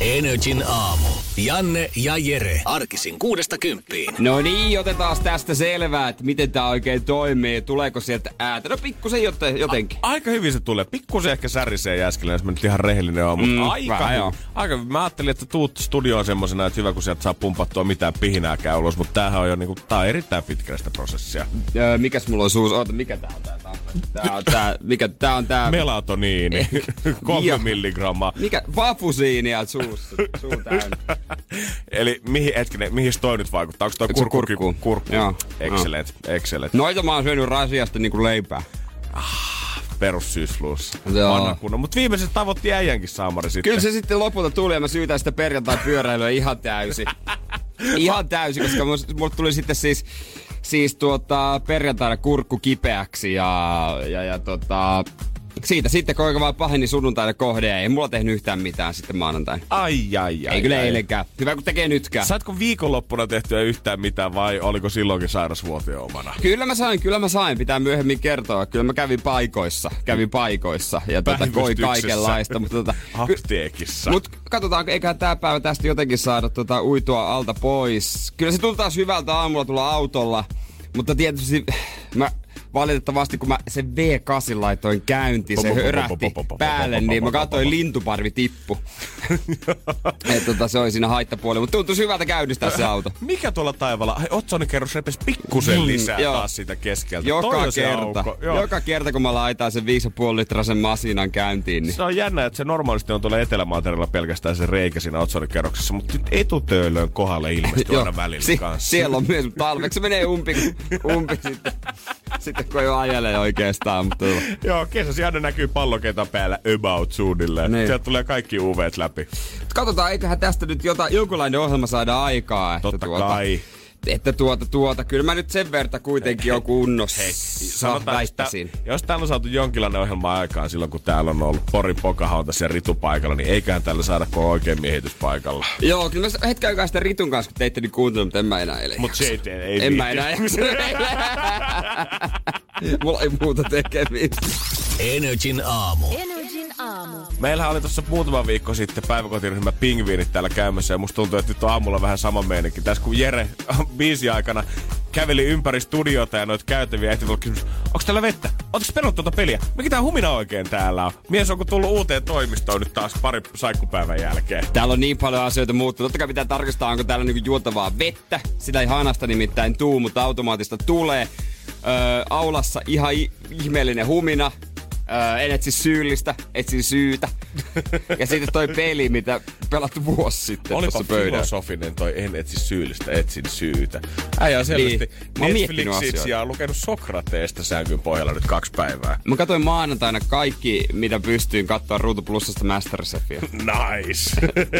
Energin 0.00 0.62
aamu. 0.62 1.17
Janne 1.44 1.90
ja 1.96 2.16
Jere. 2.16 2.62
Arkisin 2.64 3.18
kuudesta 3.18 3.58
kymppiin. 3.58 4.14
No 4.18 4.40
niin, 4.40 4.80
otetaan 4.80 5.16
tästä 5.22 5.54
selvää, 5.54 6.08
että 6.08 6.24
miten 6.24 6.50
tämä 6.50 6.68
oikein 6.68 7.04
toimii. 7.04 7.62
Tuleeko 7.62 8.00
sieltä 8.00 8.30
äätä? 8.38 8.68
No 8.68 8.76
pikkusen 8.82 9.22
jotenkin. 9.58 9.98
A- 10.02 10.08
aika 10.08 10.30
hyvin 10.30 10.52
se 10.52 10.60
tulee. 10.60 10.84
Pikkusen 10.84 11.32
ehkä 11.32 11.48
särisee 11.48 11.96
jäskellä, 11.96 12.32
jos 12.32 12.44
mä 12.44 12.50
nyt 12.50 12.64
ihan 12.64 12.80
rehellinen 12.80 13.26
oon. 13.26 13.38
Mutta 13.38 13.54
mm, 13.54 13.68
aika, 13.68 13.98
vähän, 13.98 14.16
hyvin. 14.16 14.40
aika 14.54 14.74
hyvin. 14.76 14.92
Mä 14.92 15.02
ajattelin, 15.02 15.30
että 15.30 15.46
tuut 15.46 15.76
studioon 15.78 16.24
semmosena, 16.24 16.66
että 16.66 16.80
hyvä 16.80 16.92
kun 16.92 17.02
sieltä 17.02 17.22
saa 17.22 17.34
pumpattua 17.34 17.84
mitään 17.84 18.12
pihinääkään 18.20 18.78
ulos. 18.78 18.96
Mutta 18.96 19.12
tämähän 19.12 19.40
on 19.40 19.48
jo 19.48 19.56
niinku, 19.56 19.74
tää 19.88 19.98
on 19.98 20.06
erittäin 20.06 20.44
pitkästä 20.44 20.90
prosessia. 20.90 21.46
Öö, 21.76 21.98
mikäs 21.98 22.28
mulla 22.28 22.44
on 22.44 22.50
suus? 22.50 22.72
Oota, 22.72 22.92
mikä 22.92 23.16
tää 23.16 23.30
on 23.36 23.42
tää? 23.42 23.58
Tää 24.12 24.36
on 24.36 24.44
tää, 24.44 24.76
mikä 24.82 25.08
tää 25.08 25.34
on 25.36 25.46
tää? 25.46 25.70
Melatoniini. 25.70 26.68
Kolme 27.24 27.58
milligrammaa. 27.58 28.32
Mikä? 28.36 28.62
Vafusiinia 28.76 29.66
suussa. 29.66 30.16
Suu 30.40 30.52
täynnä. 30.64 30.96
Eli 31.90 32.20
mihin, 32.28 32.52
hetkinen, 32.56 32.94
mihin 32.94 33.12
toi 33.20 33.38
nyt 33.38 33.52
vaikuttaa? 33.52 33.86
Onko 33.86 33.96
toi 33.98 34.08
kurkku? 34.08 34.30
Kurkku. 34.30 34.74
kurkku. 34.80 35.14
Joo. 35.14 35.34
Excellent, 35.60 36.14
excellent. 36.26 36.74
Noita 36.74 37.02
mä 37.02 37.14
oon 37.14 37.24
syönyt 37.24 37.44
rasiasta 37.44 37.98
niinku 37.98 38.22
leipää. 38.22 38.62
Ah, 39.12 39.82
perussyysfluussa. 39.98 40.98
Joo. 41.14 41.58
Mutta 41.78 41.96
viimeiset 41.96 42.30
tavoitti 42.34 42.72
äijänkin 42.72 43.08
saamari 43.08 43.50
sitten. 43.50 43.70
Kyllä 43.70 43.80
se 43.80 43.90
sitten 43.90 44.18
lopulta 44.18 44.50
tuli 44.50 44.74
ja 44.74 44.80
mä 44.80 44.88
syytän 44.88 45.18
sitä 45.18 45.32
perjantai 45.32 45.78
pyöräilyä 45.84 46.28
ihan 46.28 46.58
täysin. 46.58 47.06
ihan 47.96 48.28
täysin, 48.28 48.62
koska 48.62 48.84
mulle 48.84 49.34
tuli 49.36 49.52
sitten 49.52 49.76
siis 49.76 50.04
siis 50.62 50.94
tuota, 50.94 51.60
perjantaina 51.66 52.16
kurkku 52.16 52.58
kipeäksi 52.58 53.32
ja, 53.32 54.00
ja, 54.08 54.22
ja 54.22 54.38
tota, 54.38 55.04
siitä 55.64 55.88
sitten 55.88 56.14
koika 56.14 56.40
vaan 56.40 56.54
paheni 56.54 56.86
sunnuntaina 56.86 57.34
kohde 57.34 57.80
ei 57.80 57.88
mulla 57.88 58.08
tehnyt 58.08 58.34
yhtään 58.34 58.58
mitään 58.58 58.94
sitten 58.94 59.16
maanantaina. 59.16 59.64
Ai, 59.70 60.16
ai, 60.16 60.48
ai. 60.48 60.54
Ei 60.54 60.62
kyllä 60.62 60.78
ai. 60.78 60.86
eilenkään. 60.86 61.24
Hyvä 61.40 61.54
kun 61.54 61.64
tekee 61.64 61.88
nytkään. 61.88 62.26
Saatko 62.26 62.58
viikonloppuna 62.58 63.26
tehtyä 63.26 63.62
yhtään 63.62 64.00
mitään 64.00 64.34
vai 64.34 64.60
oliko 64.60 64.88
silloinkin 64.88 65.28
sairasvuotio 65.28 66.04
omana? 66.04 66.34
Kyllä 66.42 66.66
mä 66.66 66.74
sain, 66.74 67.00
kyllä 67.00 67.18
mä 67.18 67.28
sain. 67.28 67.58
Pitää 67.58 67.80
myöhemmin 67.80 68.20
kertoa. 68.20 68.66
Kyllä 68.66 68.84
mä 68.84 68.92
kävin 68.94 69.20
paikoissa. 69.20 69.90
Kävin 70.04 70.30
paikoissa 70.30 71.02
ja 71.06 71.22
tota, 71.22 71.46
koi 71.52 71.74
kaikenlaista. 71.74 72.58
Mutta 72.58 72.76
tota, 72.76 72.94
Apteekissa. 73.14 74.10
Mutta 74.10 74.30
katsotaan, 74.50 74.88
eiköhän 74.88 75.18
tää 75.18 75.36
päivä 75.36 75.60
tästä 75.60 75.86
jotenkin 75.86 76.18
saada 76.18 76.48
tota, 76.48 76.82
uitua 76.82 77.34
alta 77.34 77.54
pois. 77.54 78.32
Kyllä 78.36 78.52
se 78.52 78.58
tuli 78.58 78.76
taas 78.76 78.96
hyvältä 78.96 79.34
aamulla 79.34 79.64
tulla 79.64 79.90
autolla. 79.90 80.44
Mutta 80.96 81.14
tietysti 81.14 81.64
mä 82.14 82.30
valitettavasti 82.74 83.38
kun 83.38 83.48
mä 83.48 83.58
sen 83.68 83.92
V8 83.96 84.60
laitoin 84.60 85.02
käyntiin, 85.06 85.62
se 85.62 85.74
hörähti 85.74 86.34
päälle, 86.58 87.00
niin 87.00 87.24
mä 87.24 87.30
katsoin 87.30 87.70
lintuparvi 87.70 88.30
tippu. 88.30 88.78
että 90.34 90.46
tota, 90.46 90.68
se 90.68 90.78
oli 90.78 90.90
siinä 90.90 91.08
haittapuoli, 91.08 91.60
mutta 91.60 91.78
tuntui 91.78 91.96
hyvältä 91.96 92.26
käynnistää 92.26 92.70
se 92.70 92.84
auto. 92.84 93.12
Mikä 93.20 93.52
tuolla 93.52 93.72
taivaalla? 93.72 94.20
Otsonin 94.30 94.68
kerros 94.68 94.94
repes 94.94 95.18
pikkusen 95.26 95.86
lisää 95.86 96.18
mm, 96.18 96.24
taas 96.24 96.56
siitä 96.56 96.76
keskeltä. 96.76 97.28
Joka 97.28 97.64
kerta. 97.74 98.24
Joka 98.40 98.80
kerta, 98.80 99.12
kun 99.12 99.22
mä 99.22 99.34
laitan 99.34 99.72
sen 99.72 99.84
5,5 99.84 100.36
litrasen 100.36 100.78
masinan 100.78 101.30
käyntiin. 101.30 101.82
Niin... 101.82 101.94
Se 101.94 102.02
on 102.02 102.16
jännä, 102.16 102.44
että 102.44 102.56
se 102.56 102.64
normaalisti 102.64 103.12
on 103.12 103.20
tuolla 103.20 103.38
Etelämantereella 103.38 104.06
pelkästään 104.06 104.56
se 104.56 104.66
reikä 104.66 105.00
siinä 105.00 105.18
Otsonin 105.18 105.48
kerroksessa, 105.48 105.94
mutta 105.94 106.12
nyt 106.12 106.26
etutöölön 106.30 107.10
kohdalle 107.12 107.52
ilmestyy 107.52 107.98
aina 107.98 108.16
välillä 108.16 108.44
si- 108.44 108.56
kanssa. 108.56 108.90
Siellä 108.90 109.16
on 109.16 109.24
myös, 109.28 109.46
talveksi 109.58 109.94
se 109.94 110.00
menee 110.00 110.26
umpi, 110.26 110.54
umpi 111.14 111.38
sitten. 111.42 111.72
Sitten 112.38 112.64
kun 112.64 112.80
ei 112.80 112.88
ajele 112.88 113.38
oikeastaan. 113.38 114.04
Mutta... 114.04 114.24
Joo, 114.64 114.86
kesäsi 114.86 115.24
aina 115.24 115.40
näkyy 115.40 115.68
palloketa 115.68 116.26
päällä 116.26 116.58
about 116.74 117.12
suunnilleen. 117.12 117.72
Niin. 117.72 117.86
Sieltä 117.86 118.04
tulee 118.04 118.24
kaikki 118.24 118.58
UVt 118.58 118.96
läpi. 118.96 119.28
Katsotaan, 119.74 120.12
eiköhän 120.12 120.40
tästä 120.40 120.66
nyt 120.66 120.84
jota, 120.84 121.08
jonkunlainen 121.08 121.60
ohjelma 121.60 121.86
saada 121.86 122.24
aikaa. 122.24 122.76
Että 122.76 122.82
Totta 122.82 123.06
tuota, 123.06 123.26
kai 123.26 123.60
että 124.06 124.32
tuota, 124.32 124.66
tuota, 124.66 125.04
kyllä 125.04 125.22
mä 125.22 125.34
nyt 125.34 125.50
sen 125.50 125.72
verta 125.72 126.00
kuitenkin 126.00 126.54
on 126.54 126.62
kunnossa. 126.62 127.22
Hei, 127.22 127.32
sanotaan, 127.32 128.24
että 128.24 128.46
jos 128.86 129.02
täällä 129.02 129.22
on 129.22 129.28
saatu 129.28 129.48
jonkinlainen 129.48 130.00
ohjelma 130.00 130.34
aikaan 130.34 130.70
silloin, 130.70 130.90
kun 130.90 131.00
täällä 131.00 131.30
on 131.30 131.42
ollut 131.42 131.62
Porin 131.72 131.96
Pocahontas 132.02 132.60
ja 132.60 132.68
Ritu 132.68 132.94
paikalla, 132.94 133.34
niin 133.34 133.48
eiköhän 133.48 133.82
täällä 133.82 134.02
saada 134.02 134.26
kuin 134.34 134.46
oikein 134.46 134.80
miehitys 134.80 135.14
paikalla. 135.14 135.66
Joo, 135.80 136.10
kyllä 136.10 136.28
mä 136.28 136.48
hetken 136.48 136.68
aikaa 136.68 136.86
sitä 136.86 137.00
Ritun 137.00 137.30
kanssa, 137.30 137.50
kun 137.50 137.58
teitte, 137.58 137.80
niin 137.80 137.90
kuuntelin, 137.90 138.26
mutta 138.26 138.38
en 138.38 138.46
mä 138.46 138.60
enää 138.60 138.80
eilen 138.80 139.00
Mutta 139.00 139.16
se 139.16 139.24
ei, 139.24 139.40
ei, 139.46 139.52
ei 139.52 139.86
En 139.86 139.94
mä 139.94 140.10
enää 140.10 140.30
Mulla 143.04 143.20
ei 143.20 143.28
muuta 143.40 143.62
tekemistä. 143.62 144.46
Energin 144.98 145.62
aamu. 145.64 146.06
Energin 146.06 146.37
aamu. 146.78 147.16
Meillähän 147.40 147.72
oli 147.72 147.80
tuossa 147.80 148.02
muutama 148.08 148.46
viikko 148.46 148.74
sitten 148.74 149.04
päiväkotiryhmä 149.08 149.72
Pingviinit 149.72 150.32
täällä 150.32 150.48
käymässä 150.48 150.94
ja 150.94 150.98
musta 150.98 151.16
tuntuu, 151.16 151.38
että 151.38 151.52
nyt 151.52 151.62
on 151.62 151.70
aamulla 151.70 152.00
vähän 152.00 152.18
sama 152.18 152.42
meininki. 152.42 152.80
Tässä 152.80 153.02
kun 153.02 153.18
Jere 153.18 153.48
biisi 153.98 154.30
aikana 154.30 154.64
käveli 155.12 155.44
ympäri 155.44 155.80
studiota 155.80 156.36
ja 156.36 156.46
noita 156.46 156.64
käytäviä 156.64 157.10
ehti 157.12 157.24
tulla 157.24 157.38
kysymys, 157.38 157.62
onko 157.84 158.00
täällä 158.06 158.22
vettä? 158.22 158.50
Ootko 158.72 158.92
pelannut 158.94 159.14
tuota 159.14 159.30
peliä? 159.30 159.58
Mikä 159.76 159.90
tää 159.90 160.02
humina 160.02 160.30
oikein 160.30 160.70
täällä 160.70 161.06
on? 161.06 161.12
Mies 161.28 161.50
on 161.50 161.58
tullut 161.66 161.90
uuteen 161.90 162.22
toimistoon 162.22 162.80
nyt 162.80 162.92
taas 162.92 163.14
pari 163.22 163.40
saikkupäivän 163.54 164.20
jälkeen. 164.20 164.64
Täällä 164.72 164.92
on 164.92 165.00
niin 165.00 165.18
paljon 165.18 165.42
asioita 165.42 165.72
muuttunut. 165.72 166.08
Totta 166.08 166.18
kai 166.18 166.28
pitää 166.28 166.44
tarkistaa, 166.44 166.90
onko 166.90 167.04
täällä 167.04 167.24
niinku 167.24 167.42
juotavaa 167.44 167.92
vettä. 167.98 168.40
Sitä 168.58 168.80
ei 168.80 168.86
hanasta 168.86 169.26
nimittäin 169.26 169.78
tuu, 169.78 170.00
mutta 170.00 170.22
automaattista 170.22 170.76
tulee. 170.78 171.28
Öö, 171.86 172.24
aulassa 172.30 172.80
ihan 172.86 173.14
ihmeellinen 173.50 174.06
humina. 174.06 174.52
Öö, 175.10 175.38
en 175.38 175.50
etsi 175.50 175.70
syyllistä, 175.70 176.34
etsin 176.54 176.82
syytä. 176.82 177.28
ja 178.18 178.26
sitten 178.26 178.52
toi 178.52 178.68
peli, 178.68 179.08
mitä 179.08 179.40
pelattu 179.70 180.04
vuosi 180.04 180.46
sitten 180.46 180.76
Olipa 180.76 181.04
filosofinen 181.04 181.94
toi 181.94 182.12
en 182.16 182.36
etsi 182.36 182.60
syyllistä, 182.60 183.12
etsin 183.12 183.44
syytä. 183.48 184.00
Äijä 184.40 184.58
on 184.58 184.64
selvästi 184.66 185.10
niin. 185.38 185.54
Netflixit 185.54 186.26
ja 186.26 186.44
lukenut 186.44 186.76
Sokrateesta 186.76 187.64
sänkyn 187.64 187.98
pohjalla 187.98 188.32
nyt 188.32 188.46
kaksi 188.46 188.72
päivää. 188.76 189.20
Mä 189.24 189.36
katsoin 189.36 189.64
maanantaina 189.64 190.20
kaikki, 190.28 190.84
mitä 190.92 191.20
pystyin 191.20 191.66
katsoa 191.66 191.98
Ruutu 191.98 192.22
Plusasta 192.22 192.64
Masterchefia. 192.64 193.40
Nice. 193.52 194.30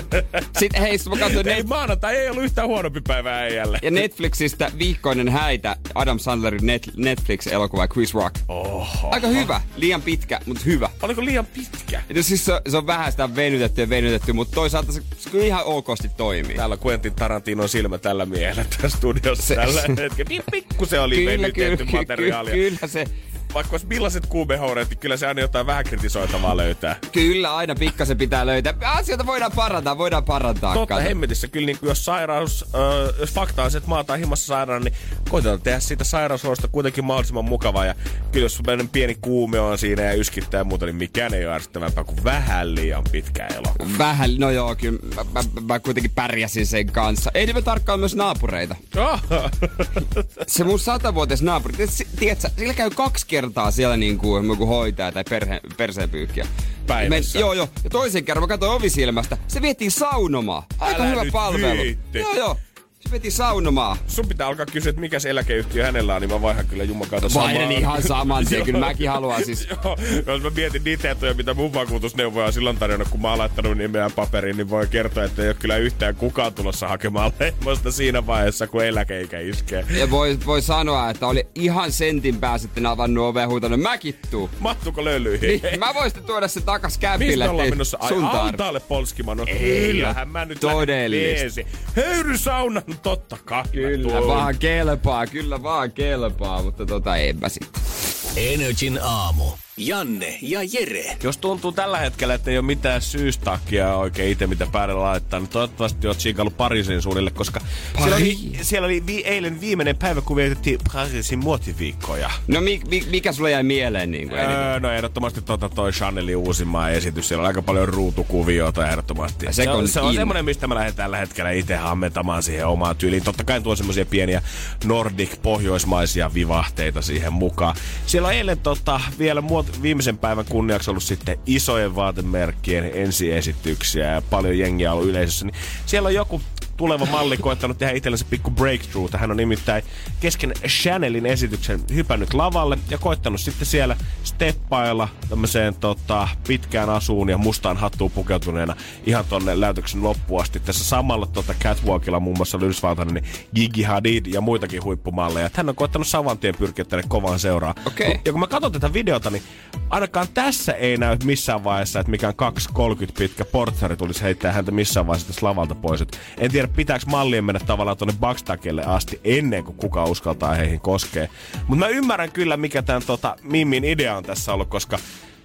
sitten 0.58 0.80
hei, 0.80 0.98
mä 1.08 1.16
katsoin... 1.16 1.48
Ei, 1.48 1.56
net... 1.56 1.66
maanantai 1.66 2.16
ei 2.16 2.30
ollut 2.30 2.44
yhtään 2.44 2.68
huonompi 2.68 3.00
päivä 3.00 3.38
äijälle. 3.38 3.78
Ja 3.82 3.90
Netflixistä 3.90 4.72
viikkoinen 4.78 5.28
häitä 5.28 5.76
Adam 5.94 6.18
Sandlerin 6.18 6.60
Net- 6.60 6.92
Netflix-elokuva 6.96 7.88
Chris 7.88 8.14
Rock. 8.14 8.36
Oho. 8.48 9.10
Aika 9.10 9.26
hyvä. 9.26 9.60
Liian 9.76 10.02
pitkä, 10.02 10.17
mutta 10.46 10.62
hyvä. 10.66 10.88
Oliko 11.02 11.24
liian 11.24 11.46
pitkä? 11.46 12.02
Ja 12.14 12.22
siis 12.22 12.44
se, 12.44 12.60
se 12.68 12.76
on 12.76 12.86
vähän 12.86 13.10
sitä 13.10 13.36
venytetty 13.36 13.80
ja 13.80 13.88
venytetty, 13.88 14.32
mutta 14.32 14.54
toisaalta 14.54 14.92
se, 14.92 15.02
se 15.18 15.30
kyllä 15.30 15.44
ihan 15.44 15.64
okosti 15.64 16.08
toimii. 16.16 16.56
Täällä 16.56 16.78
Quentin 16.86 17.14
Tarantino 17.14 17.68
silmä 17.68 17.98
tällä 17.98 18.26
miehellä 18.26 18.64
tässä 18.64 18.98
studiossa 18.98 19.46
se, 19.46 19.54
tällä 19.54 19.82
hetkellä. 19.82 20.44
Pikku 20.50 20.86
se 20.86 21.00
oli 21.00 21.16
kyllä, 21.16 21.30
venytetty 21.30 21.76
kyllä, 21.86 21.98
materiaalia. 21.98 22.54
Kyllä, 22.54 22.78
kyllä 22.78 22.92
se 22.92 23.04
vaikka 23.54 23.72
olisi 23.72 23.86
millaiset 23.86 24.26
kuumehoureet, 24.26 24.88
niin 24.88 24.98
kyllä 24.98 25.16
se 25.16 25.26
aina 25.26 25.40
jotain 25.40 25.66
vähän 25.66 25.84
kritisoitavaa 25.84 26.56
löytää. 26.56 26.96
Kyllä, 27.12 27.56
aina 27.56 27.74
pikkasen 27.74 28.18
pitää 28.18 28.46
löytää. 28.46 28.74
Asioita 28.84 29.26
voidaan 29.26 29.52
parantaa, 29.52 29.98
voidaan 29.98 30.24
parantaa. 30.24 30.74
Totta 30.74 30.94
kato. 30.94 31.08
hemmetissä. 31.08 31.48
Kyllä 31.48 31.66
niin 31.66 31.78
jos 31.82 32.04
sairaus, 32.04 32.64
äh, 32.74 33.20
jos 33.20 33.32
fakta 33.32 33.62
on 33.62 33.70
se, 33.70 33.78
että 33.78 33.90
maataan 33.90 34.18
himassa 34.18 34.46
sairaan, 34.46 34.82
niin 34.82 34.94
koitetaan 35.30 35.60
tehdä 35.60 35.80
siitä 35.80 36.04
sairausolosta 36.04 36.68
kuitenkin 36.68 37.04
mahdollisimman 37.04 37.44
mukavaa. 37.44 37.84
Ja 37.84 37.94
kyllä 38.32 38.44
jos 38.44 38.62
pieni 38.92 39.16
kuume 39.20 39.60
on 39.60 39.78
siinä 39.78 40.02
ja 40.02 40.12
yskittää 40.12 40.58
ja 40.60 40.64
muuta, 40.64 40.86
niin 40.86 40.96
mikään 40.96 41.34
ei 41.34 41.46
ole 41.46 41.54
ärsyttävämpää 41.54 42.04
kuin 42.04 42.24
vähän 42.24 42.74
liian 42.74 43.04
pitkä 43.12 43.46
elokuva. 43.46 43.98
Vähän, 43.98 44.30
no 44.38 44.50
joo, 44.50 44.74
kyllä 44.74 44.98
mä, 45.14 45.24
mä, 45.32 45.40
mä 45.66 45.80
kuitenkin 45.80 46.10
pärjäsin 46.14 46.66
sen 46.66 46.92
kanssa. 46.92 47.30
Ei 47.34 47.52
me 47.52 47.62
tarkkaan 47.62 48.00
myös 48.00 48.16
naapureita. 48.16 48.76
se 50.46 50.64
mun 50.64 50.78
satavuotias 50.78 51.42
naapuri, 51.42 51.74
tiedätkö, 52.18 52.48
sillä 52.56 52.74
käy 52.74 52.90
kaksi 52.90 53.26
kertaa 53.26 53.37
siellä 53.70 53.96
niin 53.96 54.18
kuin 54.18 54.46
joku 54.48 54.66
hoitaja 54.66 55.12
tai 55.12 55.24
perhe, 55.30 55.60
perseenpyykkiä. 55.76 56.46
Päivässä. 56.86 57.38
Men, 57.38 57.40
joo, 57.40 57.52
joo. 57.52 57.68
Ja 57.84 57.90
toisen 57.90 58.24
kerran 58.24 58.42
mä 58.42 58.46
katsoin 58.46 58.72
ovisilmästä. 58.72 59.38
Se 59.48 59.62
vietiin 59.62 59.90
saunomaan. 59.90 60.62
Aika 60.78 61.02
Älä 61.02 61.10
hyvä 61.10 61.24
palvelu. 61.32 61.82
Viitti. 61.82 62.18
Joo, 62.18 62.34
joo. 62.34 62.56
Veti 63.10 63.30
saunomaan. 63.30 63.96
Sun 64.06 64.28
pitää 64.28 64.46
alkaa 64.46 64.66
kysyä, 64.66 64.90
että 64.90 65.00
mikä 65.00 65.18
se 65.18 65.30
eläkeyhtiö 65.30 65.84
hänellä 65.84 66.14
on, 66.14 66.20
niin 66.22 66.30
mä 66.30 66.42
vaihan 66.42 66.66
kyllä 66.66 66.84
jumakauta 66.84 67.28
samaa. 67.28 67.46
Vaihan 67.48 67.72
ihan 67.72 68.02
saman 68.02 68.46
tien, 68.46 68.64
kyllä 68.64 68.78
mäkin 68.78 69.10
haluan 69.10 69.44
siis. 69.44 69.68
Joo, 69.84 69.96
jos 70.26 70.42
mä 70.42 70.50
mietin 70.50 70.84
niitä 70.84 71.10
etuja, 71.10 71.34
mitä 71.34 71.54
mun 71.54 71.74
vakuutusneuvoja 71.74 72.46
on 72.46 72.52
silloin 72.52 72.76
tarjonnut, 72.76 73.08
kun 73.08 73.20
mä 73.20 73.28
oon 73.28 73.38
laittanut 73.38 73.78
nimeä 73.78 74.10
paperiin, 74.10 74.56
niin 74.56 74.70
voi 74.70 74.86
kertoa, 74.86 75.24
että 75.24 75.42
ei 75.42 75.48
ole 75.48 75.56
kyllä 75.58 75.76
yhtään 75.76 76.14
kukaan 76.16 76.54
tulossa 76.54 76.88
hakemaan 76.88 77.32
leimosta 77.40 77.92
siinä 77.92 78.26
vaiheessa, 78.26 78.66
kun 78.66 78.84
eläkeikä 78.84 79.38
iskee. 79.40 79.84
Ja 79.90 80.10
voi, 80.10 80.38
voi 80.46 80.62
sanoa, 80.62 81.10
että 81.10 81.26
oli 81.26 81.46
ihan 81.54 81.92
sentin 81.92 82.40
päässä 82.40 82.62
sitten 82.68 82.86
avannut 82.86 83.24
ovea 83.24 83.42
ja 83.42 83.48
huutanut, 83.48 83.80
mäkin 83.80 84.18
tuu. 84.30 84.50
Mahtuuko 84.60 85.04
löylyihin? 85.04 85.60
Niin, 85.62 85.80
mä 85.80 85.94
voin 85.94 86.10
sitten 86.10 86.24
tuoda 86.24 86.48
se 86.48 86.60
takas 86.60 86.92
Mistä 86.92 87.00
kämpille. 87.00 87.48
ollaan 87.48 87.70
menossa? 87.70 87.98
Ai 88.00 88.12
altaalle 88.32 88.80
polskimaan. 88.80 89.36
No, 89.38 89.44
Ei 89.48 90.02
mä 90.26 90.44
nyt 90.44 90.60
todellista. 90.60 91.60
Höyrysauna, 91.96 92.82
totta 92.98 93.36
kai. 93.44 93.64
Kyllä 93.72 94.10
tuun. 94.12 94.26
vaan 94.26 94.58
kelpaa, 94.58 95.26
kyllä 95.26 95.62
vaan 95.62 95.92
kelpaa, 95.92 96.62
mutta 96.62 96.86
tota 96.86 97.16
en 97.16 97.36
mä 97.40 97.48
sitten. 97.48 97.82
Energin 98.36 98.98
aamu. 99.02 99.44
Janne 99.78 100.38
ja 100.42 100.60
Jere. 100.72 101.16
Jos 101.22 101.36
tuntuu 101.38 101.72
tällä 101.72 101.98
hetkellä, 101.98 102.34
että 102.34 102.50
ei 102.50 102.58
ole 102.58 102.66
mitään 102.66 103.02
syystakkia 103.02 103.94
oikein 103.94 104.32
itse, 104.32 104.46
mitä 104.46 104.66
päälle 104.72 104.94
laittaa, 104.94 105.40
niin 105.40 105.48
toivottavasti 105.48 106.06
oot 106.06 106.20
siikailu 106.20 106.50
Pariisin 106.50 107.02
suunnille, 107.02 107.30
koska 107.30 107.60
siellä 107.98 108.16
oli, 108.16 108.38
siellä 108.62 108.86
oli 108.86 109.06
vi- 109.06 109.24
eilen 109.24 109.60
viimeinen 109.60 109.96
päivä, 109.96 110.20
kun 110.20 110.36
vietettiin 110.36 110.78
Pariisin 110.92 111.38
muotiviikkoja. 111.38 112.30
No 112.46 112.60
mi, 112.60 112.80
mi, 112.90 113.04
mikä 113.10 113.32
sulle 113.32 113.50
jäi 113.50 113.62
mieleen 113.62 114.10
niin 114.10 114.28
kuin 114.28 114.40
Öö, 114.40 114.80
no 114.80 114.90
ehdottomasti 114.92 115.42
tota 115.42 115.68
toi 115.68 115.92
Chanelin 115.92 116.36
uusimman 116.36 116.92
esitys. 116.92 117.28
Siellä 117.28 117.42
on 117.42 117.46
aika 117.46 117.62
paljon 117.62 117.88
ruutukuviota 117.88 118.88
ehdottomasti. 118.88 119.46
Se, 119.46 119.52
se 119.52 119.70
on, 119.70 119.88
se 119.88 120.00
on 120.00 120.10
in. 120.10 120.16
semmoinen, 120.16 120.44
mistä 120.44 120.66
mä 120.66 120.74
lähden 120.74 120.94
tällä 120.94 121.16
hetkellä 121.16 121.50
itse 121.50 121.76
hammentamaan 121.76 122.42
siihen 122.42 122.66
omaan 122.66 122.96
tyyliin. 122.96 123.24
Totta 123.24 123.44
kai 123.44 123.60
tuo 123.60 123.76
semmoisia 123.76 124.06
pieniä 124.06 124.42
Nordic 124.84 125.42
pohjoismaisia 125.42 126.34
vivahteita 126.34 127.02
siihen 127.02 127.32
mukaan. 127.32 127.76
Siellä 128.06 128.28
on 128.28 128.34
eilen 128.34 128.58
tota, 128.58 129.00
vielä 129.18 129.40
muot, 129.40 129.67
viimeisen 129.82 130.18
päivän 130.18 130.44
kunniaksi 130.44 130.90
ollut 130.90 131.02
sitten 131.02 131.38
isojen 131.46 131.94
vaatemerkkien 131.94 132.90
ensiesityksiä 132.94 134.14
ja 134.14 134.22
paljon 134.30 134.58
jengiä 134.58 134.92
ollut 134.92 135.08
yleisössä. 135.08 135.44
Niin 135.46 135.54
siellä 135.86 136.06
on 136.06 136.14
joku 136.14 136.40
tuleva 136.78 137.06
malli 137.06 137.36
koettanut 137.36 137.78
tehdä 137.78 137.92
itsellensä 137.92 138.26
pikku 138.30 138.50
breakthrough. 138.50 139.16
Hän 139.16 139.30
on 139.30 139.36
nimittäin 139.36 139.82
kesken 140.20 140.52
Chanelin 140.66 141.26
esityksen 141.26 141.80
hypännyt 141.94 142.34
lavalle 142.34 142.78
ja 142.90 142.98
koettanut 142.98 143.40
sitten 143.40 143.66
siellä 143.66 143.96
steppailla 144.24 145.08
tämmöiseen 145.28 145.74
tota, 145.74 146.28
pitkään 146.46 146.90
asuun 146.90 147.28
ja 147.28 147.38
mustaan 147.38 147.76
hattuun 147.76 148.10
pukeutuneena 148.10 148.76
ihan 149.06 149.24
tonne 149.24 149.60
läytöksen 149.60 150.02
loppuun 150.02 150.42
asti. 150.42 150.60
Tässä 150.60 150.84
samalla 150.84 151.26
tota 151.26 151.54
catwalkilla 151.62 152.20
muun 152.20 152.36
muassa 152.36 152.56
oli 152.56 152.64
Yhdysvaltainen 152.64 153.14
niin 153.14 153.24
Gigi 153.54 153.82
Hadid 153.82 154.26
ja 154.26 154.40
muitakin 154.40 154.84
huippumalleja. 154.84 155.50
Hän 155.54 155.68
on 155.68 155.74
koettanut 155.74 156.06
saman 156.08 156.38
tien 156.38 156.54
pyrkiä 156.58 156.84
tänne 156.84 157.04
kovaan 157.08 157.38
seuraan. 157.38 157.74
Okei. 157.86 158.20
Ja 158.24 158.32
kun 158.32 158.40
mä 158.40 158.46
katson 158.46 158.72
tätä 158.72 158.92
videota, 158.92 159.30
niin 159.30 159.42
ainakaan 159.90 160.26
tässä 160.34 160.72
ei 160.72 160.96
näy 160.96 161.16
missään 161.24 161.64
vaiheessa, 161.64 162.00
että 162.00 162.10
mikään 162.10 162.34
2,30 162.34 163.12
pitkä 163.18 163.44
portsari 163.44 163.96
tulisi 163.96 164.22
heittää 164.22 164.52
häntä 164.52 164.70
missään 164.70 165.06
vaiheessa 165.06 165.46
lavalta 165.46 165.74
pois. 165.74 166.00
Et 166.00 166.18
en 166.38 166.50
tiedä, 166.50 166.67
pitääkö 166.76 167.04
mallien 167.06 167.44
mennä 167.44 167.60
tavallaan 167.66 167.96
tuonne 167.96 168.14
backstakelle 168.20 168.84
asti 168.84 169.20
ennen 169.24 169.64
kuin 169.64 169.76
kuka 169.76 170.04
uskaltaa 170.04 170.54
heihin 170.54 170.80
koskee. 170.80 171.28
Mutta 171.66 171.84
mä 171.84 171.88
ymmärrän 171.88 172.32
kyllä, 172.32 172.56
mikä 172.56 172.82
tämän 172.82 173.02
tota, 173.06 173.36
Mimmin 173.42 173.84
idea 173.84 174.16
on 174.16 174.24
tässä 174.24 174.54
ollut, 174.54 174.68
koska 174.68 174.98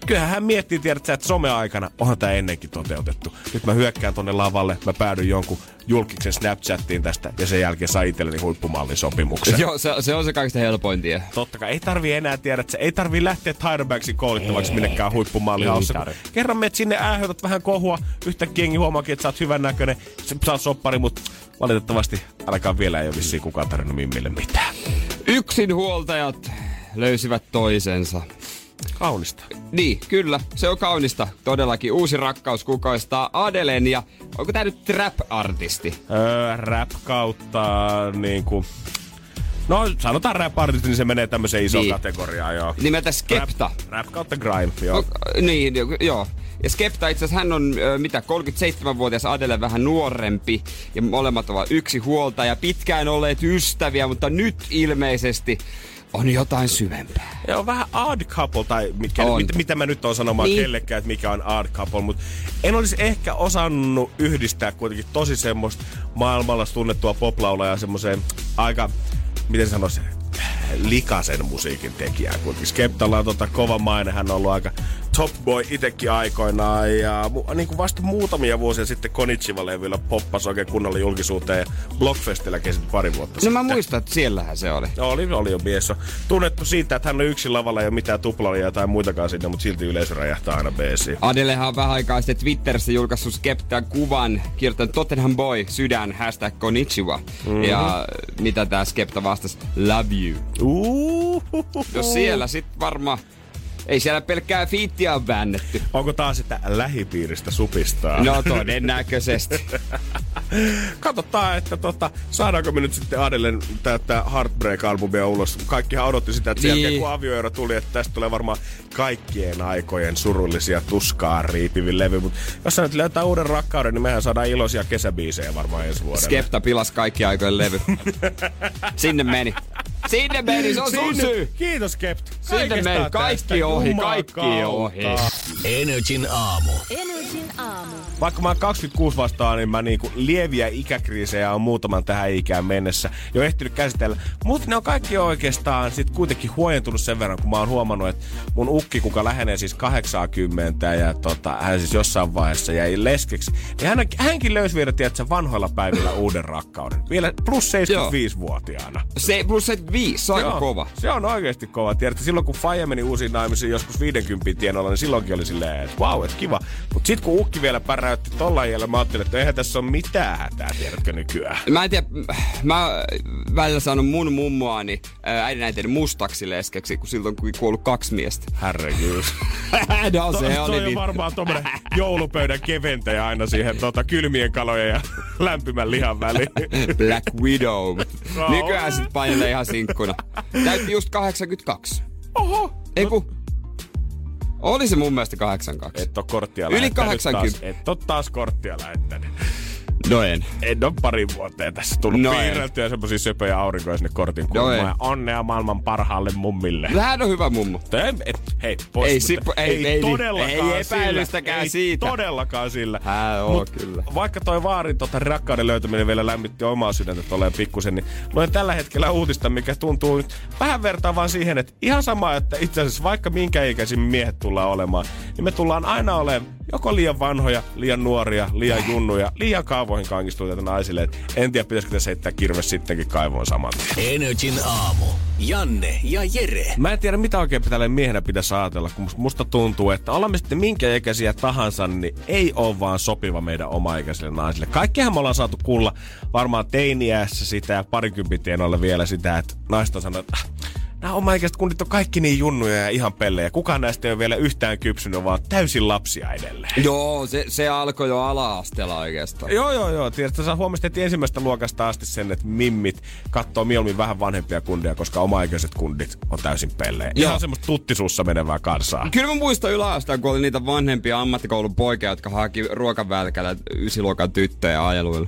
Kyllähän 0.06 0.30
hän 0.30 0.44
miettii, 0.44 0.80
tiedät 0.80 1.06
sä, 1.06 1.14
että 1.14 1.28
some-aikana 1.28 1.92
onhan 2.00 2.18
tämä 2.18 2.32
ennenkin 2.32 2.70
toteutettu. 2.70 3.38
Nyt 3.54 3.66
mä 3.66 3.74
hyökkään 3.74 4.14
tonne 4.14 4.32
lavalle, 4.32 4.78
mä 4.86 4.94
päädyin 4.94 5.30
jonkun 5.30 5.58
julkiksen 5.88 6.34
Snapchattiin 6.34 7.04
tästä 7.04 7.34
ja 7.40 7.48
sen 7.48 7.60
jälkeen 7.60 7.88
saa 7.90 8.04
itselleni 8.04 8.38
huippumallin 8.38 8.98
sopimuksen. 8.98 9.60
Joo, 9.60 9.78
se, 9.78 9.90
se 10.00 10.16
on 10.16 10.26
se 10.26 10.34
kaikista 10.34 10.60
helpoin 10.60 11.02
tie. 11.02 11.24
Totta 11.34 11.58
kai, 11.58 11.72
ei 11.72 11.80
tarvi 11.80 12.12
enää 12.12 12.38
tiedä, 12.38 12.62
että 12.62 12.72
se 12.72 12.78
ei 12.78 12.92
tarvi 12.92 13.24
lähteä 13.24 13.54
Tyra 13.54 13.86
Banksin 13.86 14.16
kouluttavaksi 14.16 14.72
Ei, 14.72 14.76
minnekään 14.76 15.12
huippumallihaussa. 15.12 16.06
Kerran 16.34 16.58
meet 16.58 16.76
sinne 16.76 16.98
ähötät 16.98 17.44
vähän 17.44 17.62
kohua, 17.62 17.98
yhtäkkiä 18.26 18.64
jengi 18.64 18.78
huomaakin, 18.78 19.14
että 19.14 19.24
sä 19.24 19.28
oot 19.28 19.40
hyvän 19.40 19.62
näköinen, 19.62 19.98
sä 20.26 20.36
saat 20.46 20.62
soppari, 20.62 21.00
mutta 21.00 21.22
valitettavasti 21.60 22.22
ainakaan 22.46 22.78
vielä 22.78 23.02
ei 23.02 23.08
ole 23.08 23.16
vissiin 23.16 23.42
kukaan 23.42 23.70
tarjonnut 23.70 23.96
Mimmille 23.96 24.30
mitään. 24.30 24.76
Yksinhuoltajat 25.28 26.52
löysivät 26.96 27.44
toisensa. 27.52 28.22
Kaunista. 29.00 29.44
Niin, 29.72 30.00
kyllä, 30.10 30.40
se 30.56 30.70
on 30.70 30.78
kaunista. 30.78 31.28
Todellakin 31.44 31.92
uusi 31.92 32.18
rakkaus 32.18 32.64
kukoistaa 32.64 33.30
Adelen 33.34 33.88
ja 33.88 34.04
onko 34.38 34.54
tää 34.54 34.64
nyt 34.64 34.84
trap-artisti? 34.86 35.94
Öö, 36.12 36.58
rap 36.58 36.90
kautta 37.04 37.88
niinku... 38.16 38.66
No 39.68 39.90
sanotaan 40.00 40.36
rap 40.36 40.60
artisti, 40.60 40.88
niin 40.88 40.96
se 40.98 41.06
menee 41.06 41.28
tämmöiseen 41.28 41.66
isoon 41.66 41.82
Niin. 41.84 41.94
kategoriaan, 41.94 42.56
joo. 42.56 42.76
Nimeltä 42.82 43.12
Skepta. 43.12 43.70
Rap, 43.90 43.90
rap 43.90 44.12
kautta 44.12 44.38
grime, 44.38 44.74
joo. 44.82 44.96
No, 45.02 45.42
niin, 45.42 45.76
jo- 45.76 45.88
joo. 46.00 46.28
Ja 46.64 46.70
Skepta 46.70 47.08
itse 47.08 47.26
asiassa 47.26 47.40
hän 47.40 47.52
on, 47.52 47.76
ö, 47.78 47.98
mitä, 47.98 48.20
37-vuotias 48.22 49.26
Adele 49.26 49.60
vähän 49.62 49.84
nuorempi. 49.84 50.64
Ja 50.96 51.02
molemmat 51.02 51.50
ovat 51.50 51.72
yksi 51.72 51.98
huolta 51.98 52.46
ja 52.46 52.56
pitkään 52.56 53.08
olleet 53.08 53.44
ystäviä, 53.44 54.08
mutta 54.08 54.30
nyt 54.30 54.56
ilmeisesti 54.70 55.58
on 56.14 56.30
jotain 56.30 56.70
syvempää. 56.70 57.42
Joo, 57.48 57.66
vähän 57.66 57.88
odd 57.94 58.22
couple, 58.22 58.64
tai 58.64 58.94
mikä, 58.98 59.24
On. 59.24 59.42
mit, 59.42 59.56
mitä 59.56 59.76
mä 59.76 59.86
nyt 59.86 60.06
on 60.06 60.16
sanomaan 60.16 60.46
niin. 60.46 60.56
Niin. 60.56 60.64
kellekään, 60.64 60.98
että 61.00 61.08
mikä 61.08 61.32
on 61.32 61.44
odd 61.44 61.68
couple, 61.74 62.02
mutta 62.02 62.24
en 62.64 62.76
olisi 62.76 62.96
ehkä 63.00 63.34
osannut 63.34 64.12
yhdistää 64.20 64.72
kuitenkin 64.72 65.06
tosi 65.14 65.36
semmoista 65.36 65.84
maailmalla 66.16 66.66
tunnettua 66.74 67.14
poplaulajaa 67.14 67.78
semmoiseen 67.78 68.22
aika, 68.58 68.90
miten 69.50 69.70
sanoisin, 69.70 70.04
likasen 70.84 71.46
musiikin 71.46 71.94
tekijää. 71.94 72.34
Kuitenkin 72.44 72.68
Skeptalla 72.68 73.20
on 73.20 73.26
tota 73.26 73.48
kova 73.48 73.80
maine, 73.80 74.12
hän 74.12 74.32
on 74.32 74.36
ollut 74.38 74.52
aika 74.52 74.72
top 75.18 75.32
boy 75.46 75.64
itekin 75.70 76.12
aikoinaan 76.12 76.98
ja 77.00 77.30
niin 77.56 77.68
kuin 77.68 77.78
vasta 77.78 78.02
muutamia 78.02 78.60
vuosia 78.60 78.86
sitten 78.86 79.12
Konichiva-levyllä 79.12 79.98
poppasi 80.10 80.50
oikein 80.50 80.68
kunnolla 80.68 80.98
julkisuuteen 80.98 81.60
ja 81.60 81.66
Blockfestillä 82.00 82.60
kesti 82.60 82.86
pari 82.92 83.14
vuotta 83.14 83.36
No 83.38 83.42
sitten. 83.42 83.54
mä 83.54 83.64
muistan, 83.64 83.98
että 83.98 84.14
siellähän 84.14 84.58
se 84.58 84.72
oli. 84.72 84.88
No, 84.98 85.10
oli, 85.10 85.34
oli 85.34 85.52
jo 85.52 85.60
Bieso. 85.60 85.96
Tunnettu 86.28 86.66
siitä, 86.66 86.96
että 86.96 87.10
hän 87.10 87.16
on 87.16 87.22
yksin 87.28 87.54
lavalla 87.54 87.82
ja 87.82 87.92
mitään 87.92 88.20
tuplalia 88.20 88.72
tai 88.72 88.88
muitakaan 88.88 89.30
sinne, 89.30 89.48
mutta 89.48 89.64
silti 89.64 89.86
yleisö 89.86 90.14
räjähtää 90.14 90.56
aina 90.56 90.72
beesiin. 90.72 91.18
Adelehan 91.22 91.68
on 91.68 91.76
vähän 91.76 91.92
aikaa 91.92 92.22
sitten 92.22 92.38
Twitterissä 92.38 92.92
julkaissut 92.92 93.34
Skeptan 93.34 93.86
kuvan, 93.86 94.42
kirjoittanut 94.58 94.92
Tottenham 94.92 95.36
Boy, 95.36 95.66
sydän, 95.70 96.12
hashtag 96.12 96.60
Konnichiwa. 96.60 97.18
Mm-hmm. 97.18 97.64
Ja 97.64 98.08
mitä 98.40 98.66
tää 98.66 98.86
Skepta 98.86 99.24
vastasi? 99.24 99.58
Love 99.76 100.16
you. 100.16 100.23
Uhuhuhu. 100.62 101.86
Jos 101.94 102.14
siellä 102.14 102.48
sit 102.48 102.66
varmaan, 102.80 103.18
ei 103.88 104.00
siellä 104.00 104.22
pelkkää 104.22 104.66
fiittiä 104.66 105.16
on 105.16 105.28
väännetty. 105.28 105.82
Onko 105.94 106.14
taas 106.14 106.38
sitä 106.38 106.60
lähipiiristä 106.66 107.52
supistaa? 107.52 108.24
No 108.24 108.44
todennäköisesti. 108.44 109.66
Katsotaan, 111.00 111.58
että 111.58 111.78
tota, 111.78 112.10
saadaanko 112.32 112.72
me 112.72 112.82
nyt 112.82 112.94
sitten 112.94 113.20
Adelen 113.20 113.60
tätä 113.84 114.24
Heartbreak-albumia 114.34 115.26
ulos. 115.28 115.58
Kaikkihan 115.68 116.06
odotti 116.06 116.34
sitä, 116.34 116.52
että 116.52 116.62
sen 116.62 116.72
Niin. 116.72 116.84
jälkeen 116.84 117.02
kun 117.02 117.12
avioero 117.12 117.50
tuli, 117.50 117.76
että 117.76 117.90
tästä 117.94 118.14
tulee 118.14 118.32
varmaan 118.32 118.58
kaikkien 118.96 119.62
aikojen 119.62 120.18
surullisia 120.18 120.82
tuskaa 120.82 121.42
riipivin 121.42 122.00
levy. 122.00 122.20
Mutta 122.20 122.40
jos 122.66 122.76
sä 122.76 122.82
nyt 122.82 122.94
löytää 122.94 123.24
uuden 123.24 123.46
rakkauden, 123.46 123.94
niin 123.94 124.02
mehän 124.02 124.22
saadaan 124.22 124.48
iloisia 124.48 124.84
kesäbiisejä 124.84 125.56
varmaan 125.56 125.86
ensi 125.88 126.04
vuodelle. 126.04 126.26
Skepta 126.26 126.62
pilas 126.62 126.92
kaikki 126.92 127.26
aikojen 127.26 127.58
levy. 127.58 127.82
Sinne 128.96 129.24
meni. 129.24 129.54
Sinne 130.14 130.42
meni, 130.42 130.74
se 130.74 130.82
on 130.82 130.92
sun 130.92 131.16
syy. 131.16 131.50
Kiitos 131.58 131.96
Kept. 131.96 132.30
Sinne 132.42 132.68
meni. 132.68 132.84
tästä. 132.84 133.10
Kaikki 133.10 133.64
ohi, 133.64 133.94
kaikki 133.94 134.64
ohi. 134.66 135.00
Energin 135.64 136.28
aamu. 136.32 136.72
Energin 136.90 137.52
aamu. 137.58 137.94
Vaikka 138.20 138.42
mä 138.42 138.48
oon 138.48 138.58
26 138.58 139.18
vastaan, 139.18 139.58
niin 139.58 139.70
mä 139.70 139.82
niinku 139.82 140.12
lieviä 140.16 140.68
ikäkriisejä 140.68 141.54
on 141.54 141.62
muutaman 141.62 142.06
tähän 142.06 142.32
ikään 142.32 142.66
mennessä 142.66 143.10
jo 143.34 143.44
ehtinyt 143.44 143.74
käsitellä. 143.74 144.18
Mutta 144.46 144.70
ne 144.70 144.76
on 144.76 144.84
kaikki 144.84 145.18
oikeastaan 145.18 145.92
sit 145.92 146.10
kuitenkin 146.10 146.56
huojentunut 146.56 147.02
sen 147.02 147.20
verran, 147.20 147.38
kun 147.42 147.50
mä 147.50 147.58
oon 147.58 147.70
huomannut, 147.70 148.08
että 148.08 148.26
mun 148.54 148.70
ukki, 148.70 149.02
kuka 149.02 149.24
lähenee 149.24 149.58
siis 149.58 149.74
80 149.74 150.96
ja 150.96 151.14
tota, 151.14 151.58
hän 151.62 151.80
siis 151.80 151.94
jossain 151.94 152.34
vaiheessa 152.34 152.74
jäi 152.74 153.04
leskeksi, 153.04 153.52
niin 153.52 153.88
hän, 153.88 154.08
hänkin 154.18 154.54
löysi 154.54 154.76
vielä, 154.76 154.92
tiedätkö, 154.92 155.30
vanhoilla 155.30 155.70
päivillä 155.76 156.12
uuden 156.12 156.46
rakkauden. 156.46 157.10
Vielä 157.10 157.34
plus 157.46 157.72
75-vuotiaana. 157.74 159.02
Se 159.18 159.44
plus 159.48 159.66
75, 159.66 160.03
se 160.16 160.34
on 160.34 160.42
Joo, 160.42 160.60
kova. 160.60 160.88
Se 160.94 161.12
on 161.12 161.26
oikeasti 161.26 161.68
kova. 161.68 161.96
Tiedätkö, 161.96 162.24
silloin 162.24 162.46
kun 162.46 162.56
Faija 162.56 162.88
meni 162.88 163.04
uusiin 163.04 163.32
naimisiin 163.32 163.72
joskus 163.72 164.00
50 164.00 164.60
tienoilla, 164.60 164.90
niin 164.90 164.98
silloinkin 164.98 165.36
oli 165.36 165.46
silleen, 165.46 165.84
että 165.84 166.00
vau, 166.00 166.18
wow, 166.18 166.26
että 166.26 166.38
kiva. 166.38 166.60
Mutta 166.94 167.08
sitten 167.08 167.26
kun 167.26 167.40
ukki 167.40 167.62
vielä 167.62 167.80
pärräytti 167.80 168.24
näytti 168.24 168.38
tolla 168.38 168.66
jäljellä. 168.66 168.88
Mä 168.88 168.98
ajattelin, 168.98 169.26
että 169.26 169.40
eihän 169.40 169.56
tässä 169.56 169.80
ole 169.80 169.92
mitään 169.92 170.38
hätää, 170.38 170.70
tiedätkö 170.80 171.14
nykyään. 171.14 171.58
Mä 171.70 171.84
en 171.84 171.90
tiedä, 171.90 172.08
mä 172.64 173.04
välillä 173.56 173.80
saanut 173.80 174.08
mun 174.08 174.34
mummoani 174.34 175.02
äidin 175.24 175.64
äitini 175.64 175.88
mustaksi 175.88 176.50
leskeksi, 176.50 176.98
kun 176.98 177.08
siltä 177.08 177.30
on 177.30 177.36
kuollut 177.60 177.84
kaksi 177.84 178.14
miestä. 178.14 178.52
Herregud. 178.62 179.24
no 180.14 180.34
se 180.34 180.50
to, 180.50 180.64
oli 180.64 180.72
toi 180.72 180.80
niin. 180.80 180.88
on 180.88 180.96
varmaan 180.96 181.36
tommonen 181.36 181.64
joulupöydän 181.96 182.60
keventäjä 182.62 183.28
aina 183.28 183.48
siihen 183.48 183.78
tota, 183.78 184.04
kylmien 184.04 184.52
kalojen 184.52 184.90
ja 184.90 185.02
lämpimän 185.40 185.92
lihan 185.92 186.20
väliin. 186.20 186.50
Black 186.98 187.42
Widow. 187.42 187.98
No. 188.36 188.50
Nykyään 188.50 188.92
sit 188.92 189.14
painelee 189.14 189.50
ihan 189.50 189.66
sinkkuna. 189.94 190.16
Täytti 190.66 190.92
just 190.92 191.10
82. 191.10 192.04
Oho! 192.36 192.74
Ei 192.96 193.06
ku... 193.06 193.26
Oli 194.60 194.88
se 194.88 194.96
mun 194.96 195.14
mielestä 195.14 195.38
82. 195.38 196.04
Et 196.04 196.18
oo 196.18 196.24
korttia 196.32 196.68
Yli 196.68 196.78
lähettänyt 196.78 196.94
80. 196.96 197.60
Taas. 197.60 197.64
Et 197.64 197.88
oo 197.88 197.96
taas 197.96 198.30
korttia 198.30 198.78
lähettänyt. 198.82 199.30
No 200.10 200.24
en. 200.24 200.46
En 200.62 200.84
ole 200.84 200.94
parin 201.02 201.28
vuoteen 201.36 201.74
tässä 201.74 201.96
tullut 202.02 202.22
No 202.22 202.34
no 202.34 202.40
piirreltyä 202.40 202.90
semmosia 202.90 203.20
söpöjä 203.20 203.58
aurinkoja 203.60 203.98
sinne 203.98 204.10
kortin 204.14 204.44
No 204.44 204.50
kulmaan. 204.62 204.78
ja 204.78 204.96
onnea 205.00 205.44
maailman 205.44 205.84
parhaalle 205.84 206.30
mummille. 206.36 206.88
Hän 206.88 207.22
on 207.22 207.30
hyvä 207.30 207.50
mummo. 207.50 207.80
Et, 208.10 208.16
et, 208.26 208.42
hei, 208.64 208.78
pois. 208.94 209.12
Ei 209.12 209.20
sippo- 209.20 209.54
ei- 209.58 209.76
ei, 209.76 209.88
ei- 209.88 210.02
todellakaan 210.02 210.50
ei 210.72 210.82
epäilystäkään 210.82 211.60
sillä. 211.60 211.72
siitä. 211.72 212.06
Ei 212.06 212.12
todellakaan 212.12 212.72
sillä. 212.72 213.00
Hän 213.04 213.44
on 213.44 213.66
kyllä. 213.80 214.04
Vaikka 214.16 214.40
toi 214.42 214.64
vaarin 214.64 214.98
tota 214.98 215.20
rakkauden 215.20 215.68
löytäminen 215.68 216.08
vielä 216.08 216.26
lämmitti 216.26 216.64
omaa 216.66 216.94
sydäntä 216.94 217.24
tolleen 217.30 217.54
pikkusen, 217.54 217.96
niin 217.96 218.06
luen 218.34 218.52
tällä 218.52 218.74
hetkellä 218.74 219.12
uutista, 219.12 219.50
mikä 219.50 219.76
tuntuu 219.76 220.18
nyt 220.18 220.36
vähän 220.60 220.84
vertaa 220.84 221.16
vaan 221.16 221.30
siihen, 221.30 221.58
että 221.58 221.74
ihan 221.82 222.04
sama, 222.04 222.36
että 222.36 222.58
itse 222.60 222.82
asiassa 222.82 223.04
vaikka 223.04 223.30
minkä 223.30 223.64
ikäisiä 223.64 223.98
miehet 223.98 224.40
tullaan 224.40 224.70
olemaan, 224.70 225.06
niin 225.38 225.44
me 225.44 225.52
tullaan 225.52 225.86
aina 225.86 226.16
olemaan 226.16 226.52
joko 226.74 226.96
liian 226.96 227.20
vanhoja, 227.20 227.64
liian 227.76 228.04
nuoria, 228.04 228.50
liian 228.54 228.84
junnuja, 228.90 229.32
liian 229.36 229.64
kaavoihin 229.66 230.08
kangistuneita 230.08 230.62
naisille. 230.62 231.04
Et 231.04 231.18
en 231.36 231.52
tiedä, 231.52 231.68
pitäisikö 231.68 231.92
tässä 231.96 232.10
heittää 232.10 232.32
kirves 232.32 232.70
sittenkin 232.70 233.08
kaivoon 233.08 233.46
saman 233.46 233.72
tien. 233.96 234.16
Energin 234.16 234.54
aamu. 234.66 235.06
Janne 235.40 236.00
ja 236.04 236.22
Jere. 236.34 236.74
Mä 236.78 236.92
en 236.94 237.00
tiedä, 237.00 237.18
mitä 237.18 237.40
oikein 237.40 237.62
tälle 237.62 237.88
miehenä 237.88 238.22
pitäisi 238.22 238.54
ajatella, 238.54 238.90
kun 238.96 239.06
must- 239.08 239.18
musta 239.18 239.46
tuntuu, 239.46 239.92
että 239.92 240.12
olemme 240.12 240.38
sitten 240.38 240.58
minkä 240.58 240.96
ikäisiä 240.96 241.34
tahansa, 241.34 241.88
niin 241.88 242.16
ei 242.28 242.54
ole 242.56 242.80
vaan 242.80 243.00
sopiva 243.00 243.42
meidän 243.42 243.70
oma-ikäisille 243.70 244.32
naisille. 244.32 244.66
Kaikkihan 244.66 245.14
me 245.14 245.20
ollaan 245.20 245.36
saatu 245.36 245.58
kuulla 245.64 245.94
varmaan 246.34 246.66
teiniässä 246.66 247.46
sitä 247.46 247.74
ja 247.74 247.84
parikympitienoilla 247.84 248.82
vielä 248.82 249.06
sitä, 249.06 249.38
että 249.38 249.54
naista 249.70 250.02
sanoo, 250.02 250.20
että 250.20 250.34
"Ah, 250.38 250.50
nämä 251.04 251.16
oma-ikäiset 251.16 251.58
kundit 251.58 251.82
on 251.82 251.88
kaikki 251.88 252.20
niin 252.22 252.40
junnuja 252.40 252.76
ja 252.76 252.90
ihan 252.90 253.14
pellejä. 253.14 253.50
Kukaan 253.50 253.82
näistä 253.82 254.08
ei 254.08 254.12
ole 254.12 254.20
vielä 254.20 254.36
yhtään 254.36 254.80
kypsynyt, 254.80 255.24
vaan 255.24 255.40
täysin 255.50 255.88
lapsia 255.88 256.34
edelleen. 256.34 256.84
Joo, 256.84 257.28
se, 257.28 257.46
se 257.48 257.68
alkoi 257.68 258.08
jo 258.08 258.22
ala-asteella 258.22 259.00
oikeastaan. 259.00 259.52
Joo, 259.52 259.72
joo, 259.72 259.90
joo. 259.90 260.12
Tiedätkö, 260.12 260.44
sä 260.44 260.56
huomasit 260.56 260.84
heti 260.84 261.04
ensimmäistä 261.04 261.40
luokasta 261.40 261.90
asti 261.90 262.06
sen, 262.06 262.32
että 262.32 262.48
mimmit 262.48 263.04
katsoo 263.30 263.66
mieluummin 263.66 263.98
vähän 263.98 264.20
vanhempia 264.20 264.62
kundia, 264.62 264.96
koska 264.96 265.22
oma-ikäiset 265.22 265.74
kundit 265.74 266.18
on 266.30 266.40
täysin 266.44 266.72
pellejä. 266.78 267.12
Joo. 267.16 267.28
Ihan 267.30 267.40
semmoista 267.40 267.66
tuttisuussa 267.66 268.24
menevää 268.24 268.60
kansaa. 268.60 269.10
Kyllä 269.12 269.28
mä 269.28 269.36
muistan 269.36 269.72
yläasteen, 269.72 270.22
kun 270.22 270.32
oli 270.32 270.42
niitä 270.42 270.66
vanhempia 270.66 271.22
ammattikoulun 271.22 271.76
poikia, 271.76 272.10
jotka 272.10 272.30
haki 272.30 272.64
ruokavälkällä 272.72 273.56
ysiluokan 273.76 274.32
tyttöjä 274.32 274.88
ajeluilla. 274.88 275.28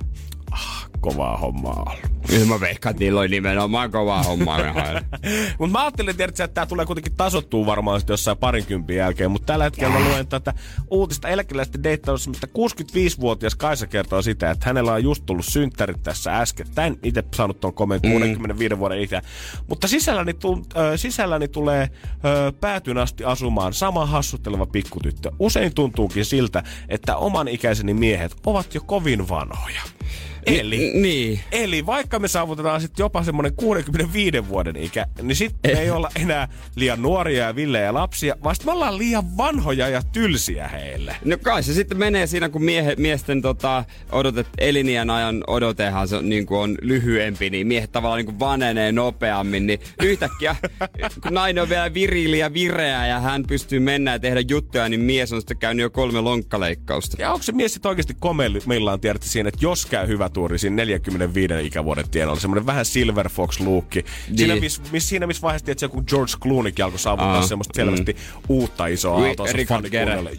Kovaa 1.05 1.37
hommaa 1.37 1.83
ollut. 1.87 2.15
Kyllä 2.27 2.45
mä 2.45 2.59
veikkaan, 2.59 2.91
että 2.91 3.03
niillä 3.03 3.19
oli 3.19 3.27
nimenomaan 3.27 3.91
kovaa 3.91 4.23
hommaa. 4.23 4.59
Mutta 5.59 5.71
mä 5.71 5.81
ajattelin, 5.81 6.17
tiedätkö, 6.17 6.43
että 6.43 6.53
tämä 6.53 6.65
tulee 6.65 6.85
kuitenkin 6.85 7.15
tasottuu 7.15 7.65
varmaan 7.65 7.99
sitten 7.99 8.13
jossain 8.13 8.37
parinkympin 8.37 8.97
jälkeen. 8.97 9.31
Mutta 9.31 9.45
tällä 9.45 9.63
hetkellä 9.63 9.99
mä 9.99 10.09
luen 10.09 10.27
tätä 10.27 10.53
uutista 10.91 11.27
eläkeläisten 11.27 11.83
deittausta, 11.83 12.29
mistä 12.29 12.47
65-vuotias 12.47 13.55
Kaisa 13.55 13.87
kertoo 13.87 14.21
sitä, 14.21 14.51
että 14.51 14.65
hänellä 14.65 14.93
on 14.93 15.03
just 15.03 15.25
tullut 15.25 15.45
synttärit 15.45 16.03
tässä 16.03 16.37
äskettäin. 16.37 16.99
Itse 17.03 17.23
saanut 17.35 17.59
tuon 17.59 17.73
komen 17.73 18.01
65 18.01 18.79
vuoden 18.79 19.01
ikää. 19.01 19.21
Mutta 19.67 19.87
sisälläni, 19.87 20.33
tu, 20.33 20.53
äh, 20.77 20.83
sisälläni 20.95 21.47
tulee 21.47 21.81
äh, 21.81 21.89
päätyn 22.61 22.97
asti 22.97 23.23
asumaan 23.23 23.73
sama 23.73 24.05
hassutteleva 24.05 24.65
pikkutyttö. 24.65 25.31
Usein 25.39 25.75
tuntuukin 25.75 26.25
siltä, 26.25 26.63
että 26.89 27.15
oman 27.15 27.47
ikäiseni 27.47 27.93
miehet 27.93 28.35
ovat 28.45 28.75
jo 28.75 28.81
kovin 28.81 29.29
vanhoja. 29.29 29.81
Eli, 30.45 30.94
niin. 31.01 31.39
Eli 31.51 31.85
vaikka 31.85 32.19
me 32.19 32.27
saavutetaan 32.27 32.81
sitten 32.81 33.03
jopa 33.03 33.23
semmoinen 33.23 33.55
65 33.55 34.47
vuoden 34.47 34.75
ikä, 34.75 35.05
niin 35.21 35.35
sitten 35.35 35.75
me 35.75 35.81
ei 35.81 35.89
olla 35.89 36.09
enää 36.15 36.47
liian 36.75 37.01
nuoria 37.01 37.45
ja 37.45 37.55
villejä 37.55 37.93
lapsia, 37.93 38.35
vaan 38.43 38.55
me 38.65 38.71
ollaan 38.71 38.97
liian 38.97 39.37
vanhoja 39.37 39.89
ja 39.89 40.01
tylsiä 40.03 40.67
heille. 40.67 41.15
No 41.25 41.37
kai 41.37 41.63
se 41.63 41.73
sitten 41.73 41.97
menee 41.97 42.27
siinä, 42.27 42.49
kun 42.49 42.63
miehe, 42.63 42.95
miesten 42.97 43.41
tota, 43.41 43.83
odotet, 44.11 44.47
elinien 44.57 45.09
ajan 45.09 45.43
odotehan 45.47 46.07
se 46.07 46.15
on, 46.15 46.29
niin 46.29 46.45
kuin 46.45 46.59
on 46.59 46.77
lyhyempi, 46.81 47.49
niin 47.49 47.67
miehet 47.67 47.91
tavallaan 47.91 48.17
niin 48.17 48.25
kuin 48.25 48.39
vanenee 48.39 48.91
nopeammin, 48.91 49.67
niin 49.67 49.79
yhtäkkiä, 50.03 50.55
kun 51.23 51.33
nainen 51.33 51.63
on 51.63 51.69
vielä 51.69 51.93
virili 51.93 52.39
ja 52.39 52.53
vireä 52.53 53.07
ja 53.07 53.19
hän 53.19 53.43
pystyy 53.47 53.79
mennä 53.79 54.11
ja 54.11 54.19
tehdä 54.19 54.39
juttuja, 54.49 54.89
niin 54.89 55.01
mies 55.01 55.33
on 55.33 55.41
sitten 55.41 55.57
käynyt 55.57 55.83
jo 55.83 55.89
kolme 55.89 56.21
lonkkaleikkausta. 56.21 57.17
Ja 57.19 57.31
onko 57.31 57.43
se 57.43 57.51
mies 57.51 57.73
sitten 57.73 57.89
oikeasti 57.89 58.13
meillä 58.65 58.97
tiedätte 58.97 59.27
siinä, 59.27 59.49
että 59.49 59.65
jos 59.65 59.85
käy 59.85 60.07
hyvä 60.07 60.29
tuuri 60.29 60.59
siinä 60.59 60.75
45 60.85 61.53
ikävuoden 61.67 62.09
tienoilla, 62.09 62.41
semmoinen 62.41 62.65
vähän 62.65 62.85
Silver 62.85 63.29
Fox 63.29 63.59
luukki. 63.59 64.05
Niin. 64.27 64.37
Siinä, 64.37 64.55
miss, 64.55 64.81
miss, 64.91 65.09
siinä 65.09 65.27
missä 65.27 65.41
vaiheessa, 65.41 65.71
että 65.71 65.87
kun 65.87 66.03
George 66.07 66.33
Clooneykin 66.41 66.85
alkoi 66.85 66.99
saavuttaa 66.99 67.35
Aa, 67.35 67.47
semmoista 67.47 67.75
selvästi 67.75 68.15
uutta 68.49 68.87
isoa 68.87 69.19
Ri- 69.19 69.27
autoa. 69.27 69.47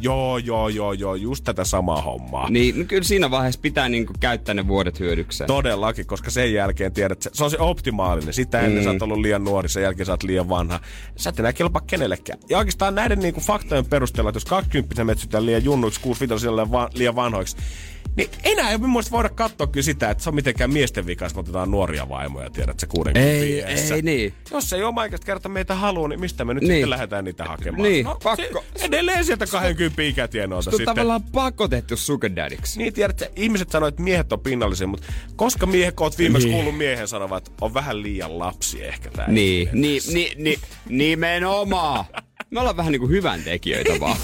Joo, 0.01 0.39
joo, 0.39 0.69
joo, 0.69 0.93
joo, 0.93 1.15
just 1.15 1.45
tätä 1.45 1.65
samaa 1.65 2.03
hommaa. 2.03 2.51
Niin 2.51 2.79
no 2.79 2.85
kyllä 2.85 3.03
siinä 3.03 3.31
vaiheessa 3.31 3.61
pitää 3.61 3.89
niin 3.89 4.07
kuin 4.07 4.19
käyttää 4.21 4.55
ne 4.55 4.69
vuodet 4.69 5.01
hyödykseen. 5.01 5.49
Todellakin, 5.49 6.07
koska 6.07 6.31
sen 6.31 6.53
jälkeen 6.53 6.93
tiedät, 6.93 7.23
se, 7.23 7.31
se 7.33 7.45
on 7.45 7.51
se 7.51 7.59
optimaalinen. 7.59 8.35
Sitä 8.35 8.61
ennen 8.61 8.83
mm. 8.83 8.85
sä 8.85 8.91
oot 8.91 9.03
ollut 9.03 9.19
liian 9.19 9.45
nuori, 9.45 9.69
sen 9.69 9.83
jälkeen 9.83 10.07
sä 10.07 10.13
oot 10.13 10.23
liian 10.23 10.49
vanha. 10.49 10.81
Sä 11.17 11.31
et 11.31 11.39
enää 11.39 11.53
kelpaa 11.53 11.83
kenellekään. 11.87 12.39
Ja 12.49 12.59
oikeastaan 12.59 12.95
näiden 12.95 13.19
niinku 13.19 13.41
faktojen 13.41 13.87
perusteella, 13.87 14.31
että 14.31 14.37
jos 14.37 14.45
20 14.45 15.05
metsytään 15.05 15.47
liian 15.47 15.65
junnuiksi, 15.65 16.01
65 16.01 16.73
va- 16.73 16.91
liian 16.95 17.17
vanhoiksi, 17.17 17.57
niin 18.17 18.31
enää 18.45 18.71
ei 18.71 18.79
mun 18.79 19.03
voida 19.11 19.29
katsoa 19.29 19.67
kyllä 19.67 19.85
sitä, 19.85 20.11
että 20.11 20.25
se 20.25 20.31
on 20.31 20.35
mitenkään 20.35 20.73
miesten 20.73 21.07
vika, 21.07 21.25
jos 21.25 21.35
me 21.35 21.41
otetaan 21.41 21.71
nuoria 21.71 22.09
vaimoja, 22.09 22.51
tiedät 22.51 22.81
sä 22.81 22.87
60 22.87 23.21
Ei, 23.31 23.59
iässä. 23.59 23.95
ei 23.95 24.03
niin. 24.03 24.35
Jos 24.51 24.73
ei 24.73 24.83
oma 24.83 25.09
kerta 25.09 25.49
meitä 25.49 25.75
halua, 25.75 26.09
niin 26.09 26.21
mistä 26.21 26.45
me 26.45 26.55
nyt 26.55 26.63
Niin. 26.63 26.73
sitten 26.73 26.91
lähdetään 26.91 27.25
niitä 27.25 27.45
hakemaan? 27.45 27.83
Niin, 27.83 28.05
no, 28.05 28.19
pakko. 28.23 28.65
Se, 28.77 28.85
edelleen 28.85 29.25
sieltä 29.25 29.47
20 29.47 30.03
ikätienoilta 30.03 30.71
Kun 30.71 30.77
sitten. 30.79 30.95
tavallaan 30.95 31.23
pakotettu 31.23 31.97
sugar 31.97 32.31
daddyksi. 32.37 32.79
Niin 32.79 32.93
tiedät, 32.93 33.23
että 33.23 33.41
ihmiset 33.41 33.71
sanoo, 33.71 33.89
että 33.89 34.03
miehet 34.03 34.33
on 34.33 34.41
pinnallisia, 34.41 34.87
mutta 34.87 35.07
koska 35.37 35.67
miehet, 35.67 35.97
kun 35.97 36.05
oot 36.05 36.19
viimeksi 36.19 36.49
Niin. 36.49 36.55
kuullut 36.57 36.79
miehen 36.79 37.09
sanovat, 37.09 37.49
että 37.49 37.65
on 37.65 37.75
vähän 37.75 38.03
liian 38.03 38.39
lapsi 38.39 38.85
ehkä 38.85 39.11
tää. 39.11 39.29
Niin, 39.31 39.69
niin, 39.73 40.03
niin, 40.13 40.45
niin, 40.45 40.59
nimenomaan. 40.89 42.05
Me 42.51 42.61
ollaan 42.61 42.77
vähän 42.77 42.93
niinku 42.93 43.09
hyvän 43.09 43.43
tekijöitä 43.43 43.93
vaan. 44.01 44.17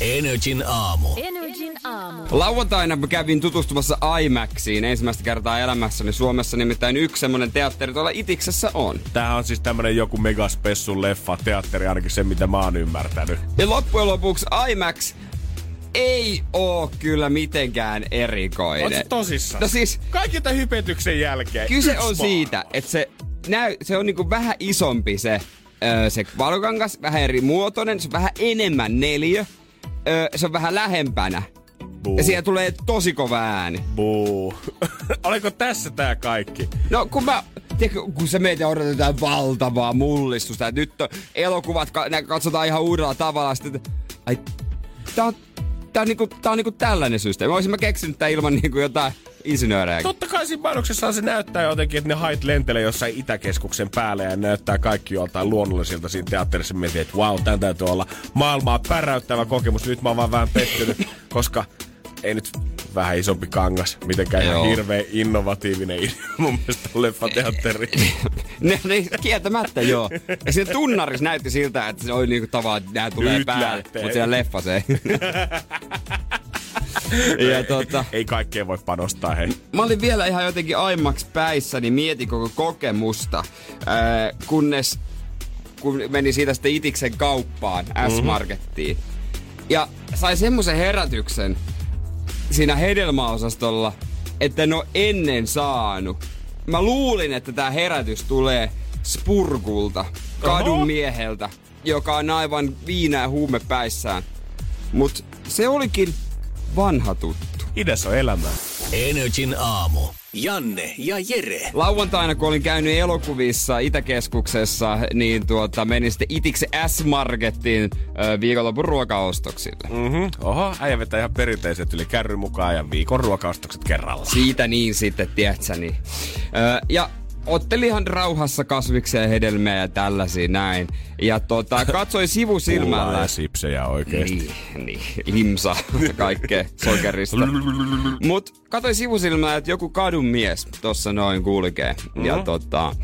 Energin 0.00 0.64
aamu. 0.66 1.08
Energin 1.16 1.72
aamu. 1.84 2.22
Lauantaina 2.30 2.96
mä 2.96 3.06
kävin 3.06 3.40
tutustumassa 3.40 3.98
IMAXiin 4.22 4.84
ensimmäistä 4.84 5.24
kertaa 5.24 5.58
elämässäni 5.60 6.12
Suomessa, 6.12 6.56
nimittäin 6.56 6.96
yksi 6.96 7.20
semmonen 7.20 7.52
teatteri 7.52 7.92
tuolla 7.92 8.10
Itiksessä 8.10 8.70
on. 8.74 9.00
Tää 9.12 9.36
on 9.36 9.44
siis 9.44 9.60
tämmönen 9.60 9.96
joku 9.96 10.16
megaspessun 10.16 11.02
leffa, 11.02 11.38
teatteri 11.44 11.86
ainakin 11.86 12.10
se, 12.10 12.22
mitä 12.24 12.46
mä 12.46 12.58
oon 12.60 12.76
ymmärtänyt. 12.76 13.38
Ja 13.58 13.70
loppujen 13.70 14.06
lopuksi 14.08 14.46
IMAX 14.70 15.14
ei 15.94 16.42
oo 16.52 16.92
kyllä 16.98 17.30
mitenkään 17.30 18.04
erikoinen. 18.10 18.98
Oot 18.98 19.08
tosissaan? 19.08 19.60
No 19.60 19.68
siis, 19.68 20.00
Kaikki 20.10 20.40
tämän 20.40 20.58
hypetyksen 20.58 21.20
jälkeen. 21.20 21.68
kyse 21.68 21.90
on 21.98 22.04
vaan. 22.04 22.16
siitä, 22.16 22.64
että 22.72 22.90
se, 22.90 23.10
näy, 23.48 23.76
se 23.82 23.96
on 23.96 24.06
niinku 24.06 24.30
vähän 24.30 24.54
isompi 24.60 25.18
se, 25.18 25.40
ö, 26.06 26.10
se 26.10 26.24
valokangas, 26.38 26.98
vähän 27.02 27.22
eri 27.22 27.40
muotoinen, 27.40 28.00
se 28.00 28.08
on 28.08 28.12
vähän 28.12 28.30
enemmän 28.38 29.00
neliö, 29.00 29.44
ö, 30.08 30.28
se 30.36 30.46
on 30.46 30.52
vähän 30.52 30.74
lähempänä. 30.74 31.42
Buu. 32.02 32.16
Ja 32.16 32.24
siellä 32.24 32.42
tulee 32.42 32.74
tosi 32.86 33.12
kova 33.12 33.38
ääni. 33.38 33.84
Buu. 33.96 34.54
Oliko 35.24 35.50
tässä 35.50 35.90
tää 35.90 36.16
kaikki? 36.16 36.68
No 36.90 37.06
kun 37.06 37.24
mä, 37.24 37.42
tiedätkö, 37.78 38.02
kun 38.14 38.28
se 38.28 38.38
meitä 38.38 38.68
odotetaan 38.68 39.20
valtavaa 39.20 39.92
mullistusta, 39.92 40.68
että 40.68 40.80
nyt 40.80 41.00
on 41.00 41.08
elokuvat 41.34 41.90
katsotaan 42.26 42.66
ihan 42.66 42.82
uudella 42.82 43.14
tavalla, 43.14 43.54
sitten, 43.54 43.80
ai, 44.26 44.38
tää 45.16 45.24
on, 45.24 45.34
tää 45.92 46.00
on, 46.00 46.08
niinku, 46.08 46.26
tää 46.26 46.52
on 46.52 46.58
niinku 46.58 46.70
tällainen 46.70 47.20
systeemi. 47.20 47.54
Olisin 47.54 47.70
mä 47.70 47.78
keksinyt 47.78 48.18
tää 48.18 48.28
ilman 48.28 48.54
niinku 48.54 48.78
jotain 48.78 49.12
insinöörejä. 49.44 50.02
Totta 50.02 50.26
kai 50.26 50.46
siinä 50.46 50.62
mainoksessa 50.62 51.12
se 51.12 51.20
näyttää 51.20 51.62
jotenkin, 51.62 51.98
että 51.98 52.08
ne 52.08 52.14
hait 52.14 52.44
lentelee 52.44 52.82
jossain 52.82 53.18
Itäkeskuksen 53.18 53.90
päälle 53.90 54.24
ja 54.24 54.36
näyttää 54.36 54.78
kaikki 54.78 55.14
joltain 55.14 55.50
luonnollisilta 55.50 56.08
siinä 56.08 56.26
teatterissa. 56.30 56.74
Mietin, 56.74 57.00
että 57.00 57.16
wow, 57.16 57.42
tän 57.44 57.60
täytyy 57.60 57.86
olla 57.86 58.06
maailmaa 58.34 58.80
päräyttävä 58.88 59.44
kokemus. 59.44 59.86
Nyt 59.86 60.02
mä 60.02 60.08
oon 60.08 60.16
vaan 60.16 60.30
vähän 60.30 60.48
pettynyt, 60.52 61.08
koska 61.32 61.64
ei 62.22 62.34
nyt 62.34 62.50
vähän 62.94 63.18
isompi 63.18 63.46
kangas, 63.46 63.98
mitenkään 64.06 64.44
ihan 64.44 64.64
hirveän 64.66 65.04
innovatiivinen 65.12 65.98
idea 65.98 66.10
mun 66.38 66.58
mielestä 66.58 66.88
leffateatteri. 66.94 67.88
Ne, 68.60 68.80
ne, 68.84 69.06
kieltämättä 69.22 69.82
joo. 69.82 70.10
Ja 70.46 70.52
siinä 70.52 70.72
tunnaris 70.72 71.20
näytti 71.20 71.50
siltä, 71.50 71.88
että 71.88 72.04
se 72.04 72.12
oli 72.12 72.26
niinku 72.26 72.46
tavallaan, 72.46 72.78
että 72.82 73.00
nää 73.00 73.10
tulee 73.10 73.38
Nyt 73.38 73.46
päälle. 73.46 73.66
lähtee. 73.66 74.02
Mutta 74.02 74.12
siellä 74.12 74.36
leffa 74.36 74.60
se 74.60 74.74
ei. 74.76 74.82
ja 77.52 77.64
tota, 77.64 78.04
Ei 78.12 78.24
kaikkeen 78.24 78.66
voi 78.66 78.78
panostaa, 78.78 79.34
hei. 79.34 79.48
mä 79.72 79.82
olin 79.82 80.00
vielä 80.00 80.26
ihan 80.26 80.44
jotenkin 80.44 80.76
aimmaks 80.76 81.24
päissä, 81.24 81.80
niin 81.80 81.92
mietin 81.92 82.28
koko 82.28 82.50
kokemusta, 82.54 83.42
ää, 83.86 84.32
kunnes 84.46 84.98
kun 85.80 86.02
meni 86.08 86.32
siitä 86.32 86.54
sitten 86.54 86.72
Itiksen 86.72 87.16
kauppaan, 87.16 87.84
S-Markettiin. 88.16 88.96
Ja 89.68 89.88
sai 90.14 90.36
semmoisen 90.36 90.76
herätyksen 90.76 91.56
siinä 92.50 92.76
hedelmäosastolla, 92.76 93.92
että 94.40 94.62
en 94.62 94.72
ole 94.72 94.86
ennen 94.94 95.46
saanut. 95.46 96.24
Mä 96.66 96.82
luulin, 96.82 97.32
että 97.32 97.52
tämä 97.52 97.70
herätys 97.70 98.22
tulee 98.22 98.70
Spurgulta, 99.02 100.04
kadun 100.40 100.86
mieheltä, 100.86 101.50
joka 101.84 102.16
on 102.16 102.30
aivan 102.30 102.76
viinää 102.86 103.28
huume 103.28 103.60
päissään. 103.68 104.22
Mut 104.92 105.24
se 105.48 105.68
olikin 105.68 106.14
vanha 106.76 107.14
tuttu. 107.14 107.64
Idässä 107.76 108.08
on 108.08 108.16
elämää. 108.16 108.52
Energin 108.92 109.54
aamu. 109.58 110.19
Janne 110.32 110.94
ja 110.98 111.16
Jere. 111.28 111.70
Lauantaina, 111.72 112.34
kun 112.34 112.48
olin 112.48 112.62
käynyt 112.62 112.98
elokuvissa 112.98 113.78
Itäkeskuksessa, 113.78 114.98
niin 115.14 115.46
tuota, 115.46 115.84
menin 115.84 116.10
sitten 116.12 116.26
itse 116.30 116.66
S-Markettiin 116.86 117.90
ö, 117.94 118.40
viikonlopun 118.40 118.84
ruokaostoksille. 118.84 120.08
Mhm. 120.08 120.46
Oho, 120.48 120.74
äijä 120.80 120.98
vetää 120.98 121.18
ihan 121.20 121.34
perinteiset 121.34 121.94
yli 121.94 122.06
kärry 122.06 122.36
mukaan 122.36 122.74
ja 122.74 122.90
viikon 122.90 123.20
ruokaostokset 123.20 123.84
kerralla. 123.84 124.24
Siitä 124.24 124.68
niin 124.68 124.94
sitten, 124.94 125.28
tiedätkö, 125.34 125.74
niin. 125.76 125.96
Ö, 126.56 126.80
ja 126.88 127.10
ottelin 127.46 127.88
ihan 127.88 128.06
rauhassa 128.06 128.64
kasviksia 128.64 129.22
ja 129.22 129.28
hedelmiä 129.28 129.76
ja 129.76 129.88
tällaisia 129.88 130.48
näin. 130.48 130.88
Ja 131.22 131.40
tota, 131.40 131.86
Pullaa 131.86 132.26
sivusilmällä. 132.26 133.18
ja 133.18 133.26
sipsejä 133.26 133.86
oikeesti. 133.86 134.34
Niin, 134.34 134.86
niin, 134.86 135.00
limsa, 135.26 135.76
kaikkea 136.16 136.64
sokerista. 136.76 137.36
Mut 138.24 138.50
katsoin 138.68 138.94
sivusilmällä, 138.94 139.56
että 139.56 139.70
joku 139.70 139.88
kadun 139.88 140.24
mies 140.24 140.68
tossa 140.80 141.12
noin 141.12 141.42
kulkee. 141.42 141.96
Ja 142.22 142.42
tota, 142.42 142.96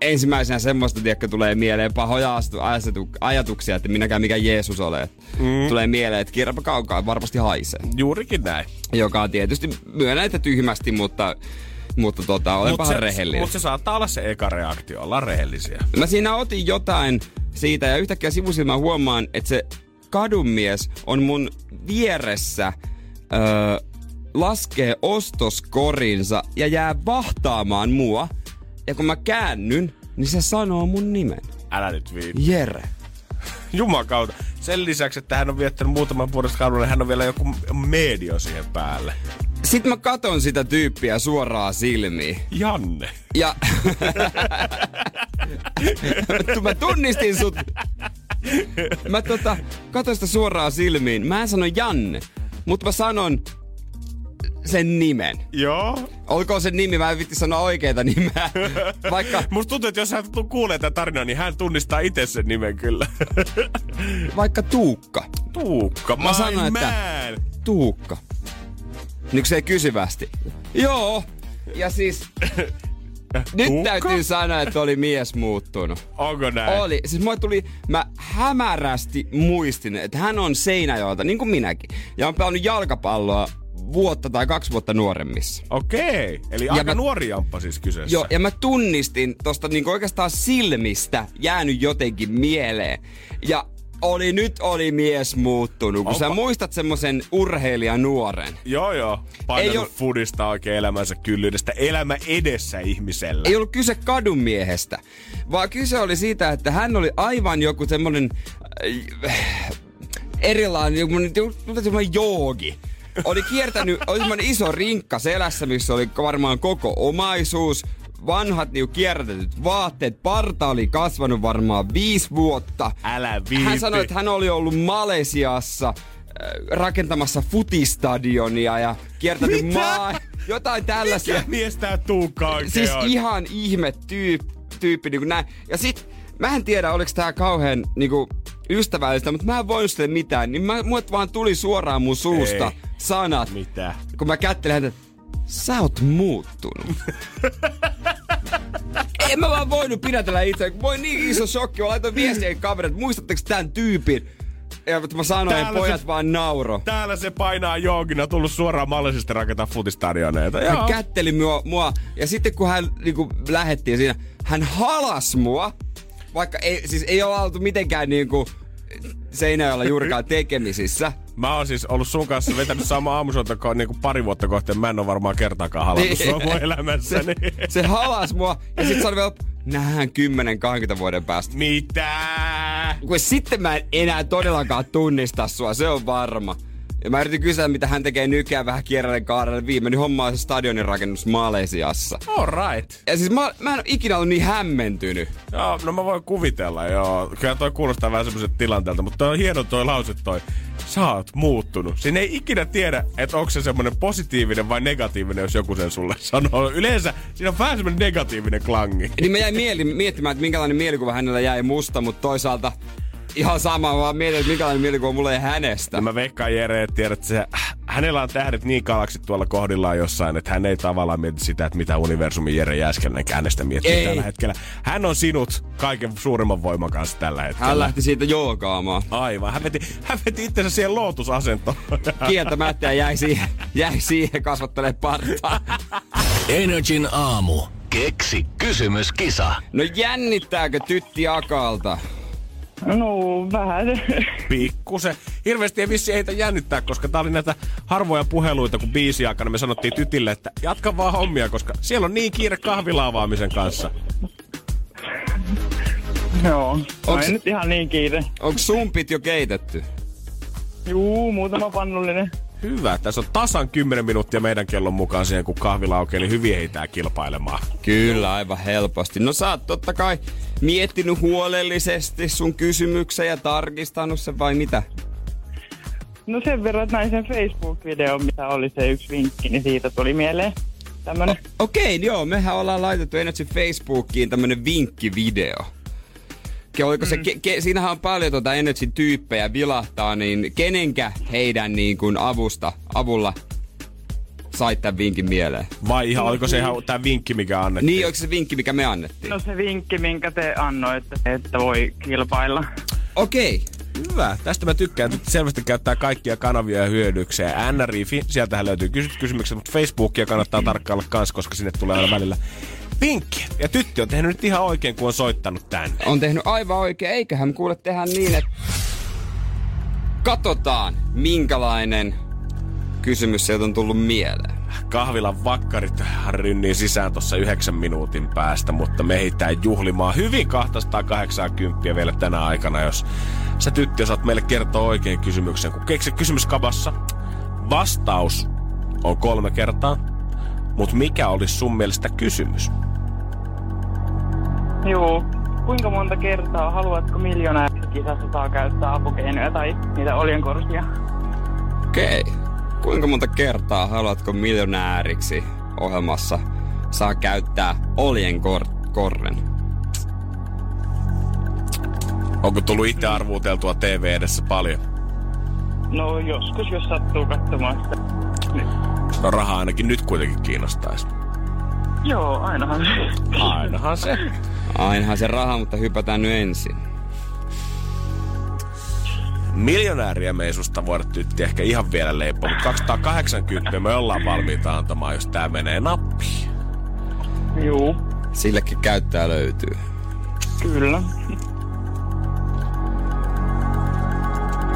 ensimmäisenä 0.00 0.58
semmoista, 0.58 1.00
tiedätkö, 1.00 1.28
tulee 1.28 1.54
mieleen 1.54 1.94
pahoja 1.94 2.36
astu, 2.36 2.60
asetu, 2.60 3.08
ajatuksia, 3.20 3.76
että 3.76 3.88
minäkään 3.88 4.20
mikä 4.20 4.36
Jeesus 4.36 4.80
ole. 4.80 5.08
Mm. 5.38 5.68
Tulee 5.68 5.86
mieleen, 5.86 6.20
että 6.20 6.32
kierräpä 6.32 6.62
kaukaa, 6.62 7.06
varmasti 7.06 7.38
haisee. 7.38 7.80
Juurikin 7.96 8.42
näin. 8.42 8.66
Joka 8.92 9.22
on 9.22 9.30
tietysti 9.30 9.70
myönnän, 9.92 10.24
että 10.24 10.38
tyhmästi, 10.38 10.92
mutta, 10.92 11.36
mutta 11.98 12.22
tota, 12.22 12.56
olenpahan 12.56 12.94
se, 12.94 13.00
rehellinen. 13.00 13.40
mut 13.40 13.50
se 13.50 13.58
saattaa 13.58 13.96
olla 13.96 14.06
se 14.06 14.30
eka 14.30 14.48
reaktio, 14.48 15.02
ollaan 15.02 15.22
rehellisiä. 15.22 15.78
Mä 15.96 16.06
siinä 16.06 16.36
otin 16.36 16.66
jotain 16.66 17.20
siitä 17.54 17.86
ja 17.86 17.96
yhtäkkiä 17.96 18.30
sivusilmä 18.30 18.76
huomaan, 18.76 19.28
että 19.34 19.48
se 19.48 19.62
kadunmies 20.10 20.90
on 21.06 21.22
mun 21.22 21.50
vieressä 21.86 22.72
öö, 23.32 23.40
laskee 24.34 24.96
ostoskorinsa 25.02 26.42
ja 26.56 26.66
jää 26.66 26.94
vahtaamaan 27.06 27.90
mua. 27.90 28.28
Ja 28.86 28.94
kun 28.94 29.04
mä 29.04 29.16
käännyn, 29.16 29.92
niin 30.16 30.26
se 30.26 30.40
sanoo 30.42 30.86
mun 30.86 31.12
nimen. 31.12 31.40
Älä 31.70 31.90
nyt 31.90 32.14
viitti. 32.14 32.50
Jere. 32.50 32.82
Jumakauta. 33.72 34.32
Sen 34.60 34.84
lisäksi, 34.84 35.18
että 35.18 35.36
hän 35.36 35.50
on 35.50 35.58
viettänyt 35.58 35.92
muutaman 35.92 36.32
vuoden 36.32 36.50
kadulla, 36.58 36.80
niin 36.82 36.90
hän 36.90 37.02
on 37.02 37.08
vielä 37.08 37.24
joku 37.24 37.54
medio 37.86 38.38
siihen 38.38 38.64
päälle. 38.72 39.12
Sitten 39.62 39.90
mä 39.90 39.96
katon 39.96 40.40
sitä 40.40 40.64
tyyppiä 40.64 41.18
suoraan 41.18 41.74
silmiin. 41.74 42.40
Janne. 42.50 43.08
Ja 43.34 43.54
mä 46.62 46.74
tunnistin 46.74 47.36
sut. 47.36 47.54
Mä 49.08 49.22
tota, 49.22 49.56
katsoin 49.90 50.16
sitä 50.16 50.26
suoraan 50.26 50.72
silmiin. 50.72 51.26
Mä 51.26 51.40
en 51.42 51.48
sano 51.48 51.66
Janne, 51.76 52.20
mutta 52.64 52.86
mä 52.86 52.92
sanon 52.92 53.38
sen 54.66 54.98
nimen. 54.98 55.36
Joo. 55.52 56.10
Olkoon 56.26 56.60
sen 56.60 56.76
nimi, 56.76 56.98
mä 56.98 57.10
en 57.10 57.18
vitti 57.18 57.34
sanoa 57.34 57.60
oikeita 57.60 58.04
nimeä. 58.04 58.50
Vaikka, 59.10 59.42
Musta 59.50 59.68
tuntuu, 59.70 59.88
että 59.88 60.00
jos 60.00 60.10
hän 60.10 60.24
kuulee 60.48 60.78
tätä 60.78 60.94
tarinaa, 60.94 61.24
niin 61.24 61.36
hän 61.38 61.56
tunnistaa 61.56 62.00
itse 62.00 62.26
sen 62.26 62.46
nimen 62.46 62.76
kyllä. 62.76 63.06
vaikka 64.36 64.62
Tuukka. 64.62 65.24
Tuukka, 65.52 66.16
Mä 66.16 66.32
sanoin, 66.32 66.72
my 66.72 66.78
että- 66.78 66.92
man. 67.34 67.44
Tuukka. 67.64 68.16
Niin 69.32 69.46
se 69.46 69.62
kysyvästi. 69.62 70.28
Joo. 70.74 71.24
Ja 71.74 71.90
siis, 71.90 72.20
nyt 73.54 73.66
Tuukka? 73.66 73.90
täytyy 73.90 74.22
sanoa, 74.24 74.60
että 74.60 74.80
oli 74.80 74.96
mies 74.96 75.34
muuttunut. 75.34 76.08
Onko 76.18 76.50
näin? 76.50 76.80
Oli. 76.82 77.00
Siis 77.06 77.22
mulle 77.22 77.36
tuli, 77.36 77.64
mä 77.88 78.06
hämärästi 78.16 79.26
muistin, 79.32 79.96
että 79.96 80.18
hän 80.18 80.38
on 80.38 80.54
Seinäjoelta, 80.54 81.24
niin 81.24 81.38
kuin 81.38 81.48
minäkin. 81.50 81.90
Ja 82.16 82.28
on 82.28 82.34
pelannut 82.34 82.64
jalkapalloa 82.64 83.48
vuotta 83.92 84.30
tai 84.30 84.46
kaksi 84.46 84.70
vuotta 84.72 84.94
nuoremmissa. 84.94 85.62
Okei. 85.70 86.40
Eli 86.50 86.68
aika 86.68 86.84
mä- 86.84 86.94
nuori 86.94 87.28
jamppa 87.28 87.60
siis 87.60 87.78
kyseessä. 87.78 88.14
Joo, 88.14 88.26
ja 88.30 88.38
mä 88.38 88.50
tunnistin 88.50 89.34
tosta 89.44 89.68
niinku 89.68 89.90
oikeastaan 89.90 90.30
silmistä 90.30 91.26
jäänyt 91.40 91.82
jotenkin 91.82 92.32
mieleen. 92.32 93.02
Ja 93.48 93.66
oli 94.02 94.32
nyt 94.32 94.56
oli 94.60 94.92
mies 94.92 95.36
muuttunut, 95.36 96.04
kun 96.04 96.12
Onpa- 96.14 96.18
sä 96.18 96.28
muistat 96.28 96.72
semmosen 96.72 97.22
urheilijan 97.32 98.02
nuoren. 98.02 98.58
Joo, 98.64 98.92
joo. 98.92 99.18
Painanut 99.46 99.74
Ei 99.74 99.78
oo- 99.78 99.88
fudista 99.96 100.48
oikein 100.48 100.76
elämänsä 100.76 101.14
kyllyydestä. 101.14 101.72
Elämä 101.72 102.16
edessä 102.26 102.80
ihmisellä. 102.80 103.42
Ei 103.46 103.56
ollut 103.56 103.72
kyse 103.72 103.94
kadunmiehestä, 103.94 104.98
vaan 105.50 105.70
kyse 105.70 105.98
oli 105.98 106.16
siitä, 106.16 106.50
että 106.50 106.70
hän 106.70 106.96
oli 106.96 107.10
aivan 107.16 107.62
joku 107.62 107.86
semmonen 107.86 108.30
äh, 109.26 109.80
erilainen, 110.40 111.00
joku, 111.00 111.14
joku 111.66 111.80
semmonen 111.82 112.14
joogi. 112.14 112.78
Oli 113.24 113.42
kiertänyt, 113.42 114.00
oli 114.06 114.18
semmonen 114.18 114.46
iso 114.46 114.72
rinkka 114.72 115.18
selässä, 115.18 115.66
missä 115.66 115.94
oli 115.94 116.08
varmaan 116.16 116.58
koko 116.58 116.92
omaisuus, 116.96 117.82
vanhat 118.26 118.72
niinku 118.72 118.92
kierrätetyt 118.92 119.64
vaatteet, 119.64 120.22
parta 120.22 120.68
oli 120.68 120.86
kasvanut 120.86 121.42
varmaan 121.42 121.94
viisi 121.94 122.30
vuotta. 122.30 122.90
Älä 123.04 123.34
viitti. 123.34 123.64
Hän 123.64 123.80
sanoi, 123.80 124.00
että 124.00 124.14
hän 124.14 124.28
oli 124.28 124.48
ollut 124.48 124.84
Malesiassa 124.84 125.88
äh, 125.88 125.94
rakentamassa 126.70 127.42
futistadionia 127.50 128.78
ja 128.78 128.96
kiertänyt 129.18 129.62
Mitä? 129.66 129.78
maa... 129.78 130.12
Jotain 130.48 130.84
tällaisia. 130.84 131.34
Mikä 131.34 131.48
mies 131.50 131.76
tää 131.76 131.98
Siis 132.66 132.90
ihan 133.06 133.46
ihme 133.50 133.92
tyyp, 134.06 134.40
tyyppi 134.80 135.10
niin 135.10 135.28
näin. 135.28 135.46
Ja 135.68 135.78
sit, 135.78 136.08
mä 136.38 136.56
en 136.56 136.64
tiedä 136.64 136.92
oliko 136.92 137.10
tää 137.14 137.32
kauhean 137.32 137.84
niinku, 137.96 138.28
ystävällistä, 138.70 139.32
mutta 139.32 139.46
mä 139.46 139.58
en 139.58 139.68
voinut 139.68 139.90
sille 139.90 140.06
mitään. 140.06 140.52
Niin 140.52 140.62
mä, 140.62 140.82
mulle 140.82 141.04
vaan 141.10 141.30
tuli 141.30 141.54
suoraan 141.54 142.02
mun 142.02 142.16
suusta 142.16 142.64
Ei. 142.64 142.90
sanat, 142.98 143.50
Mitä? 143.50 143.94
kun 144.18 144.26
mä 144.26 144.36
kättelin 144.36 144.74
häntä, 144.74 144.92
sä 145.48 145.80
oot 145.80 146.00
muuttunut. 146.00 146.96
en 149.30 149.40
mä 149.40 149.48
vaan 149.50 149.70
voinut 149.70 150.00
pidätellä 150.00 150.42
itse. 150.42 150.72
Voi 150.82 150.98
niin 150.98 151.30
iso 151.30 151.46
shokki, 151.46 151.82
mä 151.82 151.88
laitoin 151.88 152.14
viestiä 152.14 152.54
kavereille, 152.54 152.94
että 152.94 153.04
muistatteko 153.04 153.40
tämän 153.48 153.72
tyypin? 153.72 154.28
Ja 154.86 155.00
mä 155.14 155.22
sanoin, 155.22 155.48
Täällä 155.48 155.68
että 155.68 155.78
pojat 155.80 156.00
se- 156.00 156.06
vaan 156.06 156.32
nauro. 156.32 156.82
Täällä 156.84 157.16
se 157.16 157.30
painaa 157.30 157.76
joogina, 157.78 158.26
tullut 158.26 158.52
suoraan 158.52 158.88
mallisesta 158.88 159.32
rakentaa 159.34 159.66
futistadioneita. 159.66 160.58
Hän 160.60 160.76
Joo. 160.78 160.88
kätteli 160.88 161.32
mua, 161.32 161.62
mua 161.64 161.92
ja 162.16 162.26
sitten 162.26 162.54
kun 162.54 162.68
hän 162.68 162.88
niinku, 163.04 163.28
lähettiin 163.48 163.98
siinä, 163.98 164.14
hän 164.44 164.62
halas 164.62 165.36
mua, 165.36 165.72
vaikka 166.34 166.58
ei, 166.58 166.88
siis 166.88 167.02
ei 167.08 167.22
ole 167.22 167.38
oltu 167.40 167.58
mitenkään 167.58 168.08
niinku, 168.08 168.46
Seinäjoella 169.30 169.84
juurikaan 169.84 170.24
tekemisissä. 170.24 171.12
Mä 171.36 171.54
oon 171.56 171.66
siis 171.66 171.86
ollut 171.86 172.08
sun 172.08 172.26
kanssa 172.26 172.56
vetänyt 172.56 172.84
sama 172.84 173.16
aamusuota 173.16 173.54
ko- 173.54 173.74
niinku 173.74 173.96
pari 174.02 174.24
vuotta 174.24 174.48
kohti. 174.48 174.74
Mä 174.74 174.90
en 174.90 174.98
oo 174.98 175.06
varmaan 175.06 175.36
kertaakaan 175.36 175.86
halannut 175.86 176.18
Niin. 176.18 176.28
sua 176.30 176.40
mun 176.44 176.58
elämässäni. 176.62 177.34
Se 177.68 177.82
halas 177.82 178.34
mua 178.34 178.56
ja 178.76 178.82
sitten 178.84 179.02
se 179.02 179.08
oli 179.08 179.16
vielä, 179.16 179.32
nähdään 179.64 180.08
10-20 180.94 180.98
vuoden 180.98 181.24
päästä. 181.24 181.56
Mitä? 181.56 182.08
Kun 183.06 183.18
sitten 183.20 183.62
mä 183.62 183.76
en 183.76 183.82
enää 183.92 184.24
todellakaan 184.24 184.84
tunnista 184.84 185.48
sua, 185.48 185.74
se 185.74 185.88
on 185.88 186.06
varma. 186.06 186.56
Ja 187.04 187.10
mä 187.10 187.20
yritin 187.20 187.40
kysyä, 187.40 187.68
mitä 187.68 187.86
hän 187.86 188.02
tekee 188.02 188.26
nykyään 188.26 188.66
vähän 188.66 188.84
kierrelle 188.84 189.20
kaarelle. 189.20 189.66
Viimeinen 189.66 190.00
homma 190.00 190.24
on 190.24 190.36
se 190.36 190.42
stadionin 190.42 190.84
rakennus 190.84 191.26
Malesiassa. 191.26 192.18
All 192.26 192.46
right. 192.46 192.92
Ja 193.06 193.16
siis 193.16 193.30
mä, 193.30 193.52
mä 193.58 193.70
en 193.70 193.74
ole 193.74 193.82
ikinä 193.86 194.16
ollut 194.16 194.28
niin 194.28 194.42
hämmentynyt. 194.42 195.28
Joo, 195.52 195.80
no 195.84 195.92
mä 195.92 196.04
voin 196.04 196.22
kuvitella, 196.22 196.86
joo. 196.86 197.32
Kyllä 197.40 197.54
toi 197.54 197.70
kuulostaa 197.70 198.10
vähän 198.10 198.24
semmoiselta 198.24 198.54
tilanteelta, 198.58 199.02
mutta 199.02 199.18
toi 199.18 199.28
on 199.28 199.38
hieno 199.38 199.64
toi 199.64 199.84
lause 199.84 200.14
toi. 200.24 200.40
Sä 200.86 201.12
oot 201.12 201.30
muuttunut. 201.34 201.98
Siinä 201.98 202.20
ei 202.20 202.36
ikinä 202.36 202.64
tiedä, 202.64 203.04
että 203.18 203.36
onko 203.36 203.50
se 203.50 203.62
semmoinen 203.62 203.96
positiivinen 203.96 204.68
vai 204.68 204.80
negatiivinen, 204.80 205.42
jos 205.42 205.54
joku 205.54 205.74
sen 205.76 205.90
sulle 205.90 206.14
sanoo. 206.18 206.70
Yleensä 206.70 207.14
siinä 207.34 207.50
on 207.50 207.58
vähän 207.58 207.76
semmoinen 207.76 207.98
negatiivinen 207.98 208.62
klangi. 208.62 209.10
Niin 209.20 209.32
mä 209.32 209.38
jäin 209.38 209.56
mieli, 209.56 209.84
miettimään, 209.84 210.32
että 210.32 210.42
minkälainen 210.42 210.76
mielikuva 210.76 211.12
hänellä 211.12 211.40
jäi 211.40 211.62
musta, 211.62 212.00
mutta 212.00 212.20
toisaalta 212.20 212.72
ihan 213.36 213.60
sama, 213.60 213.96
vaan 213.96 214.16
mietin, 214.16 214.38
että 214.40 214.48
minkälainen 214.48 214.82
mielikuva 214.82 215.12
mulle 215.12 215.32
ei 215.32 215.40
hänestä. 215.40 215.96
Ja 215.96 216.00
mä 216.00 216.14
veikkaan 216.14 216.54
Jere, 216.54 216.82
että 216.82 216.94
tiedät, 216.94 217.12
että 217.12 217.26
se, 217.26 217.46
hänellä 217.86 218.22
on 218.22 218.28
tähdet 218.28 218.64
niin 218.64 218.84
kalaksit 218.84 219.22
tuolla 219.26 219.46
kohdillaan 219.46 219.98
jossain, 219.98 220.36
että 220.36 220.50
hän 220.50 220.66
ei 220.66 220.76
tavallaan 220.76 221.20
mieti 221.20 221.44
sitä, 221.44 221.66
että 221.66 221.78
mitä 221.78 221.98
universumin 221.98 222.56
Jere 222.56 222.76
Jääskeläinen 222.76 223.24
hänestä 223.32 223.64
miettii 223.64 223.92
Ei. 223.92 224.06
tällä 224.06 224.22
hetkellä. 224.22 224.54
Hän 224.82 225.04
on 225.04 225.16
sinut 225.16 225.64
kaiken 225.76 226.12
suurimman 226.18 226.62
voiman 226.62 226.90
kanssa 226.90 227.18
tällä 227.18 227.42
hetkellä. 227.42 227.68
Hän 227.68 227.78
lähti 227.78 228.02
siitä 228.02 228.24
joogaamaan. 228.24 229.02
Aivan. 229.10 229.52
Hän 229.52 229.62
veti, 229.62 229.78
hän 230.04 230.18
veti 230.26 230.44
itsensä 230.44 230.70
siihen 230.70 230.94
lootusasentoon. 230.94 231.76
Kieltämättä 232.28 232.86
ja 232.86 232.92
jäi 232.92 233.16
siihen, 233.16 233.48
jäi 233.74 234.00
siihen 234.00 234.42
kasvattelee 234.42 234.92
partaa. 234.92 235.60
Energin 236.48 237.08
aamu. 237.12 237.62
Keksi 237.90 238.46
kysymyskisa. 238.58 239.54
No 239.72 239.82
jännittääkö 239.94 240.80
tytti 240.80 241.28
Akalta? 241.28 241.98
No 242.86 243.18
vähän. 243.52 243.86
Pikkusen. 244.48 245.14
Hirveästi 245.44 245.80
ei 245.80 245.88
vissi 245.88 246.12
heitä 246.12 246.32
jännittää, 246.32 246.80
koska 246.80 247.08
tää 247.08 247.20
oli 247.20 247.30
näitä 247.30 247.54
harvoja 247.86 248.24
puheluita, 248.24 248.78
kun 248.78 248.92
biisi 248.92 249.26
aikana 249.26 249.50
me 249.50 249.58
sanottiin 249.58 249.94
tytille, 249.94 250.30
että 250.30 250.50
jatka 250.62 250.96
vaan 250.96 251.12
hommia, 251.12 251.48
koska 251.48 251.74
siellä 251.80 252.04
on 252.04 252.14
niin 252.14 252.32
kiire 252.32 252.56
kahvilaavaamisen 252.56 253.50
kanssa. 253.54 253.90
Joo. 256.44 256.74
Onks- 256.76 256.94
Onks... 257.06 257.26
Ei 257.26 257.32
nyt 257.32 257.46
ihan 257.46 257.68
niin 257.68 257.88
kiire. 257.88 258.24
Onko 258.40 258.58
sumpit 258.58 259.10
jo 259.10 259.20
keitetty? 259.20 259.82
Juu, 260.86 261.32
muutama 261.32 261.70
pannullinen. 261.70 262.30
Hyvä. 262.62 262.98
Tässä 262.98 263.20
on 263.20 263.26
tasan 263.32 263.68
10 263.68 264.04
minuuttia 264.04 264.40
meidän 264.40 264.66
kellon 264.66 264.94
mukaan 264.94 265.26
siihen, 265.26 265.44
kun 265.44 265.54
kahvila 265.54 265.96
aukeaa, 265.98 266.18
eli 266.18 266.28
hyvin 266.30 266.54
heitää 266.54 266.86
kilpailemaan. 266.86 267.62
Kyllä, 267.82 268.34
aivan 268.34 268.58
helposti. 268.58 269.20
No 269.20 269.32
sä 269.32 269.50
oot 269.50 269.66
totta 269.66 269.94
kai 269.94 270.18
miettinyt 270.60 271.20
huolellisesti 271.20 272.28
sun 272.28 272.54
kysymyksen 272.54 273.26
ja 273.26 273.36
tarkistanut 273.36 274.20
sen 274.20 274.38
vai 274.38 274.54
mitä? 274.54 274.82
No 276.26 276.40
sen 276.44 276.64
verran, 276.64 276.82
että 276.84 276.96
näin 276.96 277.10
sen 277.10 277.24
Facebook-videon, 277.24 278.24
mitä 278.24 278.48
oli 278.48 278.72
se 278.78 278.90
yksi 278.90 279.08
vinkki, 279.10 279.48
niin 279.48 279.62
siitä 279.62 279.90
tuli 279.90 280.12
mieleen 280.12 280.52
tämmönen. 281.04 281.36
O- 281.36 281.64
Okei, 281.64 281.96
okay, 281.96 282.06
joo, 282.06 282.24
mehän 282.24 282.56
ollaan 282.56 282.82
laitettu 282.82 283.16
Energy 283.16 283.44
Facebookiin 283.44 284.30
tämmönen 284.30 284.64
vinkkivideo. 284.64 285.66
Ke, 286.72 286.84
oliko 286.84 287.06
se, 287.06 287.16
ke, 287.16 287.38
ke, 287.42 287.60
siinähän 287.60 287.90
on 287.90 288.00
paljon 288.00 288.30
tuota 288.30 288.54
Energyn 288.54 288.92
tyyppejä 288.92 289.52
vilahtaa, 289.52 290.16
niin 290.16 290.52
kenenkä 290.54 291.12
heidän 291.32 291.72
niin 291.72 291.98
kuin 291.98 292.16
avusta, 292.16 292.72
avulla 292.94 293.32
sait 294.58 294.80
tämän 294.80 294.98
vinkin 294.98 295.28
mieleen? 295.28 295.66
Vai 295.88 296.10
ihan, 296.10 296.24
oliko 296.24 296.48
se 296.48 296.58
ihan 296.58 296.82
tämä 296.86 297.02
vinkki, 297.02 297.34
mikä 297.34 297.60
annettiin? 297.60 297.86
Niin, 297.86 298.06
onko 298.06 298.16
se 298.16 298.30
vinkki, 298.30 298.56
mikä 298.56 298.72
me 298.72 298.84
annettiin? 298.84 299.30
No 299.30 299.38
se 299.38 299.56
vinkki, 299.56 299.98
minkä 299.98 300.30
te 300.30 300.54
annoitte, 300.58 301.16
että 301.26 301.58
voi 301.58 301.94
kilpailla. 302.02 302.64
Okei. 303.16 303.54
Okay. 303.54 303.78
Hyvä. 304.12 304.38
Tästä 304.44 304.66
mä 304.66 304.74
tykkään. 304.74 305.10
Tytti 305.10 305.30
selvästi 305.30 305.62
käyttää 305.62 305.96
kaikkia 305.96 306.36
kanavia 306.36 306.82
ja 306.82 306.88
hyödykseen. 306.88 307.76
NRI, 307.76 308.06
sieltähän 308.26 308.66
löytyy 308.66 308.88
kysyt 308.88 309.16
kysymykset, 309.20 309.56
mutta 309.56 309.72
Facebookia 309.72 310.26
kannattaa 310.26 310.62
tarkkailla 310.62 311.04
kans, 311.08 311.32
koska 311.32 311.54
sinne 311.54 311.70
tulee 311.78 311.96
aina 311.96 312.10
välillä 312.10 312.36
vinkki. 313.00 313.46
Ja 313.58 313.68
tytti 313.68 314.02
on 314.02 314.08
tehnyt 314.08 314.28
nyt 314.28 314.44
ihan 314.44 314.62
oikein, 314.62 314.94
kun 314.94 315.06
on 315.06 315.12
soittanut 315.12 315.68
tänne. 315.68 315.96
On 316.06 316.20
tehnyt 316.20 316.42
aivan 316.46 316.76
oikein. 316.76 317.12
Eiköhän 317.12 317.54
kuule 317.54 317.76
tehdä 317.76 318.06
niin, 318.06 318.34
että 318.34 318.50
katsotaan, 320.22 320.96
minkälainen 321.12 322.14
kysymys 323.02 323.46
sieltä 323.46 323.64
on 323.64 323.74
tullut 323.74 324.06
mieleen. 324.06 324.58
Kahvilan 324.90 325.44
vakkarit 325.44 326.02
rynnii 326.30 326.74
sisään 326.74 327.12
tuossa 327.12 327.36
yhdeksän 327.36 327.74
minuutin 327.74 328.28
päästä, 328.28 328.72
mutta 328.72 329.02
me 329.02 329.14
ehditään 329.14 329.56
juhlimaan 329.62 330.16
hyvin 330.16 330.48
280 330.48 331.94
vielä 331.94 332.12
tänä 332.12 332.44
aikana, 332.44 332.80
jos 332.80 333.06
sä 333.58 333.70
tytti 333.70 334.02
osaat 334.02 334.24
meille 334.24 334.42
kertoa 334.42 334.82
oikein 334.82 335.18
kysymyksen. 335.18 335.72
Kun 335.72 335.86
keksi 335.86 336.12
kysymyskabassa, 336.12 336.92
vastaus 337.70 338.48
on 339.04 339.16
kolme 339.16 339.50
kertaa, 339.50 339.96
mutta 340.76 340.96
mikä 340.96 341.28
olisi 341.28 341.54
sun 341.54 341.76
mielestä 341.76 342.08
kysymys? 342.08 342.70
Juu. 344.84 345.24
Kuinka 345.66 345.90
monta 345.90 346.16
kertaa 346.16 346.70
haluatko 346.70 347.18
miljonäärikisassa 347.18 348.32
saa 348.32 348.48
käyttää 348.48 348.94
apukeinoja 348.94 349.50
tai 349.50 349.76
niitä 349.96 350.16
oljenkorsia? 350.16 350.84
Okei. 351.88 352.20
Okay. 352.20 352.47
Kuinka 352.82 353.06
monta 353.06 353.26
kertaa 353.26 353.86
haluatko 353.86 354.32
miljonääriksi 354.32 355.44
ohjelmassa 355.80 356.38
saa 356.90 357.14
käyttää 357.14 357.74
oljenkorren? 357.96 359.36
Onko 362.42 362.60
tullut 362.60 362.86
itse 362.86 363.06
arvuuteltua 363.06 363.74
TV 363.74 364.04
edessä 364.04 364.42
paljon? 364.42 364.80
No 365.88 366.18
joskus, 366.18 366.70
jos 366.70 366.84
sattuu 366.84 367.26
katsomaan 367.26 367.84
sitä. 367.84 367.96
Niin. 368.52 368.66
No 369.22 369.30
raha 369.30 369.58
ainakin 369.58 369.88
nyt 369.88 370.02
kuitenkin 370.02 370.42
kiinnostaisi. 370.42 371.06
Joo, 372.04 372.40
ainahan. 372.40 372.86
Ainahan 373.40 373.96
se. 373.96 374.18
Ainahan 374.78 375.18
se 375.18 375.26
raha, 375.26 375.58
mutta 375.58 375.76
hypätään 375.76 376.22
nyt 376.22 376.32
ensin. 376.32 376.76
Miljonääriä 379.58 380.32
me 380.32 380.44
ei 380.44 380.52
susta 380.52 380.86
voida 380.86 381.04
tytti 381.04 381.42
ehkä 381.42 381.62
ihan 381.62 381.92
vielä 381.92 382.18
leipoa, 382.18 382.50
mutta 382.50 382.64
280 382.64 383.80
me 383.80 383.94
ollaan 383.94 384.24
valmiita 384.24 384.78
antamaan, 384.78 385.14
jos 385.14 385.26
tää 385.26 385.48
menee 385.48 385.80
nappiin. 385.80 386.50
Juu, 387.64 387.96
Sillekin 388.32 388.78
käyttää 388.78 389.28
löytyy. 389.28 389.76
kyllä. 390.62 391.02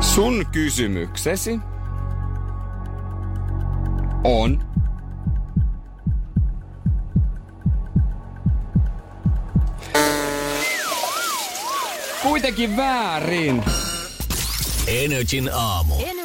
Sun 0.01 0.47
kysymyksesi 0.53 1.61
on... 4.25 4.63
Kuitenkin 12.23 12.77
väärin. 12.77 13.65
Energin 14.87 15.49
aamu. 15.49 15.95
Energin 15.95 16.11
aamu. 16.11 16.22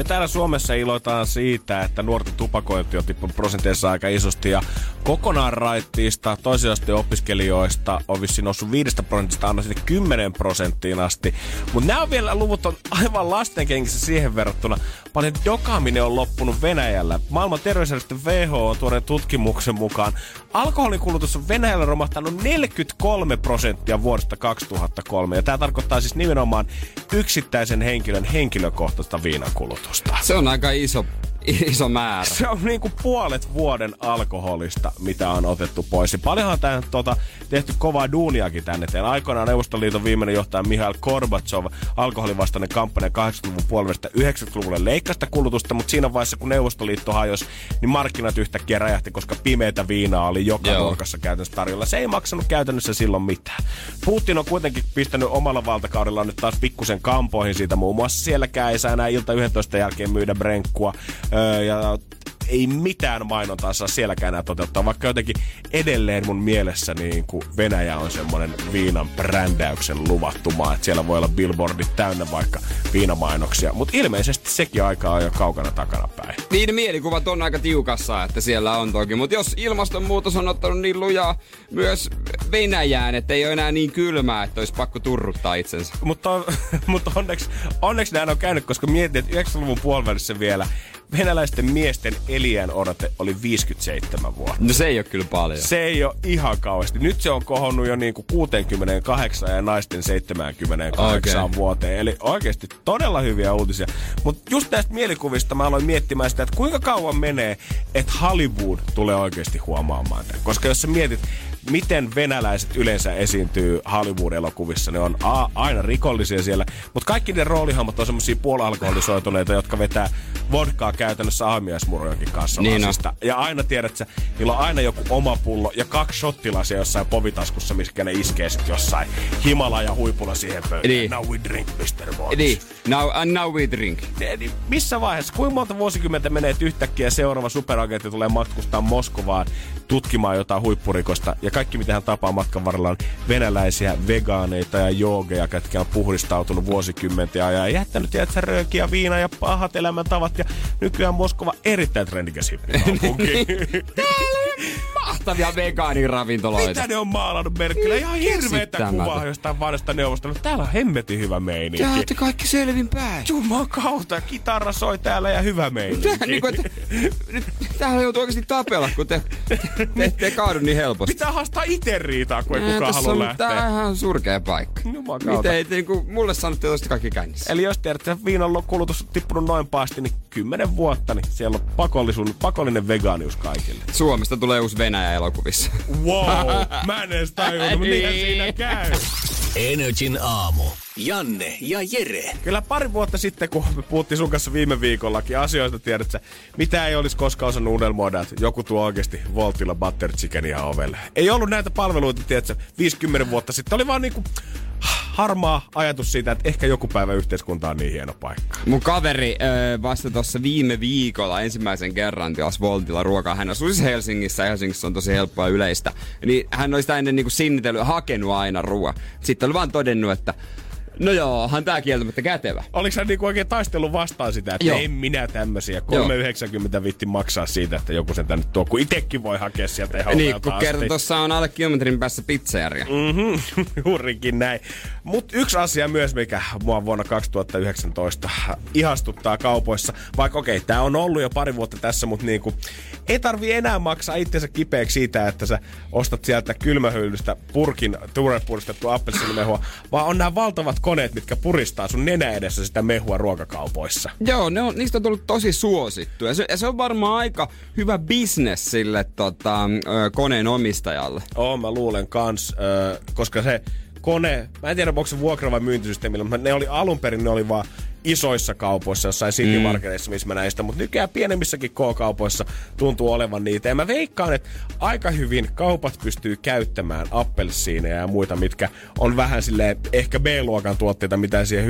Me 0.00 0.04
täällä 0.04 0.26
Suomessa 0.26 0.74
iloitaan 0.74 1.26
siitä, 1.26 1.82
että 1.82 2.02
nuorten 2.02 2.34
tupakointi 2.34 2.96
on 2.96 3.04
tippunut 3.04 3.36
prosenteissa 3.36 3.90
aika 3.90 4.08
isosti 4.08 4.50
ja 4.50 4.62
kokonaan 5.04 5.52
raittiista 5.52 6.36
toisen 6.42 6.70
asteen 6.70 6.98
opiskelijoista 6.98 8.00
on 8.08 8.20
vissiin 8.20 8.44
noussut 8.44 8.70
5 8.70 8.96
prosentista 9.08 9.48
aina 9.48 9.62
sinne 9.62 9.82
10 9.86 10.32
prosenttiin 10.32 11.00
asti. 11.00 11.34
Mutta 11.72 11.86
nämä 11.86 12.10
vielä 12.10 12.34
luvut 12.34 12.66
on 12.66 12.76
aivan 12.90 13.30
lastenkengissä 13.30 14.06
siihen 14.06 14.34
verrattuna. 14.34 14.78
Paljon 15.12 15.32
dokaaminen 15.44 16.04
on 16.04 16.16
loppunut 16.16 16.62
Venäjällä. 16.62 17.20
Maailman 17.30 17.60
terveysjärjestö 17.60 18.14
WHO 18.14 18.70
on 18.70 18.78
tuoreen 18.78 19.02
tutkimuksen 19.02 19.74
mukaan. 19.74 20.12
Alkoholin 20.54 21.00
kulutus 21.00 21.36
on 21.36 21.48
Venäjällä 21.48 21.84
romahtanut 21.84 22.42
43 22.42 23.36
prosenttia 23.36 24.02
vuodesta 24.02 24.36
2003. 24.36 25.36
Ja 25.36 25.42
tämä 25.42 25.58
tarkoittaa 25.58 26.00
siis 26.00 26.14
nimenomaan 26.14 26.66
yksittäisen 27.12 27.82
henkilön 27.82 28.24
henkilökohtaista 28.24 29.22
viinankulutusta. 29.22 29.89
Se 30.22 30.34
on 30.34 30.48
aika 30.48 30.70
iso, 30.72 31.04
iso 31.50 31.88
määrä. 31.88 32.24
Se 32.24 32.48
on 32.48 32.58
niinku 32.62 32.90
puolet 33.02 33.54
vuoden 33.54 33.94
alkoholista, 34.00 34.92
mitä 34.98 35.30
on 35.30 35.46
otettu 35.46 35.86
pois. 35.90 36.12
Ja 36.12 36.18
paljonhan 36.24 36.60
tämä 36.60 36.82
tota, 36.90 37.16
tehty 37.48 37.72
kovaa 37.78 38.12
duuniakin 38.12 38.64
tänne 38.64 38.84
eteen. 38.84 39.04
Aikoinaan 39.04 39.48
Neuvostoliiton 39.48 40.04
viimeinen 40.04 40.34
johtaja 40.34 40.62
Mihail 40.62 40.94
Gorbachev, 41.00 41.66
alkoholivastainen 41.96 42.68
kampanja 42.68 43.08
80-luvun 43.08 43.64
puolesta 43.68 44.08
90-luvulle 44.08 44.84
leikkasta 44.84 45.26
kulutusta, 45.30 45.74
mutta 45.74 45.90
siinä 45.90 46.12
vaiheessa 46.12 46.36
kun 46.36 46.48
Neuvostoliitto 46.48 47.12
hajosi, 47.12 47.46
niin 47.80 47.90
markkinat 47.90 48.38
yhtäkkiä 48.38 48.78
räjähti, 48.78 49.10
koska 49.10 49.36
pimeätä 49.42 49.88
viinaa 49.88 50.28
oli 50.28 50.46
joka 50.46 50.70
Joo. 50.70 50.88
nurkassa 50.88 51.18
käytännössä 51.18 51.54
tarjolla. 51.56 51.86
Se 51.86 51.98
ei 51.98 52.06
maksanut 52.06 52.46
käytännössä 52.48 52.94
silloin 52.94 53.22
mitään. 53.22 53.64
Putin 54.04 54.38
on 54.38 54.44
kuitenkin 54.44 54.84
pistänyt 54.94 55.28
omalla 55.32 55.64
valtakaudellaan 55.64 56.26
nyt 56.26 56.36
taas 56.36 56.54
pikkusen 56.60 57.00
kampoihin 57.00 57.54
siitä. 57.54 57.76
Muun 57.76 57.96
muassa 57.96 58.24
sielläkään 58.24 58.72
ei 58.72 58.78
saa 58.78 58.92
enää 58.92 59.08
ilta 59.08 59.32
11 59.32 59.78
jälkeen 59.78 60.12
myydä 60.12 60.34
brenkkua. 60.34 60.92
Öö, 61.40 61.64
ja 61.64 61.98
ei 62.50 62.66
mitään 62.66 63.26
mainontaa 63.26 63.72
saa 63.72 63.88
sielläkään 63.88 64.34
enää 64.34 64.42
toteuttaa, 64.42 64.84
vaikka 64.84 65.06
jotenkin 65.06 65.36
edelleen 65.72 66.26
mun 66.26 66.36
mielessä 66.36 66.94
niin 66.94 67.24
kuin 67.26 67.42
Venäjä 67.56 67.98
on 67.98 68.10
semmoinen 68.10 68.54
viinan 68.72 69.08
brändäyksen 69.08 70.08
luvattu 70.08 70.50
maa, 70.50 70.74
että 70.74 70.84
siellä 70.84 71.06
voi 71.06 71.18
olla 71.18 71.28
billboardit 71.28 71.96
täynnä 71.96 72.26
vaikka 72.30 72.60
viinamainoksia, 72.92 73.72
mutta 73.72 73.96
ilmeisesti 73.96 74.50
sekin 74.50 74.84
aika 74.84 75.10
on 75.10 75.22
jo 75.22 75.30
kaukana 75.30 75.70
takana 75.70 76.08
päin. 76.16 76.34
Niin 76.50 76.74
mielikuvat 76.74 77.28
on 77.28 77.42
aika 77.42 77.58
tiukassa, 77.58 78.24
että 78.24 78.40
siellä 78.40 78.76
on 78.76 78.92
toki. 78.92 79.14
Mutta 79.14 79.34
jos 79.34 79.54
ilmastonmuutos 79.56 80.36
on 80.36 80.48
ottanut 80.48 80.80
niin 80.80 81.00
lujaa 81.00 81.38
myös 81.70 82.10
Venäjään, 82.52 83.14
että 83.14 83.34
ei 83.34 83.44
ole 83.44 83.52
enää 83.52 83.72
niin 83.72 83.92
kylmää, 83.92 84.44
että 84.44 84.60
olisi 84.60 84.74
pakko 84.76 84.98
turruttaa 84.98 85.54
itsensä. 85.54 85.94
Mutta, 86.00 86.30
on, 86.30 86.44
mutta 86.86 87.10
onneksi, 87.14 87.50
onneksi 87.82 88.14
näin 88.14 88.30
on 88.30 88.38
käynyt, 88.38 88.64
koska 88.64 88.86
mietin, 88.86 89.24
että 89.24 89.42
90-luvun 89.42 89.78
puolivälissä 89.82 90.38
vielä 90.38 90.66
venäläisten 91.18 91.72
miesten 91.72 92.16
eliän 92.28 92.70
odote 92.70 93.12
oli 93.18 93.36
57 93.42 94.36
vuotta. 94.36 94.56
No 94.60 94.72
se 94.72 94.86
ei 94.86 94.98
ole 94.98 95.04
kyllä 95.04 95.24
paljon. 95.30 95.60
Se 95.60 95.82
ei 95.82 96.04
ole 96.04 96.14
ihan 96.24 96.60
kauheasti. 96.60 96.98
Nyt 96.98 97.20
se 97.20 97.30
on 97.30 97.44
kohonnut 97.44 97.86
jo 97.86 97.96
niinku 97.96 98.22
68 98.22 99.50
ja 99.50 99.62
naisten 99.62 100.02
78 100.02 101.44
Okei. 101.44 101.56
vuoteen. 101.56 101.98
Eli 101.98 102.16
oikeasti 102.20 102.68
todella 102.84 103.20
hyviä 103.20 103.52
uutisia. 103.52 103.86
Mutta 104.24 104.50
just 104.50 104.70
näistä 104.70 104.94
mielikuvista 104.94 105.54
mä 105.54 105.64
aloin 105.64 105.84
miettimään 105.84 106.30
sitä, 106.30 106.42
että 106.42 106.56
kuinka 106.56 106.80
kauan 106.80 107.16
menee, 107.16 107.56
että 107.94 108.12
Hollywood 108.20 108.78
tulee 108.94 109.16
oikeasti 109.16 109.58
huomaamaan 109.58 110.24
tämän. 110.24 110.40
Koska 110.44 110.68
jos 110.68 110.82
sä 110.82 110.88
mietit, 110.88 111.20
miten 111.70 112.14
venäläiset 112.14 112.76
yleensä 112.76 113.14
esiintyy 113.14 113.80
Hollywood-elokuvissa, 113.92 114.90
ne 114.90 114.98
on 114.98 115.16
a, 115.22 115.48
aina 115.54 115.82
rikollisia 115.82 116.42
siellä. 116.42 116.66
Mutta 116.94 117.06
kaikki 117.06 117.32
ne 117.32 117.44
roolihahmot 117.44 118.00
on 118.00 118.06
semmosia 118.06 118.36
puolalkoholisoituneita, 118.36 119.52
jotka 119.52 119.78
vetää 119.78 120.10
vodkaa 120.52 120.92
käytännössä 120.92 121.46
aamiaismurojenkin 121.46 122.30
kanssa. 122.30 122.62
Niin 122.62 122.86
lasista. 122.86 123.14
Ja 123.24 123.36
aina 123.36 123.62
tiedät 123.62 123.96
sä, 123.96 124.06
niillä 124.38 124.52
on 124.52 124.58
aina 124.58 124.80
joku 124.80 125.00
oma 125.10 125.36
pullo 125.44 125.72
ja 125.76 125.84
kaksi 125.84 126.18
shottilasia 126.18 126.78
jossain 126.78 127.06
povitaskussa, 127.06 127.74
missä 127.74 128.04
ne 128.04 128.12
iskee 128.12 128.48
sit 128.48 128.68
jossain 128.68 129.08
Himalaja 129.44 129.94
huipulla 129.94 130.34
siihen 130.34 130.62
pöytään. 130.70 130.88
Niin. 130.88 131.10
Now 131.10 131.26
we 131.26 131.40
drink, 131.44 131.68
Mr. 131.68 132.14
Bones. 132.16 132.38
Niin, 132.38 132.58
now, 132.88 133.10
and 133.14 133.32
now 133.32 133.54
we 133.54 133.70
drink. 133.70 133.98
Niin 134.18 134.50
missä 134.68 135.00
vaiheessa, 135.00 135.32
kuinka 135.32 135.54
monta 135.54 135.78
vuosikymmentä 135.78 136.30
menee, 136.30 136.50
että 136.50 136.64
yhtäkkiä 136.64 137.10
seuraava 137.10 137.48
superagentti 137.48 138.10
tulee 138.10 138.28
matkustaa 138.28 138.80
Moskovaan 138.80 139.46
tutkimaan 139.88 140.36
jotain 140.36 140.62
huippurikosta 140.62 141.36
ja 141.42 141.49
kaikki 141.50 141.78
mitä 141.78 141.92
hän 141.92 142.02
tapaa 142.02 142.32
matkan 142.32 142.64
varrella 142.64 142.90
on 142.90 142.96
venäläisiä 143.28 143.96
vegaaneita 144.06 144.78
ja 144.78 144.90
joogeja, 144.90 145.48
jotka 145.52 145.80
on 145.80 145.86
puhdistautunut 145.86 146.66
vuosikymmentiä 146.66 147.50
ja 147.50 147.68
jättänyt 147.68 148.10
tiedätkö, 148.10 148.40
röökiä, 148.40 148.90
viina 148.90 149.18
ja 149.18 149.28
pahat 149.28 149.76
elämäntavat 149.76 150.38
ja 150.38 150.44
nykyään 150.80 151.14
Moskova 151.14 151.52
erittäin 151.64 152.06
trendikäs. 152.06 152.50
Mahtavia 155.06 155.52
vegaaniravintoloita. 155.56 156.68
Mitä 156.68 156.86
ne 156.86 156.96
on 156.96 157.08
maalannut 157.08 157.58
merkillä? 157.58 157.94
Ihan 157.94 158.18
hirveetä 158.18 158.86
kuvaa 158.90 159.24
jostain 159.24 159.60
vanhasta 159.60 159.92
neuvostolusta. 159.92 160.42
Täällä 160.42 160.64
on 160.64 160.72
hemmetin 160.72 161.18
hyvä 161.18 161.40
meininki. 161.40 161.78
Te 161.78 161.88
olette 161.88 162.14
kaikki 162.14 162.46
selvin 162.46 162.88
päin. 162.88 163.24
Kautta, 163.68 164.20
kitara 164.20 164.72
soi 164.72 164.98
täällä 164.98 165.30
ja 165.30 165.42
hyvä 165.42 165.70
meininki. 165.70 166.08
Tää, 166.08 166.26
niin 166.26 166.40
kuin, 166.40 166.54
että, 166.54 166.70
nyt, 167.32 167.44
täällä 167.78 168.02
joutuu 168.02 168.22
oikeasti 168.22 168.44
tapella, 168.46 168.90
kun 168.96 169.06
te, 169.06 169.22
te, 169.48 170.10
te 170.18 170.30
kaadu 170.30 170.58
niin 170.58 170.76
helposti. 170.76 171.14
Pitää 171.14 171.32
haastaa 171.40 171.62
itse 171.66 171.98
riitaa, 171.98 172.42
kun 172.42 172.58
ei 172.58 172.72
kukaan 172.72 172.94
halua 172.94 173.18
lähteä. 173.18 173.48
Tää 173.48 173.66
on 173.66 173.72
ihan 173.72 173.96
surkea 173.96 174.40
paikka. 174.40 174.80
Juman 174.84 175.04
kautta. 175.20 175.30
Miten 175.36 175.52
ei, 175.54 175.66
niin 175.70 175.84
kuin, 175.84 176.12
mulle 176.12 176.34
sanottiin 176.34 176.70
tosta 176.70 176.88
kaikki 176.88 177.10
kännissä. 177.10 177.52
Eli 177.52 177.62
jos 177.62 177.78
tiedät, 177.78 178.00
että 178.08 178.24
viinan 178.24 178.50
kulutus 178.66 179.02
on 179.02 179.08
tippunut 179.12 179.44
noin 179.44 179.66
paasti, 179.66 180.00
niin 180.00 180.12
kymmenen 180.30 180.76
vuotta, 180.76 181.14
niin 181.14 181.24
siellä 181.30 181.54
on 181.54 181.60
pakollisuus, 181.76 182.30
pakollinen 182.42 182.88
vegaanius 182.88 183.36
kaikille. 183.36 183.84
Suomesta 183.92 184.36
tulee 184.36 184.60
uusi 184.60 184.78
Venäjä 184.78 185.12
elokuvissa. 185.14 185.70
Wow, 186.04 186.48
mä 186.86 187.02
en 187.02 187.12
edes 187.12 187.32
tajunnut, 187.32 187.80
Niin. 187.80 188.12
siinä 188.12 188.52
käy. 188.52 188.92
Energin 189.56 190.18
aamu. 190.22 190.62
Janne 190.96 191.58
ja 191.60 191.78
Jere. 191.92 192.32
Kyllä 192.44 192.62
pari 192.62 192.92
vuotta 192.92 193.18
sitten, 193.18 193.48
kun 193.48 193.64
me 193.76 193.82
puhuttiin 193.82 194.18
sun 194.18 194.30
kanssa 194.30 194.52
viime 194.52 194.80
viikollakin 194.80 195.38
asioista, 195.38 195.78
tiedät 195.78 196.10
sä, 196.10 196.20
mitä 196.56 196.86
ei 196.86 196.96
olisi 196.96 197.16
koskaan 197.16 197.48
osannut 197.48 197.74
unelmoida, 197.74 198.20
että 198.20 198.34
joku 198.40 198.62
tuo 198.62 198.84
oikeasti 198.84 199.20
Voltilla 199.34 199.74
butter 199.74 200.12
chickenia 200.12 200.62
ovelle. 200.62 200.98
Ei 201.16 201.30
ollut 201.30 201.50
näitä 201.50 201.70
palveluita, 201.70 202.22
tiedät 202.28 202.46
sä, 202.46 202.56
50 202.78 203.30
vuotta 203.30 203.52
sitten. 203.52 203.74
Oli 203.74 203.86
vaan 203.86 204.02
niinku 204.02 204.24
harmaa 204.80 205.66
ajatus 205.74 206.12
siitä, 206.12 206.32
että 206.32 206.48
ehkä 206.48 206.66
joku 206.66 206.88
päivä 206.88 207.12
yhteiskunta 207.12 207.70
on 207.70 207.76
niin 207.76 207.92
hieno 207.92 208.14
paikka. 208.20 208.58
Mun 208.66 208.80
kaveri 208.80 209.36
ö, 209.74 209.82
vasta 209.82 210.10
tuossa 210.10 210.42
viime 210.42 210.80
viikolla 210.80 211.40
ensimmäisen 211.40 211.94
kerran 211.94 212.34
tilas 212.34 212.60
Voltilla 212.60 213.02
ruokaa. 213.02 213.34
Hän 213.34 213.50
asuu 213.50 213.68
siis 213.68 213.82
Helsingissä. 213.82 214.44
Helsingissä 214.44 214.86
on 214.86 214.94
tosi 214.94 215.12
helppoa 215.12 215.48
yleistä. 215.48 215.92
Niin 216.26 216.48
hän 216.50 216.74
oli 216.74 216.82
sitä 216.82 216.98
ennen 216.98 217.16
niin 217.16 217.30
sinnitellyt 217.30 217.86
hakenut 217.86 218.32
aina 218.32 218.62
ruoan. 218.62 218.94
Sitten 219.20 219.46
oli 219.46 219.54
vaan 219.54 219.72
todennut, 219.72 220.12
että 220.12 220.34
no 221.00 221.12
joo, 221.12 221.42
onhan 221.42 221.64
tää 221.64 221.82
kieltämättä 221.82 222.22
kätevä. 222.22 222.64
Oliko 222.72 222.94
sä 222.94 223.04
niinku 223.04 223.26
oikein 223.26 223.46
taistellut 223.46 223.92
vastaan 223.92 224.32
sitä, 224.32 224.54
että 224.54 224.66
Joo. 224.66 224.78
en 224.78 224.90
minä 224.90 225.28
tämmösiä. 225.28 225.82
Joo. 225.90 226.08
3,90 226.08 226.82
vitti 226.82 227.06
maksaa 227.06 227.46
siitä, 227.46 227.76
että 227.76 227.92
joku 227.92 228.14
sen 228.14 228.26
tänne 228.26 228.44
tuo, 228.52 228.64
kun 228.64 228.80
itekin 228.80 229.22
voi 229.22 229.38
hakea 229.38 229.68
sieltä 229.68 229.98
ihan 229.98 230.16
Niin, 230.16 230.42
kun 230.42 230.52
kerta 230.60 230.86
tuossa 230.86 231.16
on 231.16 231.32
alle 231.32 231.48
kilometrin 231.48 231.98
päässä 231.98 232.22
pizzeria. 232.22 232.84
Mhm, 232.84 233.40
juurikin 233.84 234.38
näin. 234.38 234.60
Mutta 235.04 235.36
yksi 235.36 235.58
asia 235.58 235.88
myös, 235.88 236.14
mikä 236.14 236.42
mua 236.62 236.84
vuonna 236.84 237.04
2019 237.04 238.30
ihastuttaa 238.74 239.38
kaupoissa, 239.38 239.92
vaikka 240.16 240.38
okei, 240.38 240.56
okay, 240.56 240.66
tämä 240.66 240.82
on 240.82 240.96
ollut 240.96 241.22
jo 241.22 241.30
pari 241.30 241.56
vuotta 241.56 241.76
tässä, 241.80 242.06
mutta 242.06 242.26
niinku, 242.26 242.54
ei 243.08 243.18
tarvi 243.18 243.52
enää 243.52 243.78
maksaa 243.78 244.16
itsensä 244.16 244.48
kipeäksi 244.48 244.94
siitä, 244.94 245.28
että 245.28 245.46
sä 245.46 245.58
ostat 245.92 246.24
sieltä 246.24 246.54
kylmähyllystä 246.54 247.36
purkin 247.52 247.96
tuurepuristettua 248.14 248.94
appelsiinimehua, 248.94 249.64
vaan 249.92 250.06
on 250.06 250.18
nämä 250.18 250.34
valtavat 250.34 250.80
koneet, 250.90 251.14
mitkä 251.14 251.36
puristaa 251.36 251.88
sun 251.88 252.04
nenä 252.04 252.32
edessä 252.32 252.66
sitä 252.66 252.82
mehua 252.82 253.18
ruokakaupoissa. 253.18 254.10
Joo, 254.20 254.50
ne 254.50 254.62
on, 254.62 254.74
niistä 254.74 254.98
on 254.98 255.02
tullut 255.02 255.26
tosi 255.26 255.52
suosittu. 255.52 256.24
Ja 256.24 256.34
se, 256.34 256.44
ja 256.48 256.56
se 256.56 256.66
on 256.66 256.76
varmaan 256.76 257.16
aika 257.16 257.48
hyvä 257.76 257.98
bisnes 257.98 258.70
sille 258.70 259.04
tota, 259.16 259.70
koneen 260.12 260.46
omistajalle. 260.46 261.22
Oo, 261.36 261.56
mä 261.56 261.70
luulen 261.70 262.06
kans, 262.06 262.54
koska 263.14 263.42
se 263.42 263.62
kone, 264.00 264.48
mä 264.62 264.70
en 264.70 264.76
tiedä 264.76 264.90
onko 264.90 265.06
se 265.06 265.16
vuokra- 265.16 265.50
vai 265.50 265.60
myyntisysteemillä, 265.60 266.24
mutta 266.24 266.38
ne 266.38 266.52
oli 266.52 266.66
alun 266.66 266.98
perin, 266.98 267.24
ne 267.24 267.30
oli 267.30 267.48
vaan 267.48 267.66
isoissa 268.04 268.54
kaupoissa, 268.54 269.08
jossain 269.08 269.32
City 269.32 269.56
Mm. 269.56 269.62
Marketissa, 269.62 270.10
missä 270.10 270.28
mä 270.28 270.34
näin 270.34 270.50
sitä, 270.50 270.62
mutta 270.62 270.82
nykyään 270.82 271.08
pienemmissäkin 271.08 271.70
K-kaupoissa 271.70 272.44
tuntuu 272.76 273.12
olevan 273.12 273.44
niitä. 273.44 273.68
Ja 273.68 273.74
mä 273.74 273.86
veikkaan, 273.86 274.34
että 274.34 274.48
aika 274.78 275.10
hyvin 275.10 275.48
kaupat 275.54 275.98
pystyy 276.02 276.36
käyttämään 276.36 277.06
appelsiineja 277.10 277.96
ja 277.96 278.06
muita, 278.06 278.36
mitkä 278.36 278.68
on 278.98 279.16
vähän 279.16 279.42
silleen 279.42 279.76
ehkä 279.92 280.20
B-luokan 280.20 280.76
tuotteita, 280.76 281.16
mitä 281.16 281.44
siihen 281.44 281.66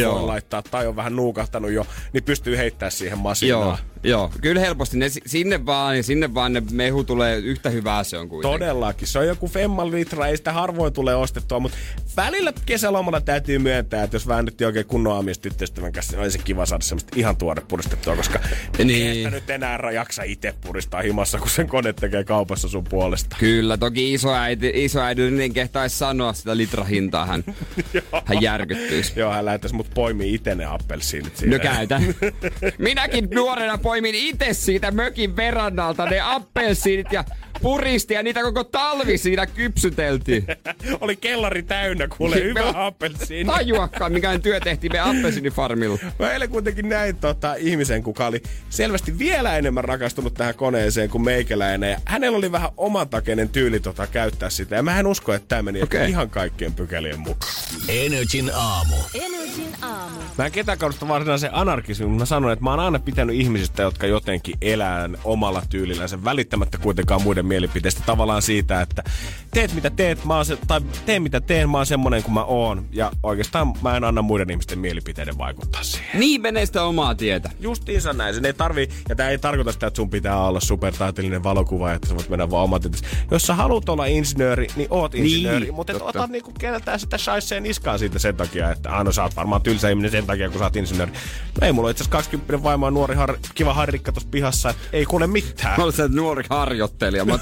Joo. 0.00 0.14
voi 0.14 0.26
laittaa, 0.26 0.62
tai 0.62 0.86
on 0.86 0.96
vähän 0.96 1.16
nuukahtanut 1.16 1.70
jo, 1.70 1.86
niin 2.12 2.24
pystyy 2.24 2.56
heittää 2.56 2.90
siihen 2.90 3.18
masinaan. 3.18 3.66
Joo, 3.68 3.91
joo. 4.04 4.30
Kyllä 4.40 4.60
helposti. 4.60 4.96
Ne, 4.98 5.08
si- 5.08 5.20
sinne 5.26 5.66
vaan, 5.66 5.96
ja 5.96 6.02
sinne 6.02 6.34
vaan 6.34 6.52
ne 6.52 6.62
mehu 6.70 7.04
tulee 7.04 7.38
yhtä 7.38 7.70
hyvää 7.70 8.04
se 8.04 8.18
on 8.18 8.28
kuitenkin. 8.28 8.60
Todellakin. 8.60 9.08
Se 9.08 9.18
on 9.18 9.26
joku 9.26 9.48
femman 9.48 9.90
litra, 9.90 10.26
ei 10.26 10.36
sitä 10.36 10.52
harvoin 10.52 10.92
tule 10.92 11.14
ostettua, 11.14 11.60
mutta 11.60 11.78
välillä 12.16 12.52
kesälomalla 12.66 13.20
täytyy 13.20 13.58
myöntää, 13.58 14.02
että 14.04 14.14
jos 14.14 14.28
väännettiin 14.28 14.66
oikein 14.66 14.86
kunnon 14.86 15.12
aamiestyttöystävän 15.14 15.92
kanssa, 15.92 16.12
niin 16.12 16.22
olisi 16.22 16.38
kiva 16.38 16.66
saada 16.66 16.84
semmoista 16.84 17.12
ihan 17.16 17.36
tuore 17.36 17.62
puristettua, 17.68 18.16
koska 18.16 18.38
Niin. 18.84 19.30
nyt 19.30 19.50
enää 19.50 19.78
jaksa 19.94 20.22
itse 20.22 20.54
puristaa 20.66 21.02
himassa, 21.02 21.38
kun 21.38 21.50
sen 21.50 21.68
kone 21.68 21.92
tekee 21.92 22.24
kaupassa 22.24 22.68
sun 22.68 22.84
puolesta. 22.84 23.36
Kyllä, 23.40 23.76
toki 23.76 24.12
isoäiti, 24.14 24.72
isoäiti 24.74 25.30
niin 25.30 25.52
kehtaisi 25.54 25.98
sanoa 25.98 26.32
sitä 26.32 26.56
litrahintaa, 26.56 27.26
hän, 27.26 27.44
hän 28.26 28.42
järkyttyisi. 28.42 29.12
Joo, 29.16 29.32
hän 29.32 29.44
lähettäisi 29.44 29.74
mut 29.74 29.90
poimii 29.94 30.34
itse 30.34 30.54
ne 30.54 30.64
appelsiinit 30.64 31.36
siinä. 31.36 31.56
No 31.56 31.62
käytä. 31.62 32.00
Minäkin 32.78 33.28
nuorena 33.34 33.78
poimin 33.78 33.91
itse 34.14 34.52
siitä 34.52 34.90
mökin 34.90 35.36
verannalta 35.36 36.04
ne 36.04 36.20
appelsiinit 36.20 37.12
ja 37.12 37.24
puristi 37.62 38.14
ja 38.14 38.22
niitä 38.22 38.42
koko 38.42 38.64
talvi 38.64 39.18
siinä 39.18 39.46
kypsyteltiin. 39.46 40.46
Oli 41.00 41.16
kellari 41.16 41.62
täynnä, 41.62 42.08
kuule, 42.08 42.36
Niin, 42.36 42.46
hyvä 42.48 42.60
me- 42.62 42.72
appelsiini. 42.74 43.50
Tajuakaan, 43.52 44.12
mikä 44.12 44.38
työ 44.38 44.60
tehtiin 44.60 44.92
meidän 44.92 45.16
appelsiinifarmilla. 45.16 45.98
Mä 46.18 46.30
eilen 46.32 46.48
kuitenkin 46.50 46.88
näin 46.88 47.16
tota, 47.16 47.54
ihmisen, 47.54 48.02
kuka 48.02 48.26
oli 48.26 48.42
selvästi 48.70 49.18
vielä 49.18 49.56
enemmän 49.58 49.84
rakastunut 49.84 50.34
tähän 50.34 50.54
koneeseen 50.54 51.10
kuin 51.10 51.22
meikäläinen. 51.24 51.90
Ja 51.90 51.98
hänellä 52.04 52.38
oli 52.38 52.52
vähän 52.52 52.70
omantakeinen 52.76 53.48
tyyli 53.48 53.80
tota, 53.80 54.06
käyttää 54.06 54.50
sitä. 54.50 54.76
Ja 54.76 54.82
mä 54.82 55.00
en 55.00 55.06
usko, 55.06 55.34
että 55.34 55.48
tämä 55.48 55.62
meni 55.62 55.82
Okei. 55.82 56.08
ihan 56.10 56.30
kaikkien 56.30 56.72
pykälien 56.74 57.20
mukaan. 57.20 57.52
Energin 57.88 58.50
aamu. 58.54 58.96
Energin 59.14 59.74
aamu. 59.82 60.20
Mä 60.38 60.46
en 60.46 60.52
ketään 60.52 60.78
kautta 60.78 61.08
varsinaisen 61.08 61.50
anarkismin, 61.54 62.08
mutta 62.08 62.22
mä 62.22 62.26
sanon, 62.26 62.52
että 62.52 62.64
mä 62.64 62.70
oon 62.70 62.80
aina 62.80 62.98
pitänyt 62.98 63.36
ihmisistä, 63.36 63.82
jotka 63.82 64.06
jotenkin 64.06 64.54
elää 64.62 65.08
omalla 65.24 65.62
tyylillänsä, 65.70 66.24
välittämättä 66.24 66.78
kuitenkaan 66.78 67.22
muiden 67.22 67.46
mielipiteistä. 67.52 68.02
Tavallaan 68.06 68.42
siitä, 68.42 68.80
että 68.80 69.02
teet 69.50 69.74
mitä 69.74 69.90
teet, 69.90 70.24
mä 70.24 70.36
oon 70.36 70.44
se, 70.44 70.58
tai 70.66 70.80
tee 71.06 71.20
mitä 71.20 71.40
teen, 71.40 71.70
mä 71.70 71.76
oon 71.76 71.86
semmonen 71.86 72.22
kuin 72.22 72.34
mä 72.34 72.44
oon. 72.44 72.86
Ja 72.92 73.10
oikeastaan 73.22 73.74
mä 73.82 73.96
en 73.96 74.04
anna 74.04 74.22
muiden 74.22 74.50
ihmisten 74.50 74.78
mielipiteiden 74.78 75.38
vaikuttaa 75.38 75.82
siihen. 75.82 76.20
Niin 76.20 76.40
menee 76.40 76.66
sitä 76.66 76.84
omaa 76.84 77.14
tietä. 77.14 77.50
Justiinsa 77.60 78.12
näin. 78.12 78.34
Sen 78.34 78.44
ei 78.46 78.52
tarvii, 78.52 78.88
ja 79.08 79.16
tämä 79.16 79.28
ei 79.28 79.38
tarkoita 79.38 79.72
sitä, 79.72 79.86
että 79.86 79.96
sun 79.96 80.10
pitää 80.10 80.42
olla 80.46 80.60
supertaiteellinen 80.60 81.42
valokuva, 81.42 81.92
että 81.92 82.08
sä 82.08 82.16
voit 82.16 82.28
mennä 82.28 82.50
vaan 82.50 82.64
omat 82.64 82.82
Jos 83.30 83.46
sä 83.46 83.54
haluat 83.54 83.88
olla 83.88 84.06
insinööri, 84.06 84.66
niin 84.76 84.88
oot 84.90 85.14
insinööri. 85.14 85.60
Niin, 85.60 85.74
mutta 85.74 85.92
et 85.92 86.02
ota 86.02 86.26
niinku 86.26 86.52
keneltään 86.58 87.00
sitä 87.00 87.18
shaisseen 87.18 87.62
niskaan 87.62 87.98
siitä 87.98 88.18
sen 88.18 88.36
takia, 88.36 88.70
että 88.70 88.90
aina 88.90 89.12
sä 89.12 89.22
oot 89.22 89.36
varmaan 89.36 89.62
tylsä 89.62 89.88
ihminen 89.88 90.10
sen 90.10 90.26
takia, 90.26 90.48
kun 90.48 90.58
sä 90.58 90.64
oot 90.64 90.76
insinööri. 90.76 91.12
No 91.60 91.66
ei 91.66 91.72
mulla 91.72 91.90
itse 91.90 92.02
asiassa 92.02 92.16
20 92.16 92.62
vaimoa 92.62 92.90
nuori 92.90 93.14
har, 93.14 93.36
kiva 93.54 93.74
harrikka 93.74 94.12
tuossa 94.12 94.28
pihassa, 94.30 94.74
ei 94.92 95.06
kuule 95.06 95.26
mitään. 95.26 95.74
Mä 95.76 95.84
olen 95.84 95.96
se 95.96 96.08
nuori 96.08 96.44
harjoittelija. 96.50 97.24
Mä, 97.24 97.32
oon- 97.32 97.40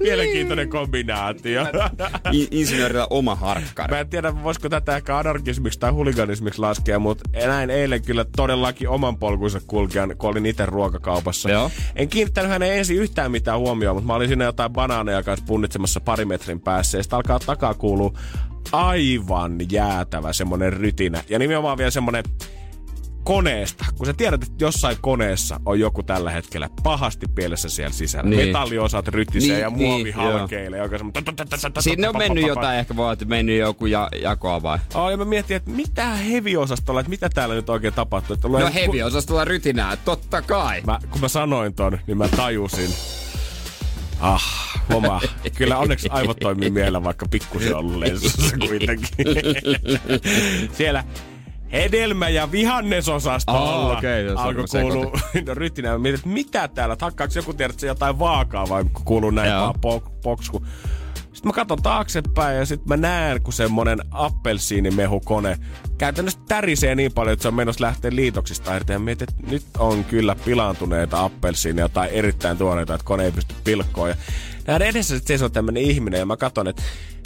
Mielenkiintoinen 0.00 0.68
kombinaatio. 0.68 1.66
In- 2.32 2.48
insinöörillä 2.50 3.06
oma 3.10 3.34
harkkari. 3.34 3.94
Mä 3.94 4.00
en 4.00 4.08
tiedä, 4.08 4.42
voisiko 4.42 4.68
tätä 4.68 4.96
ehkä 4.96 5.18
anarkismiksi 5.18 5.78
tai 5.78 5.90
huliganismiksi 5.90 6.60
laskea, 6.60 6.98
mutta 6.98 7.30
näin 7.46 7.70
eilen 7.70 8.02
kyllä 8.02 8.24
todellakin 8.36 8.88
oman 8.88 9.16
polkunsa 9.18 9.60
kulkijan, 9.66 10.16
kun 10.18 10.30
olin 10.30 10.46
itse 10.46 10.66
ruokakaupassa. 10.66 11.50
Joo. 11.50 11.70
En 11.96 12.08
kiinnittänyt 12.08 12.50
hänen 12.50 12.72
ensin 12.72 12.96
yhtään 12.96 13.30
mitään 13.30 13.58
huomioon, 13.58 13.96
mutta 13.96 14.06
mä 14.06 14.14
olin 14.14 14.28
siinä 14.28 14.44
jotain 14.44 14.72
banaaneja 14.72 15.22
kanssa 15.22 15.44
punnitsemassa 15.48 16.00
pari 16.00 16.24
metrin 16.24 16.60
päässä. 16.60 16.98
Ja 16.98 17.02
sitten 17.02 17.16
alkaa 17.16 17.38
takaa 17.38 17.74
kuulua 17.74 18.18
aivan 18.72 19.58
jäätävä 19.70 20.32
semmonen 20.32 20.72
rytinä. 20.72 21.22
Ja 21.28 21.38
nimenomaan 21.38 21.78
vielä 21.78 21.90
semmonen 21.90 22.24
koneesta, 23.24 23.84
kun 23.96 24.06
sä 24.06 24.12
tiedät, 24.12 24.42
että 24.42 24.64
jossain 24.64 24.96
koneessa 25.00 25.60
on 25.66 25.80
joku 25.80 26.02
tällä 26.02 26.30
hetkellä 26.30 26.68
pahasti 26.82 27.26
pielessä 27.34 27.68
siellä 27.68 27.92
sisällä. 27.92 28.30
Niin. 28.30 28.46
Metalliosat 28.46 29.08
rytisee 29.08 29.48
Niin, 29.48 29.60
ja 29.60 29.70
muovi 29.70 30.02
niin, 30.02 30.14
halkeilee. 30.14 30.80
Sinne 31.80 32.08
on 32.08 32.18
mennyt 32.18 32.46
jotain, 32.46 32.78
ehkä 32.78 32.96
voi, 32.96 33.12
että 33.12 33.24
mennyt 33.24 33.58
joku 33.58 33.86
ja, 33.86 34.08
jakoa 34.22 34.62
vai? 34.62 34.78
Oh, 34.94 35.10
ja 35.10 35.16
mä 35.16 35.24
mietin, 35.24 35.56
että 35.56 35.70
mitä 35.70 36.06
heavy-osastolla, 36.06 37.00
että 37.00 37.10
mitä 37.10 37.28
täällä 37.28 37.54
nyt 37.54 37.70
oikein 37.70 37.94
tapahtuu. 37.94 38.34
Että 38.34 38.48
No 38.48 38.70
heavy 38.74 39.02
osastolla 39.02 39.44
rytinää, 39.44 39.96
totta 39.96 40.42
kai. 40.42 40.82
Mä, 40.86 40.98
kun 41.10 41.20
mä 41.20 41.28
sanoin 41.28 41.74
ton, 41.74 41.98
niin 42.06 42.18
mä 42.18 42.28
tajusin. 42.28 42.90
Ah, 44.20 44.42
homma. 44.92 45.20
Kyllä 45.56 45.78
onneksi 45.78 46.08
aivot 46.08 46.36
toimii 46.36 46.70
mielellä, 46.70 47.04
vaikka 47.04 47.26
pikkusen 47.30 47.76
ollut 47.76 47.96
lensussa 47.96 48.56
kuitenkin. 48.68 49.26
Siellä 50.78 51.04
hedelmä- 51.74 52.28
ja 52.28 52.52
vihannesosastolla 52.52 53.98
okei, 53.98 54.24
jos 54.24 54.40
alkoi 54.40 54.64
kuulua 54.80 55.04
no, 55.46 55.54
rytinä. 55.54 55.98
Mietin, 55.98 56.14
että 56.18 56.28
mitä 56.28 56.68
täällä, 56.68 56.96
hakkaako 57.00 57.32
joku 57.36 57.52
tiedät, 57.52 57.74
että 57.74 57.80
se 57.80 57.86
jotain 57.86 58.18
vaakaa 58.18 58.68
vai 58.68 58.84
kuuluu 59.04 59.30
näin 59.30 59.52
vaan 59.52 59.74
pok, 59.80 60.20
poksku. 60.22 60.66
Sitten 61.32 61.48
mä 61.48 61.52
katson 61.52 61.82
taaksepäin 61.82 62.56
ja 62.56 62.66
sitten 62.66 62.88
mä 62.88 62.96
näen, 62.96 63.42
kun 63.42 63.52
semmonen 63.52 63.98
appelsiinimehukone 64.10 65.58
käytännössä 65.98 66.40
tärisee 66.48 66.94
niin 66.94 67.12
paljon, 67.12 67.32
että 67.32 67.42
se 67.42 67.48
on 67.48 67.54
menossa 67.54 67.84
lähteä 67.84 68.10
liitoksista 68.14 68.76
irti. 68.76 68.92
Ja 68.92 68.98
mietin, 68.98 69.28
että 69.30 69.50
nyt 69.50 69.64
on 69.78 70.04
kyllä 70.04 70.36
pilaantuneita 70.44 71.24
appelsiineja 71.24 71.88
tai 71.88 72.08
erittäin 72.12 72.58
tuoreita, 72.58 72.94
että 72.94 73.04
kone 73.04 73.24
ei 73.24 73.32
pysty 73.32 73.54
pilkkoon. 73.64 74.08
Ja 74.08 74.16
nähdään 74.66 74.90
edessä 74.90 75.14
sitten 75.14 75.28
seisoo 75.28 75.48
tämmönen 75.48 75.82
ihminen 75.82 76.18
ja 76.18 76.26
mä 76.26 76.36
katson, 76.36 76.68
että 76.68 76.82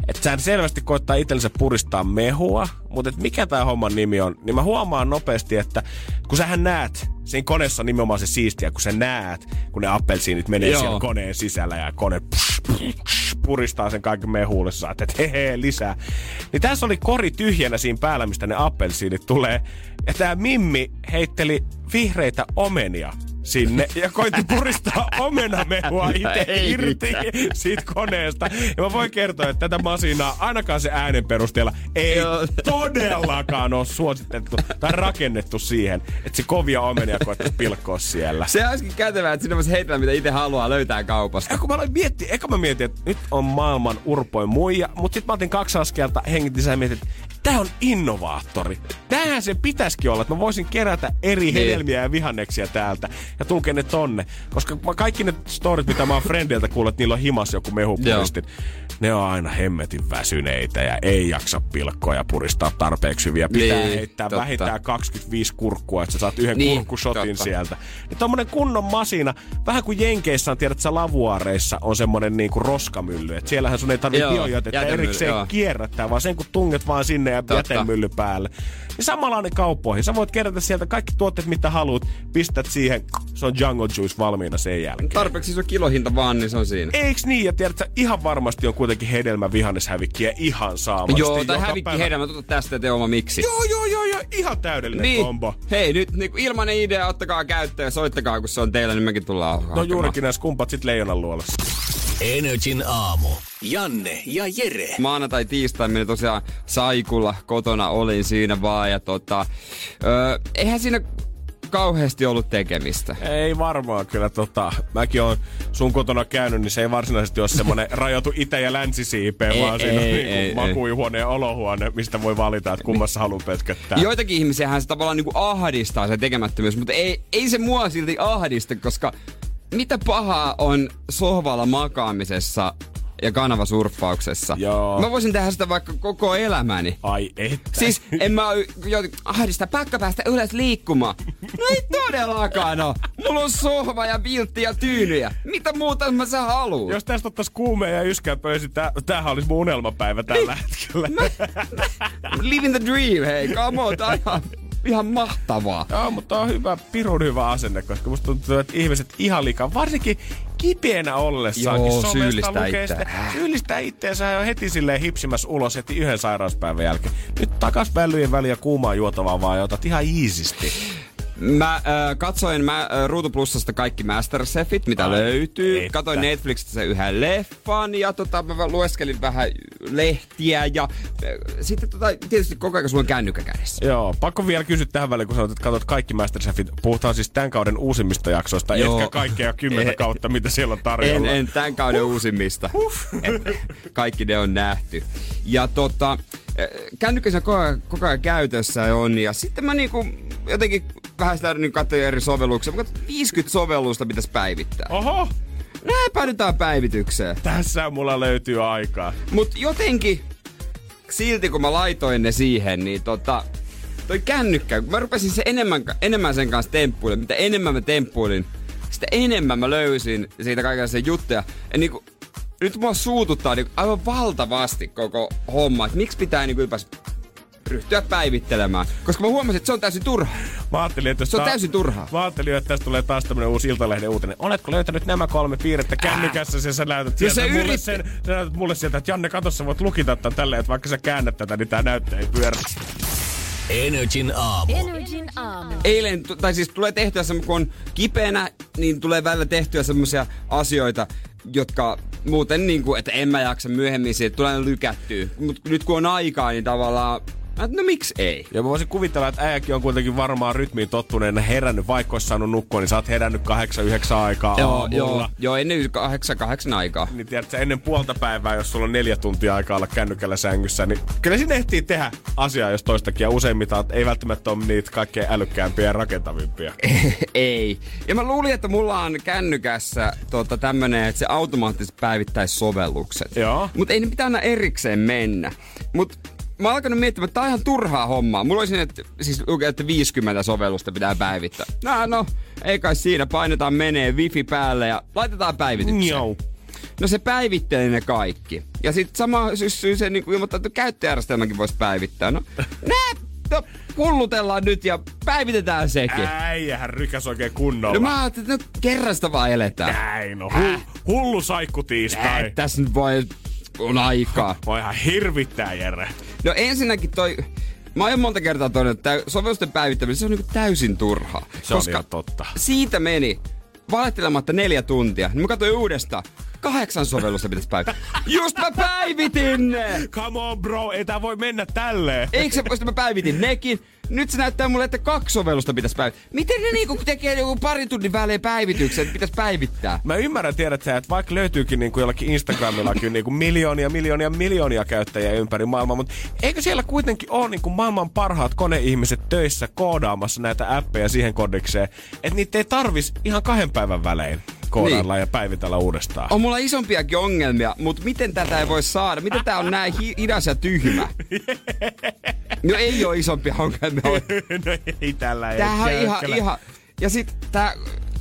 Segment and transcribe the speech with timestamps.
[0.09, 4.55] että sehän selvästi koittaa itsellensä puristaa mehua, mutta että mikä tämä homman nimi on, niin
[4.55, 5.83] mä huomaan nopeasti, että
[6.29, 10.49] kun sähän näet, siinä koneessa on nimenomaan se siistiä, kun sä näet, kun ne appelsiinit
[10.49, 10.81] menee Joo.
[10.81, 15.61] siellä koneen sisällä ja kone psh, psh, psh, puristaa sen kaiken mehuulle, sä että hehe,
[15.61, 15.97] lisää.
[16.53, 19.61] Niin tässä oli kori tyhjänä siinä päällä, mistä ne appelsiinit tulee.
[20.07, 27.13] Ja tämä Mimmi heitteli vihreitä omenia sinne ja koitti puristaa omenamehua itse Ei irti
[27.55, 28.47] siitä koneesta.
[28.77, 32.47] Ja mä voin kertoa, että tätä masinaa ainakaan se äänen perusteella ei Joo.
[32.65, 38.47] todellakaan ole suositettu tai rakennettu siihen, että se kovia omenia koettaisi pilkkoa siellä.
[38.47, 41.55] Se olisikin kätevää, että sinne voisi heitellä mitä itse haluaa löytää kaupasta.
[41.55, 45.15] Ja kun mä aloin miettiä, eka mä mietin, että nyt on maailman urpoin muija, mutta
[45.15, 48.79] sitten mä otin kaksi askelta hengitin ja mietin, että tää on innovaattori.
[49.09, 51.55] Tämähän se pitäisikin olla, että mä voisin kerätä eri Niin.
[51.55, 54.27] hedelmiä ja vihanneksia täältä ja tunkea ne tonne.
[54.55, 57.71] Koska mä- kaikki ne storit, mitä mä oon friendiltä kuullut, että niillä on himas joku
[57.71, 58.45] mehupuristin,
[59.01, 63.49] ne on aina hemmetin väsyneitä ja ei jaksa pilkkoa ja puristaa tarpeeksi hyviä.
[63.49, 64.41] Pitää Niin, heittää totta.
[64.41, 67.45] vähintään 25 kurkkua, että sä saat yhden Niin, kurkkushotin totta.
[67.45, 67.77] sieltä.
[68.11, 69.35] Niin tommonen kunnon masina,
[69.67, 73.37] vähän kuin Jenkeissä on, tiedät sä, lavuaareissa on semmonen niinku roskamylly.
[73.37, 75.47] Et siellähän sun ei tarvitse biojätettä erikseen joo.
[75.47, 77.75] kierrättää, vaan sen kun tunget vaan sinne ja Totta.
[77.75, 78.51] jätemylly päälle.
[78.97, 80.05] Niin samanlainen kauppoihin.
[80.05, 84.59] Sä voit kerätä sieltä kaikki tuotteet, mitä haluat, pistät siihen, se on Jungle Juice valmiina
[84.59, 85.09] sen jälkeen.
[85.09, 86.91] Tarpeeksi iso kilohinta vaan, niin se on siinä.
[86.95, 87.45] Eiks niin?
[87.45, 91.21] Ja tiedät, sä, ihan varmasti on kuitenkin hedelmä vihanneshävikkiä ihan saamasti.
[91.21, 92.05] Joo, tai hävikki päivä.
[92.05, 93.43] hedelmä, tota tästä tee oma miksi.
[93.43, 95.25] Joo, joo, joo, joo, ihan täydellinen Niin.
[95.25, 95.55] kombo.
[95.71, 99.25] Hei, nyt niin ilmanen idea, ottakaa käyttöön ja soittakaa, kun se on teillä, niin mekin
[99.27, 99.89] tullaan No hakemaan.
[99.89, 101.53] juurikin näissä kumpat sit leijonan luolassa.
[102.21, 103.29] Energin aamu.
[103.63, 104.89] Janne ja Jere.
[104.99, 109.47] Maanantai, tiistai meni tosiaan Saikulla, kotona olin siinä vaan ja tota,
[110.05, 111.01] öö, eihän siinä
[111.69, 113.17] kauheasti ollut tekemistä.
[113.21, 115.37] Ei varmaan kyllä tota, mäkin on
[115.73, 119.81] sun kotona käynyt, niin se ei varsinaisesti ole semmonen rajoitu itä- ja länsisiipeen, Ei, vaan
[119.81, 123.99] siinä on ei, niinku ei, makuihuone ja olohuone, mistä voi valita, että kummassa haluaa pötköttää.
[123.99, 128.77] Joitakin ihmisiähän se tavallaan niinku ahdistaa se tekemättömyys, mutta ei, ei se mua silti ahdista,
[128.77, 129.13] koska
[129.75, 132.75] mitä pahaa on sohvalla makaamisessa
[133.23, 134.57] ja kanavasurffauksessa.
[134.59, 135.01] Joo.
[135.01, 136.99] Mä voisin tehdä sitä vaikka koko elämäni.
[137.03, 137.71] Ai että.
[137.73, 138.43] Siis en mä
[138.87, 141.15] joutu ahdista, pakko päästä ylös liikkumaan.
[141.59, 142.95] No ei todellakaan oo.
[143.27, 145.35] Mulla on sohva ja viltti ja tyynyjä.
[145.45, 146.93] Mitä muuta mä sä haluut?
[146.93, 148.69] Jos tästä ottais kuumea ja yskää pöysi,
[149.07, 151.09] tämähän olisi mun unelmapäivä tällä hetkellä.
[152.41, 153.97] Living the dream, hei, come on
[154.85, 155.87] ihan, mahtavaa.
[155.91, 160.19] Joo, mutta on hyvä, pirun hyvä asenne, koska musta tuntuu, että ihmiset ihan liikaa, varsinkin
[160.59, 163.33] kipeänä ollessaankin Joo, syyllistää itseään.
[163.33, 167.15] Syyllistää itteensä ja on heti silleen hipsimässä ulos heti yhden sairauspäivän jälkeen.
[167.41, 170.73] Nyt takas vällyjen väliä kuumaa juotavaa vaan ja otat ihan iisisti.
[171.41, 171.83] Mä äh,
[172.19, 175.79] katsoin mä, äh, Ruutu Plusasta kaikki Masterchefit, mitä Ai, löytyy.
[175.79, 175.93] että.
[175.93, 179.51] Katoin Netflixistä sen yhden leffan ja tota, mä lueskelin vähän
[179.91, 180.89] lehtiä ja
[181.25, 183.87] äh, sitten tota, tietysti koko ajan sulla on kännykkä kädessä.
[183.87, 186.71] Joo, pakko vielä kysyä tähän väliin, kun sanoit, että katsot kaikki Masterchefit.
[186.83, 188.99] Puhutaan siis tämän kauden uusimmista jaksoista, Joo.
[188.99, 191.31] etkä kaikkea kymmentä kautta, mitä siellä on En, tarjolla.
[191.31, 192.71] en tämän kauden uusimmista.
[193.23, 193.43] Et,
[193.93, 195.03] kaikki ne on nähty.
[195.45, 196.19] Ja tota,
[196.99, 199.19] kännykkässä koko ajan, koko ajan käytössä on.
[199.19, 200.07] Ja sitten mä niinku
[200.49, 200.83] jotenkin
[201.19, 202.73] vähän sitä niin katsoin eri sovelluksia.
[202.73, 204.87] Mä katsoin, 50 sovellusta pitäisi päivittää.
[204.91, 205.29] Oho,
[205.85, 207.37] Nää päädytään päivitykseen.
[207.43, 209.13] tässä mulla löytyy aikaa.
[209.31, 210.21] Mut jotenkin,
[211.11, 213.45] silti kun mä laitoin ne siihen, niin tota,
[214.09, 218.45] toi kännykkä, kun mä rupesin se enemmän, enemmän sen kanssa temppuilemaan, mitä enemmän mä temppuilin,
[218.91, 221.45] sitä enemmän mä löysin siitä kaikenlaisia juttuja.
[221.73, 222.05] Ja niinku,
[222.61, 226.87] nyt mua suututtaa niin aivan valtavasti koko homma, että miksi pitää niin ylipäänsä
[227.67, 228.87] ryhtyä päivittelemään.
[229.05, 230.33] Koska mä huomasin, että se on täysin turha.
[230.73, 232.09] Mä ajattelin, että Se on ta- täysin turhaa.
[232.13, 234.37] Mä ajattelin, että tästä tulee taas tämmönen uusi Iltalehden uutinen.
[234.39, 238.11] Oletko löytänyt nämä kolme piirrettä kännykässä ja sä näytät Jos sieltä se mulle yrit- sen,
[238.27, 240.99] sä näytät mulle sieltä, että Janne, kato, sä voit lukita tämän tälleen, että vaikka sä
[240.99, 242.61] käännät tätä, niin tää näyttää ei pyörä.
[243.71, 244.75] Energin aamu.
[244.77, 245.75] Energin aamu.
[245.85, 251.07] Eilen, tai siis tulee tehtyä semmoinen, kun on kipeänä, niin tulee välillä tehtyä semmoisia asioita,
[251.53, 255.27] jotka muuten niin kuin, että en mä jaksa myöhemmin siitä, tulee lykättyä.
[255.39, 257.21] Mutta nyt kun on aikaa, niin tavallaan,
[257.67, 258.47] no miksi ei?
[258.55, 262.51] Ja mä voisin kuvitella, että äijäkin on kuitenkin varmaan rytmiin tottuneena herännyt, vaikka olisi saanut
[262.51, 264.97] nukkua, niin sä oot herännyt kahdeksan, yhdeksän aikaa Joo, aamulla.
[264.97, 267.09] joo, joo, ennen kahdeksan, kahdeksan aikaa.
[267.13, 271.01] Niin tiedätkö, ennen puolta päivää, jos sulla on neljä tuntia aikaa olla kännykällä sängyssä, niin
[271.23, 273.25] kyllä sinne ehtii tehdä asiaa, jos toistakin.
[273.25, 276.73] Ja useimmiten ei välttämättä ole niitä kaikkein älykkäämpiä ja rakentavimpia.
[277.35, 277.79] ei.
[278.09, 283.37] Ja mä luulin, että mulla on kännykässä tota, tämmönen, että se automaattisesti päivittäisi sovellukset.
[283.37, 283.71] Joo.
[283.77, 285.53] Mutta ei ne pitää aina erikseen mennä.
[285.95, 286.19] Mut
[286.59, 288.45] mä oon alkanut miettimään, että tää on ihan turhaa hommaa.
[288.45, 291.67] Mulla olisi että, siis lukee, että 50 sovellusta pitää päivittää.
[291.85, 292.27] No, no,
[292.65, 293.27] ei kai siinä.
[293.27, 296.07] Painetaan menee wifi päälle ja laitetaan päivitykseen.
[296.07, 296.37] Joo.
[297.01, 298.63] No se päivittelee ne kaikki.
[298.83, 302.31] Ja sitten sama syssy se niin ilmoittaa, että käyttöjärjestelmäkin voisi päivittää.
[302.31, 302.43] No,
[302.89, 303.63] nää, no,
[303.97, 306.27] hullutellaan nyt ja päivitetään sekin.
[306.27, 307.95] Äijähän rykäs oikein kunnolla.
[307.95, 309.95] No mä ajattelin, että no kerran sitä vaan eletään.
[309.95, 312.45] Näin, no hu- hullu saikku tiistai.
[312.45, 313.25] Äh, tässä nyt voi,
[313.79, 314.57] on aikaa.
[314.67, 316.09] Voi ihan hirvittää, Jere.
[316.45, 317.37] No ensinnäkin toi,
[317.95, 321.47] mä oon monta kertaa todennut, että sovellusten päivittäminen, se on niinku täysin turhaa.
[321.63, 322.47] Se on ihan totta.
[322.57, 323.41] siitä meni
[323.91, 325.29] valettelematta neljä tuntia.
[325.29, 326.23] Niin mä katsoin uudestaan.
[326.61, 327.95] Kahdeksan sovellusta pitäisi päivittää.
[328.27, 330.09] Just mä päivitin ne!
[330.11, 332.29] Come on bro, ei tää voi mennä tälleen.
[332.33, 333.81] Eikö se poista, mä päivitin nekin.
[334.09, 336.29] Nyt se näyttää mulle, että kaksi sovellusta pitäisi päivittää.
[336.33, 340.01] Miten ne niinku tekee joku pari tunnin välein päivityksen, että pitäisi päivittää?
[340.05, 345.33] Mä ymmärrän, tiedät sä, että vaikka löytyykin niinku jollakin Instagramillakin niinku miljoonia, miljoonia, miljoonia käyttäjiä
[345.33, 351.09] ympäri maailmaa, mutta eikö siellä kuitenkin ole niinku maailman parhaat koneihmiset töissä koodaamassa näitä appeja
[351.09, 351.89] siihen kodikseen,
[352.23, 354.41] että niitä ei tarvis ihan kahden päivän välein
[354.71, 355.21] koodailla Niin.
[355.21, 356.33] ja päivitellä uudestaan.
[356.33, 359.21] On mulla isompiakin ongelmia, mutta miten tätä ei voi saada?
[359.21, 361.09] Miten tää on näin hi- hidas ja tyhmä?
[362.63, 363.98] No ei oo isompia ongelmia.
[364.65, 366.59] no ei tällä ei Tämähän on ihan, ihan...
[367.01, 367.75] Ja sit tää...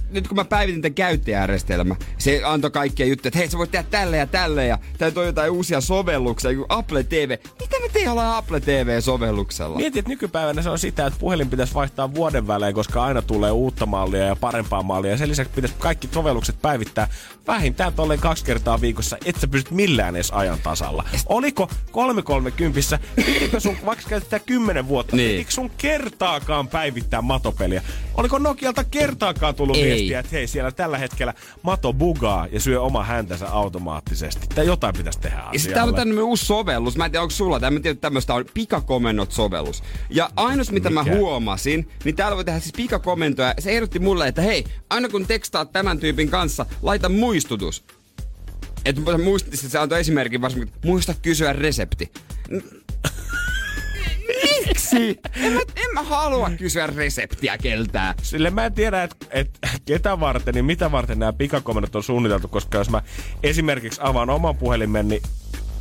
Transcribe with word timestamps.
Nyt 0.09 0.27
kun 0.27 0.35
mä 0.35 0.45
päivitin 0.45 0.81
tämän 0.81 0.93
käyttäjärjestelmä, 0.93 1.95
se 2.17 2.41
antoi 2.45 2.71
kaikkia 2.71 3.05
juttuja, 3.05 3.27
että 3.29 3.39
hei 3.39 3.49
sä 3.49 3.57
voit 3.57 3.71
tehdä 3.71 3.87
tälle 3.91 4.17
ja 4.17 4.27
tälle 4.27 4.65
ja 4.65 4.77
tää 4.97 5.11
toi 5.11 5.25
jotain 5.25 5.51
uusia 5.51 5.81
sovelluksia, 5.81 6.51
joku 6.51 6.65
Apple 6.69 7.03
TV. 7.03 7.37
Mitä 7.59 7.79
me 7.81 7.89
tehdään 7.93 8.17
Apple 8.17 8.59
TV-sovelluksella? 8.59 9.77
Mietin, 9.77 9.99
että 9.99 10.09
nykypäivänä 10.09 10.61
se 10.61 10.69
on 10.69 10.79
sitä, 10.79 11.05
että 11.05 11.19
puhelin 11.19 11.49
pitäisi 11.49 11.73
vaihtaa 11.73 12.13
vuoden 12.15 12.47
välein, 12.47 12.73
koska 12.75 13.03
aina 13.03 13.21
tulee 13.21 13.51
uutta 13.51 13.85
mallia 13.85 14.23
ja 14.25 14.35
parempaa 14.35 14.83
mallia. 14.83 15.11
Ja 15.11 15.17
sen 15.17 15.29
lisäksi 15.29 15.53
pitäisi 15.55 15.75
kaikki 15.79 16.09
sovellukset 16.11 16.61
päivittää 16.61 17.07
vähintään 17.47 17.93
tolleen 17.93 18.19
kaksi 18.19 18.45
kertaa 18.45 18.81
viikossa, 18.81 19.17
et 19.25 19.35
sä 19.41 19.47
pystyt 19.47 19.73
millään 19.73 20.15
edes 20.15 20.31
ajan 20.31 20.59
tasalla. 20.63 21.03
Oliko 21.25 21.69
330 21.91 22.99
pitikö 23.15 23.59
sun, 23.59 23.77
vaikka 23.85 24.09
käytetään 24.09 24.41
10 24.45 24.87
vuotta, 24.87 25.15
Niin. 25.15 25.31
pitikö 25.31 25.51
sun 25.51 25.71
kertaakaan 25.77 26.67
päivittää 26.67 27.21
matopeliä? 27.21 27.81
Oliko 28.17 28.39
Nokialta 28.39 28.83
kertaakaan 28.83 29.55
tullut 29.55 29.77
Ei. 29.77 29.83
viestiä, 29.83 30.19
että 30.19 30.31
hei 30.31 30.47
siellä 30.47 30.71
tällä 30.71 30.97
hetkellä 30.97 31.33
mato 31.61 31.93
bugaa 31.93 32.47
ja 32.51 32.59
syö 32.59 32.81
oma 32.81 33.03
häntänsä 33.03 33.49
automaattisesti? 33.49 34.47
Tai 34.55 34.65
jotain 34.65 34.95
pitäisi 34.97 35.19
tehdä 35.19 35.37
sitten 35.37 35.73
asialle. 35.73 35.89
on 35.89 35.95
tämmönen 35.95 36.23
uusi 36.23 36.45
sovellus. 36.45 36.97
Mä 36.97 37.05
en 37.05 37.11
tiedä, 37.11 37.21
onko 37.21 37.31
sulla 37.31 37.59
tämä. 37.59 37.71
Mä 37.71 37.79
tiedän, 37.79 37.95
että 37.95 38.01
tämmöistä 38.01 38.33
on 38.33 38.45
pikakomennot-sovellus. 38.53 39.83
Ja 40.09 40.29
ainus, 40.35 40.71
mitä 40.71 40.89
Mikä? 40.89 41.03
mä 41.03 41.15
huomasin, 41.15 41.89
niin 42.03 42.15
täällä 42.15 42.35
voi 42.35 42.45
tehdä 42.45 42.59
siis 42.59 42.73
pikakomentoja. 42.73 43.53
Se 43.59 43.71
ehdotti 43.71 43.99
mulle, 43.99 44.27
että 44.27 44.41
hei, 44.41 44.63
aina 44.89 45.09
kun 45.09 45.27
tekstaat 45.27 45.71
tämän 45.71 45.99
tyypin 45.99 46.29
kanssa, 46.29 46.65
laita 46.81 47.09
muistutus. 47.09 47.83
Että 48.85 49.01
mä 49.01 49.17
muistin, 49.17 49.57
se 49.57 49.79
antoi 49.79 49.99
esimerkin 49.99 50.41
varsinkin, 50.41 50.67
että 50.67 50.87
muista 50.87 51.13
kysyä 51.21 51.53
resepti. 51.53 52.11
Miksi? 54.77 55.19
En 55.35 55.53
mä, 55.53 55.59
en 55.59 55.93
mä 55.93 56.03
halua 56.03 56.49
kysyä 56.57 56.87
reseptiä 56.87 57.57
keltään. 57.57 58.15
Sille 58.21 58.49
mä 58.49 58.65
en 58.65 58.73
tiedä, 58.73 59.03
että 59.03 59.25
et, 59.31 59.49
ketä 59.85 60.19
varten, 60.19 60.53
niin 60.53 60.65
mitä 60.65 60.91
varten 60.91 61.19
nämä 61.19 61.33
pikakomennot 61.33 61.95
on 61.95 62.03
suunniteltu, 62.03 62.47
koska 62.47 62.77
jos 62.77 62.89
mä 62.89 63.01
esimerkiksi 63.43 64.01
avaan 64.03 64.29
oman 64.29 64.57
puhelimen, 64.57 65.07
niin 65.07 65.21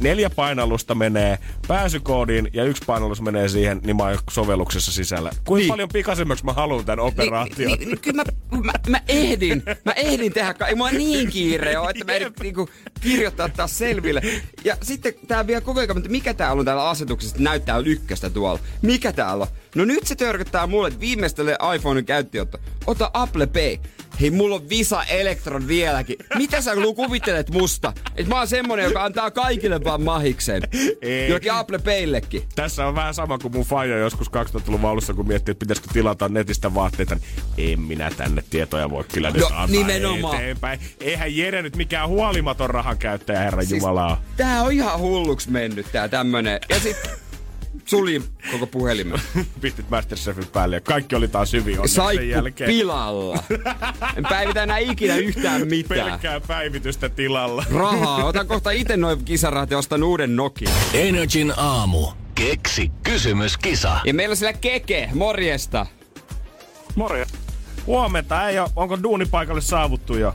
neljä 0.00 0.30
painallusta 0.30 0.94
menee 0.94 1.38
pääsykoodiin 1.68 2.50
ja 2.52 2.64
yksi 2.64 2.82
painallus 2.86 3.20
menee 3.22 3.48
siihen, 3.48 3.80
niin 3.84 3.96
mä 3.96 4.02
oon 4.02 4.18
sovelluksessa 4.30 4.92
sisällä. 4.92 5.30
Kuinka 5.30 5.54
Niin. 5.54 5.58
niin. 5.58 5.68
paljon 5.68 5.88
pikaisemmaksi 5.88 6.44
mä 6.44 6.52
haluan 6.52 6.84
tämän 6.84 7.00
operaation? 7.00 7.56
Niin, 7.58 7.78
niin, 7.78 7.88
niin, 7.88 8.00
kyllä 8.00 8.24
mä, 8.50 8.60
mä, 8.64 8.72
mä, 8.88 9.00
ehdin, 9.08 9.62
mä 9.84 9.92
ehdin 9.92 10.32
tehdä, 10.32 10.54
ka- 10.54 10.66
ei 10.66 10.74
mulla 10.74 10.90
niin 10.90 11.30
kiire 11.30 11.78
ole, 11.78 11.90
että 11.90 12.04
mä 12.04 12.12
ehdin 12.12 12.32
niinku, 12.42 12.68
kirjoittaa 13.00 13.48
taas 13.48 13.78
selville. 13.78 14.22
Ja 14.64 14.76
sitten 14.82 15.14
tää 15.28 15.46
vielä 15.46 15.60
koko 15.60 15.80
ajan, 15.80 15.96
että 15.96 16.10
mikä 16.10 16.34
täällä 16.34 16.58
on 16.60 16.64
täällä 16.64 16.88
asetuksessa, 16.88 17.34
että 17.36 17.44
näyttää 17.44 17.78
ykköstä 17.78 18.30
tuolla. 18.30 18.60
Mikä 18.82 19.12
täällä 19.12 19.42
on? 19.42 19.48
No 19.74 19.84
nyt 19.84 20.06
se 20.06 20.14
törkyttää 20.14 20.66
mulle, 20.66 20.88
että 20.88 21.00
viimeistele 21.00 21.56
iPhonein 21.76 22.06
käyttöönotto. 22.06 22.58
Ota 22.86 23.10
Apple 23.14 23.46
Pay. 23.46 23.78
Hei, 24.20 24.30
mulla 24.30 24.54
on 24.54 24.68
Visa 24.68 25.04
Electron 25.04 25.68
vieläkin. 25.68 26.16
Mitä 26.36 26.60
sä 26.60 26.76
Lu, 26.76 26.94
kuvittelet 26.94 27.50
musta? 27.50 27.92
Että 28.16 28.28
mä 28.32 28.38
oon 28.38 28.48
semmonen, 28.48 28.84
joka 28.84 29.04
antaa 29.04 29.30
kaikille 29.30 29.84
vaan 29.84 30.02
mahikseen. 30.02 30.62
Ei. 31.02 31.28
Jokin 31.30 31.52
Apple 31.52 31.78
Payllekin. 31.78 32.42
Tässä 32.54 32.86
on 32.86 32.94
vähän 32.94 33.14
sama 33.14 33.38
kuin 33.38 33.52
mun 33.52 33.64
faija 33.64 33.98
joskus 33.98 34.28
2000-luvun 34.30 34.90
alussa, 34.90 35.14
kun 35.14 35.28
miettii, 35.28 35.52
että 35.52 35.60
pitäisikö 35.60 35.88
tilata 35.92 36.28
netistä 36.28 36.74
vaatteita, 36.74 37.14
niin 37.56 37.72
en 37.72 37.80
minä 37.80 38.10
tänne 38.16 38.44
tietoja 38.50 38.90
voi 38.90 39.04
kyllä 39.12 39.30
nyt 39.30 39.40
No, 39.40 39.46
antaa 39.46 39.66
nimenomaan. 39.66 40.36
eteenpäin. 40.36 40.80
Eihän 41.00 41.36
Jere 41.36 41.62
nyt 41.62 41.76
mikään 41.76 42.08
huolimaton 42.08 42.70
rahan 42.70 42.98
käyttäjä, 42.98 43.38
herra 43.38 43.62
siis... 43.62 43.72
Jumalaa. 43.82 44.22
Tää 44.36 44.62
on 44.62 44.72
ihan 44.72 44.98
hulluks 45.00 45.48
mennyt 45.48 45.86
tää 45.92 46.08
tämmönen. 46.08 46.60
Ja 46.68 46.80
sit 46.80 46.96
suljin 47.84 48.24
koko 48.52 48.66
puhelimen. 48.66 49.20
Pistit 49.60 49.90
Masterchefin 49.90 50.46
päälle 50.52 50.76
ja 50.76 50.80
kaikki 50.80 51.14
oli 51.14 51.28
taas 51.28 51.52
hyvin 51.52 51.74
onneksi 51.74 51.94
sen 51.94 52.04
Saikku 52.04 52.24
jälkeen. 52.24 52.70
pilalla. 52.70 53.42
En 54.16 54.24
päivitä 54.28 54.62
enää 54.62 54.78
ikinä 54.78 55.16
yhtään 55.16 55.68
mitään. 55.68 56.10
Pelkkää 56.10 56.40
päivitystä 56.40 57.08
tilalla. 57.08 57.64
Rahaa. 57.74 58.24
Otan 58.24 58.46
kohta 58.46 58.70
itse 58.70 58.96
noin 58.96 59.24
kisarahat 59.24 59.70
ja 59.70 59.78
ostan 59.78 60.02
uuden 60.02 60.36
Nokia. 60.36 60.70
Energin 60.94 61.52
aamu. 61.56 62.06
Keksi 62.34 62.90
kysymyskisa. 63.02 64.00
Ja 64.04 64.14
meillä 64.14 64.32
on 64.32 64.36
siellä 64.36 64.58
Keke. 64.60 65.08
Morjesta. 65.14 65.86
Morjens. 66.94 67.32
Huomenta, 67.86 68.48
ei 68.48 68.58
oo, 68.58 68.68
onko 68.76 69.02
duunipaikalle 69.02 69.60
saavuttu 69.60 70.16
jo? 70.16 70.34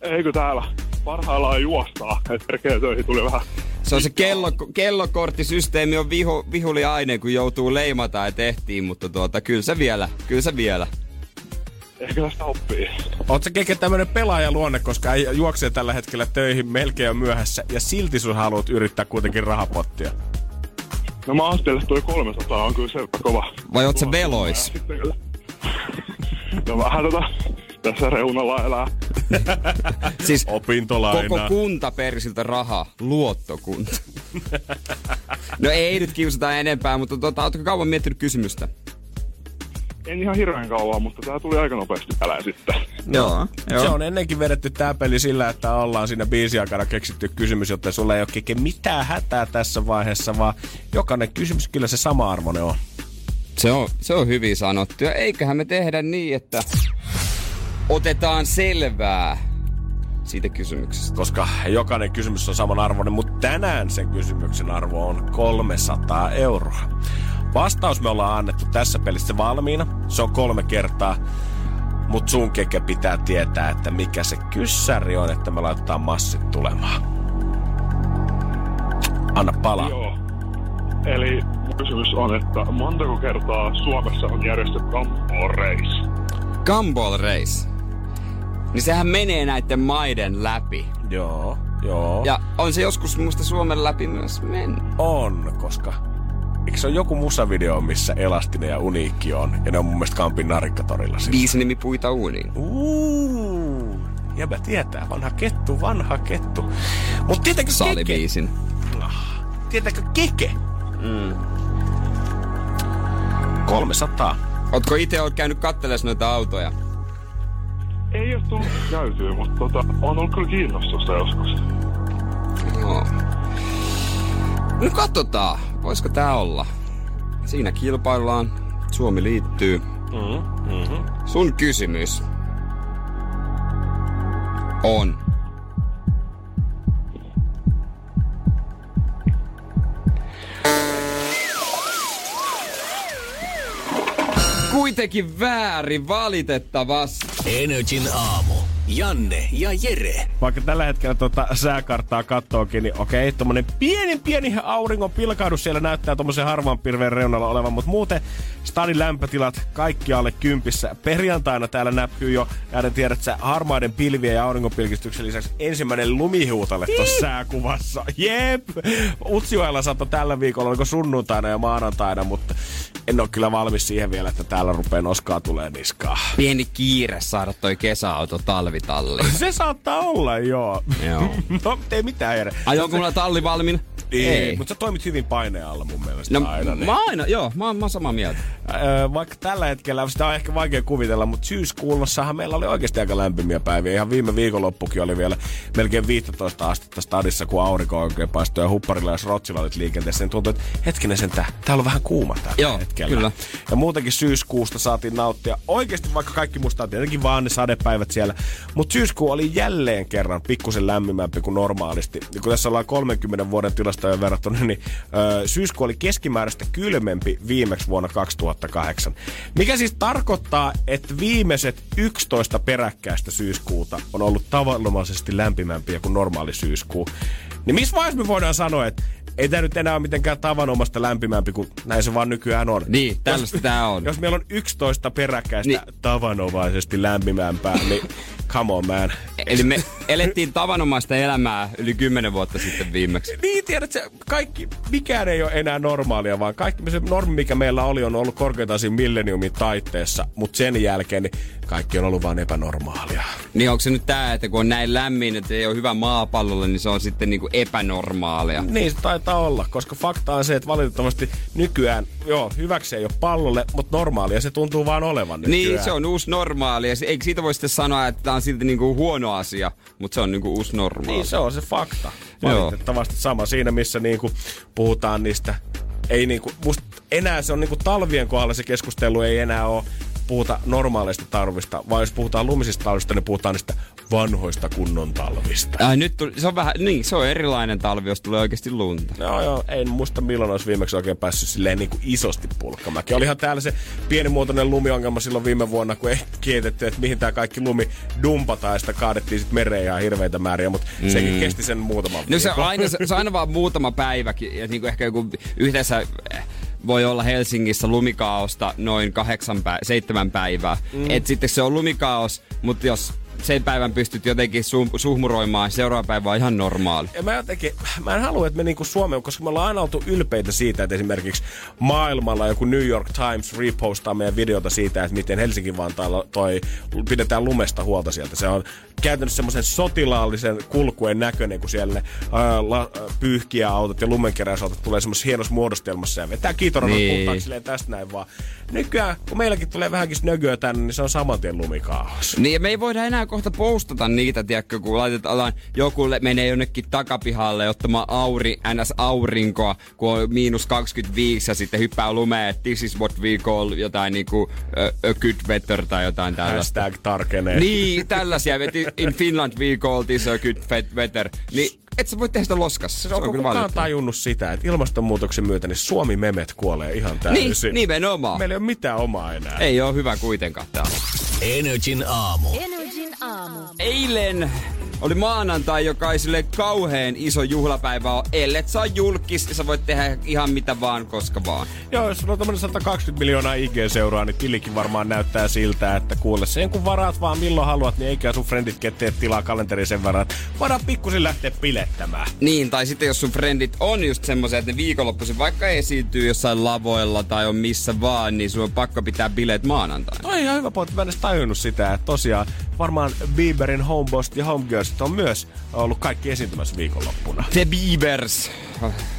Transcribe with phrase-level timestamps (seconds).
[0.00, 0.62] Eikö täällä
[1.04, 2.20] parhaillaan juostaa?
[2.30, 3.40] Et perkele töihin tuli vähän.
[3.82, 9.08] Se on se kello, kellokorttisysteemi on vihu, vihuli aine, kun joutuu leimata ja tehtiin, mutta
[9.08, 10.86] tuota, kyllä se vielä, kyllä se vielä.
[12.00, 12.88] ehkä tästä oppii.
[13.28, 17.80] Oot sä keke tämmönen pelaajaluonne, koska ei juoksee tällä hetkellä töihin melkein jo myöhässä ja
[17.80, 20.10] silti sun haluat yrittää kuitenkin rahapottia.
[21.26, 23.54] No mä ajattelin, että toi 300 on kyllä se kova.
[23.74, 24.64] Vai oot sä velois?
[24.64, 25.14] Sitten kyllä.
[26.68, 27.22] No vähän tota,
[27.82, 28.86] tässä reunalla elää.
[30.26, 31.28] Siis Opintolaina.
[31.28, 33.96] koko kunta persiltä raha, luottokunta.
[35.62, 38.68] no ei nyt kiusata enempää, mutta tota, ootko kauan miettinyt kysymystä?
[40.06, 42.74] En ihan hirveän kauan, mutta tää tuli aika nopeasti älä sitten.
[43.12, 43.46] Joo.
[43.68, 47.92] Se on ennenkin vedetty tää peli sillä, että ollaan siinä biisin aikana keksitty kysymys, jotta
[47.92, 50.54] sulla ei ole keke mitään hätää tässä vaiheessa, vaan
[50.94, 52.74] jokainen kysymys kyllä se sama arvoinen on.
[53.58, 55.04] Se on, se on hyvin sanottu.
[55.04, 56.62] Ja eiköhän me tehdä niin, että
[57.90, 59.36] otetaan selvää
[60.24, 61.16] siitä kysymyksestä.
[61.16, 66.80] Koska jokainen kysymys on saman arvoinen, mutta tänään sen kysymyksen arvo on 300 euroa.
[67.54, 69.86] Vastaus me ollaan annettu tässä pelissä valmiina.
[70.08, 71.16] Se on kolme kertaa.
[72.08, 77.02] Mutta sun keke pitää tietää, että mikä se kyssäri on, että me laitetaan massit tulemaan.
[79.34, 79.88] Anna palaa.
[79.88, 80.18] Joo.
[81.06, 86.10] Eli mun kysymys on, että montako kertaa Suomessa on järjestetty Gumball Race?
[86.66, 87.69] Gumball Race.
[88.72, 90.86] Niin sehän menee näiden maiden läpi.
[91.10, 92.24] Joo, joo.
[92.24, 94.84] Ja on se joskus muista Suomen läpi myös mennyt.
[94.98, 95.92] On, koska
[96.66, 99.56] eikö se ole joku musavideo, missä Elastinen ja Uniikki on?
[99.64, 101.30] Ja ne on mun mielestä Kampin narikkatorilla siis.
[101.30, 102.52] Viisi nimi puita uuniin.
[102.54, 104.00] Uuu,
[104.36, 105.06] jäbä tietää.
[105.10, 106.72] Vanha kettu, vanha kettu.
[107.28, 107.78] Mut tietääkö keke?
[107.78, 108.50] Salibiisin.
[109.68, 110.50] Tietääkö keke?
[111.00, 111.34] Mm.
[113.66, 114.36] 300.
[114.72, 116.72] Ootko itse ollut käynyt kattelemaan noita autoja?
[118.12, 121.48] Ei ole tullut käytyä, mutta tota, on ollut kyllä kiinnostusta joskus.
[122.80, 123.06] Joo.
[124.80, 126.66] No katsotaan, voisiko tää olla.
[127.44, 128.52] Siinä kilpaillaan.
[128.90, 129.78] Suomi liittyy.
[129.78, 131.04] Mm, mm-hmm.
[131.26, 132.22] Sun kysymys
[134.82, 135.29] on.
[144.80, 147.26] Kuitenkin väärin valitettavasti.
[147.46, 148.59] Energin aamu.
[148.96, 150.26] Janne ja Jere.
[150.40, 156.16] Vaikka tällä hetkellä tuota sääkarttaa kattookin, niin okei, tommonen pieni pieni auringon pilkahdus siellä näyttää
[156.16, 158.20] tommosen harvan pilven reunalla olevan, mutta muuten
[158.64, 160.96] stadin lämpötilat kaikki alle kympissä.
[161.04, 167.20] Perjantaina täällä näkyy jo, näiden tiedät sä, harmaiden pilvien ja auringonpilkistyksen lisäksi ensimmäinen lumihuutale tuossa
[167.20, 168.04] sääkuvassa.
[168.16, 168.68] Jep!
[169.30, 172.54] Utsjoella saattaa tällä viikolla, oliko sunnuntaina ja maanantaina, mutta
[173.06, 176.18] en ole kyllä valmis siihen vielä, että täällä rupeaa noskaa tulee niskaa.
[176.36, 178.38] Pieni kiire saada toi kesäauto
[178.86, 179.38] talvitalliin.
[179.38, 180.82] Se saattaa olla, joo.
[181.06, 181.20] Joo.
[181.64, 182.52] no, ei mitään, Jere.
[182.66, 183.78] Ajoinko mulla talli valmiina?
[184.12, 186.74] Ei, mutta sä toimit hyvin paineen alla mun mielestä No, aina.
[186.74, 186.86] Niin.
[186.86, 188.38] mä aina, joo, mä, mä oon samaa mieltä.
[188.74, 193.16] Öö, vaikka tällä hetkellä, sitä on ehkä vaikea kuvitella, mutta syyskuulossahan meillä oli oikeasti aika
[193.16, 193.92] lämpimiä päiviä.
[193.92, 195.36] Ihan viime viikonloppukin oli vielä
[195.76, 200.24] melkein 15 astetta stadissa, kun aurinko oikein paistoi ja hupparilla ja rotsilla oli liikenteessä.
[200.24, 203.14] Niin tuntui, että hetkinen sen täällä on vähän kuuma tällä Joo, hetkellä.
[203.16, 203.32] kyllä.
[203.70, 205.58] Ja muutenkin syyskuusta saatiin nauttia.
[205.68, 208.34] Oikeasti vaikka kaikki musta on tietenkin vaan ne sadepäivät siellä.
[208.74, 212.20] Mutta syyskuu oli jälleen kerran pikkusen lämpimämpi kuin normaalisti.
[212.34, 214.80] Ja kun tässä ollaan 30 vuoden tilastojen verrattuna, niin
[215.42, 219.14] ö, syyskuu oli keskimääräistä kylmempi viimeksi vuonna 2008.
[219.58, 227.06] Mikä siis tarkoittaa, että viimeiset 11 peräkkäistä syyskuuta on ollut tavanomaisesti lämpimämpiä kuin normaali syyskuu.
[227.66, 229.02] Niin missä vaiheessa me voidaan sanoa, että
[229.38, 232.84] ei tämä nyt enää ole mitenkään tavanomasta lämpimämpi, kuin näin se vaan nykyään on.
[232.88, 234.04] Niin, tällaista tää on.
[234.04, 235.94] Jos meillä on 11 peräkkäistä niin.
[236.02, 238.02] tavanomaisesti lämpimämpää, niin
[238.52, 239.12] come on man.
[239.46, 243.36] Eli me elettiin tavanomaista elämää yli 10 vuotta sitten viimeksi.
[243.42, 247.84] Niin, tiedät sä, kaikki, mikään ei ole enää normaalia, vaan kaikki se normi, mikä meillä
[247.84, 251.32] oli, on ollut korkeintaan siinä milleniumin taitteessa, mutta sen jälkeen niin
[251.66, 253.22] kaikki on ollut vain epänormaalia.
[253.54, 256.68] Niin onko se nyt tää, että kun on näin lämmin, että ei ole hyvä maapallolle,
[256.68, 258.62] niin se on sitten niinku epänormaalia.
[258.62, 263.12] Niin se taitaa olla, koska fakta on se, että valitettavasti nykyään, joo, hyväksi ei ole
[263.20, 265.68] pallolle, mutta normaalia se tuntuu vaan olevan nykyään.
[265.74, 266.88] Niin, se on uusi normaali.
[266.88, 270.14] Ja se- eikö siitä voi sitten sanoa, että tämä on silti niinku huono asia, mutta
[270.14, 271.16] se on niinku uusi normaali.
[271.16, 272.12] Niin se on se fakta.
[272.42, 272.60] Joo.
[272.60, 274.30] Valitettavasti sama siinä, missä niinku
[274.74, 275.54] puhutaan niistä,
[276.10, 279.84] ei niinku, musta enää se on niinku talvien kohdalla se keskustelu ei enää ole
[280.26, 283.74] puhuta normaaleista talvista, vaan jos puhutaan lumisista talvista, niin puhutaan niistä
[284.10, 285.86] vanhoista kunnon talvista.
[285.86, 289.14] Ai, nyt tuli, se on vähän, niin, se on erilainen talvi, jos tulee oikeasti lunta.
[289.18, 293.14] Joo, joo, en muista milloin olisi viimeksi oikein päässyt silleen niin kuin isosti pulkkamäki.
[293.14, 293.74] Olihan täällä se
[294.08, 297.88] pienimuotoinen lumiongelma silloin viime vuonna, kun ei kietetty, että mihin tämä kaikki lumi
[298.22, 301.10] dumpataan ja sitä kaadettiin sitten mereen ihan hirveitä määriä, mutta mm.
[301.10, 304.58] sekin kesti sen muutaman No se on aina, se, se on aina vaan muutama päiväkin,
[304.58, 306.00] ja niinku ehkä joku yhteensä
[306.34, 306.42] eh,
[306.86, 310.76] voi olla Helsingissä lumikaaosta noin kahdeksan pä- seitsemän päivää.
[310.92, 311.10] Mm.
[311.10, 316.30] Et sitten se on lumikaos, mutta jos sen päivän pystyt jotenkin su- suhmuroimaan, seuraava päivä
[316.30, 317.08] on ihan normaali.
[317.14, 317.72] Ja mä jotenkin,
[318.04, 320.94] mä en halua, että me niinku Suomeen, koska me ollaan aina oltu ylpeitä siitä, että
[320.94, 321.42] esimerkiksi
[321.78, 326.60] maailmalla joku New York Times repostaa meidän videota siitä, että miten Helsinki Vantaalla toi,
[327.08, 328.36] pidetään lumesta huolta sieltä.
[328.36, 328.64] Se on
[329.02, 335.26] käytännössä semmoisen sotilaallisen kulkuen näköinen, kun siellä ää, la, pyyhkiä autot ja lumenkeräysautot tulee semmoisessa
[335.26, 337.62] hienossa muodostelmassa ja vetää kiitoran niin.
[337.64, 338.26] tästä näin vaan.
[338.72, 342.36] Nykyään, kun meilläkin tulee vähänkin snögyä tänne, niin se on saman tien lumikaos.
[342.38, 346.84] Niin, ja me ei voida enää kohta postata niitä, tiedätkö, kun laitetaan, joku menee jonnekin
[346.90, 348.92] takapihalle ottamaan auri, ns.
[348.96, 353.72] aurinkoa, kun on miinus 25 ja sitten hyppää lumeen, että this is what we call
[353.72, 356.80] jotain niinku a, a good weather tai jotain tällaista.
[356.80, 357.60] Hashtag tarkenee.
[357.60, 358.54] Niin, tällaisia.
[358.96, 360.56] In Finland we call this a good
[360.94, 361.28] weather.
[361.52, 363.08] Niin et sä voi tehdä sitä loskassa.
[363.08, 367.74] Se on, on kukaan tajunnut sitä, että ilmastonmuutoksen myötä niin Suomi-memet kuolee ihan täysin.
[367.74, 368.38] Niin, nimenomaan.
[368.38, 369.58] Meillä ei ole mitään omaa enää.
[369.58, 370.96] Ei ole hyvä kuitenkaan täällä.
[371.40, 372.48] Energin aamu.
[372.48, 372.79] Energin
[373.30, 373.60] aamu.
[373.78, 374.50] Eilen
[375.00, 378.24] oli maanantai, joka ei sille kauheen iso juhlapäivä ole.
[378.32, 381.66] Ellet saa julkis, ja sä voit tehdä ihan mitä vaan, koska vaan.
[381.92, 386.46] Joo, jos sulla on tämmönen 120 miljoonaa IG-seuraa, niin tilikin varmaan näyttää siltä, että kuule
[386.46, 390.26] sen kun varaat vaan milloin haluat, niin eikä sun frendit tee tilaa kalenteriin sen verran,
[390.60, 392.26] voidaan pikkusin lähteä pilettämään.
[392.40, 396.64] Niin, tai sitten jos sun frendit on just semmoisia, että ne viikonloppuisin vaikka esiintyy jossain
[396.64, 400.22] lavoilla tai on missä vaan, niin sun on pakko pitää bileet maanantaina.
[400.22, 402.46] Toi ihan hyvä pointti, mä en edes tajunnut sitä, että tosiaan
[402.78, 407.44] varmaan Bieberin Homeboss ja Homegirls on myös ollut kaikki esiintymässä viikonloppuna.
[407.52, 408.50] The Biebers.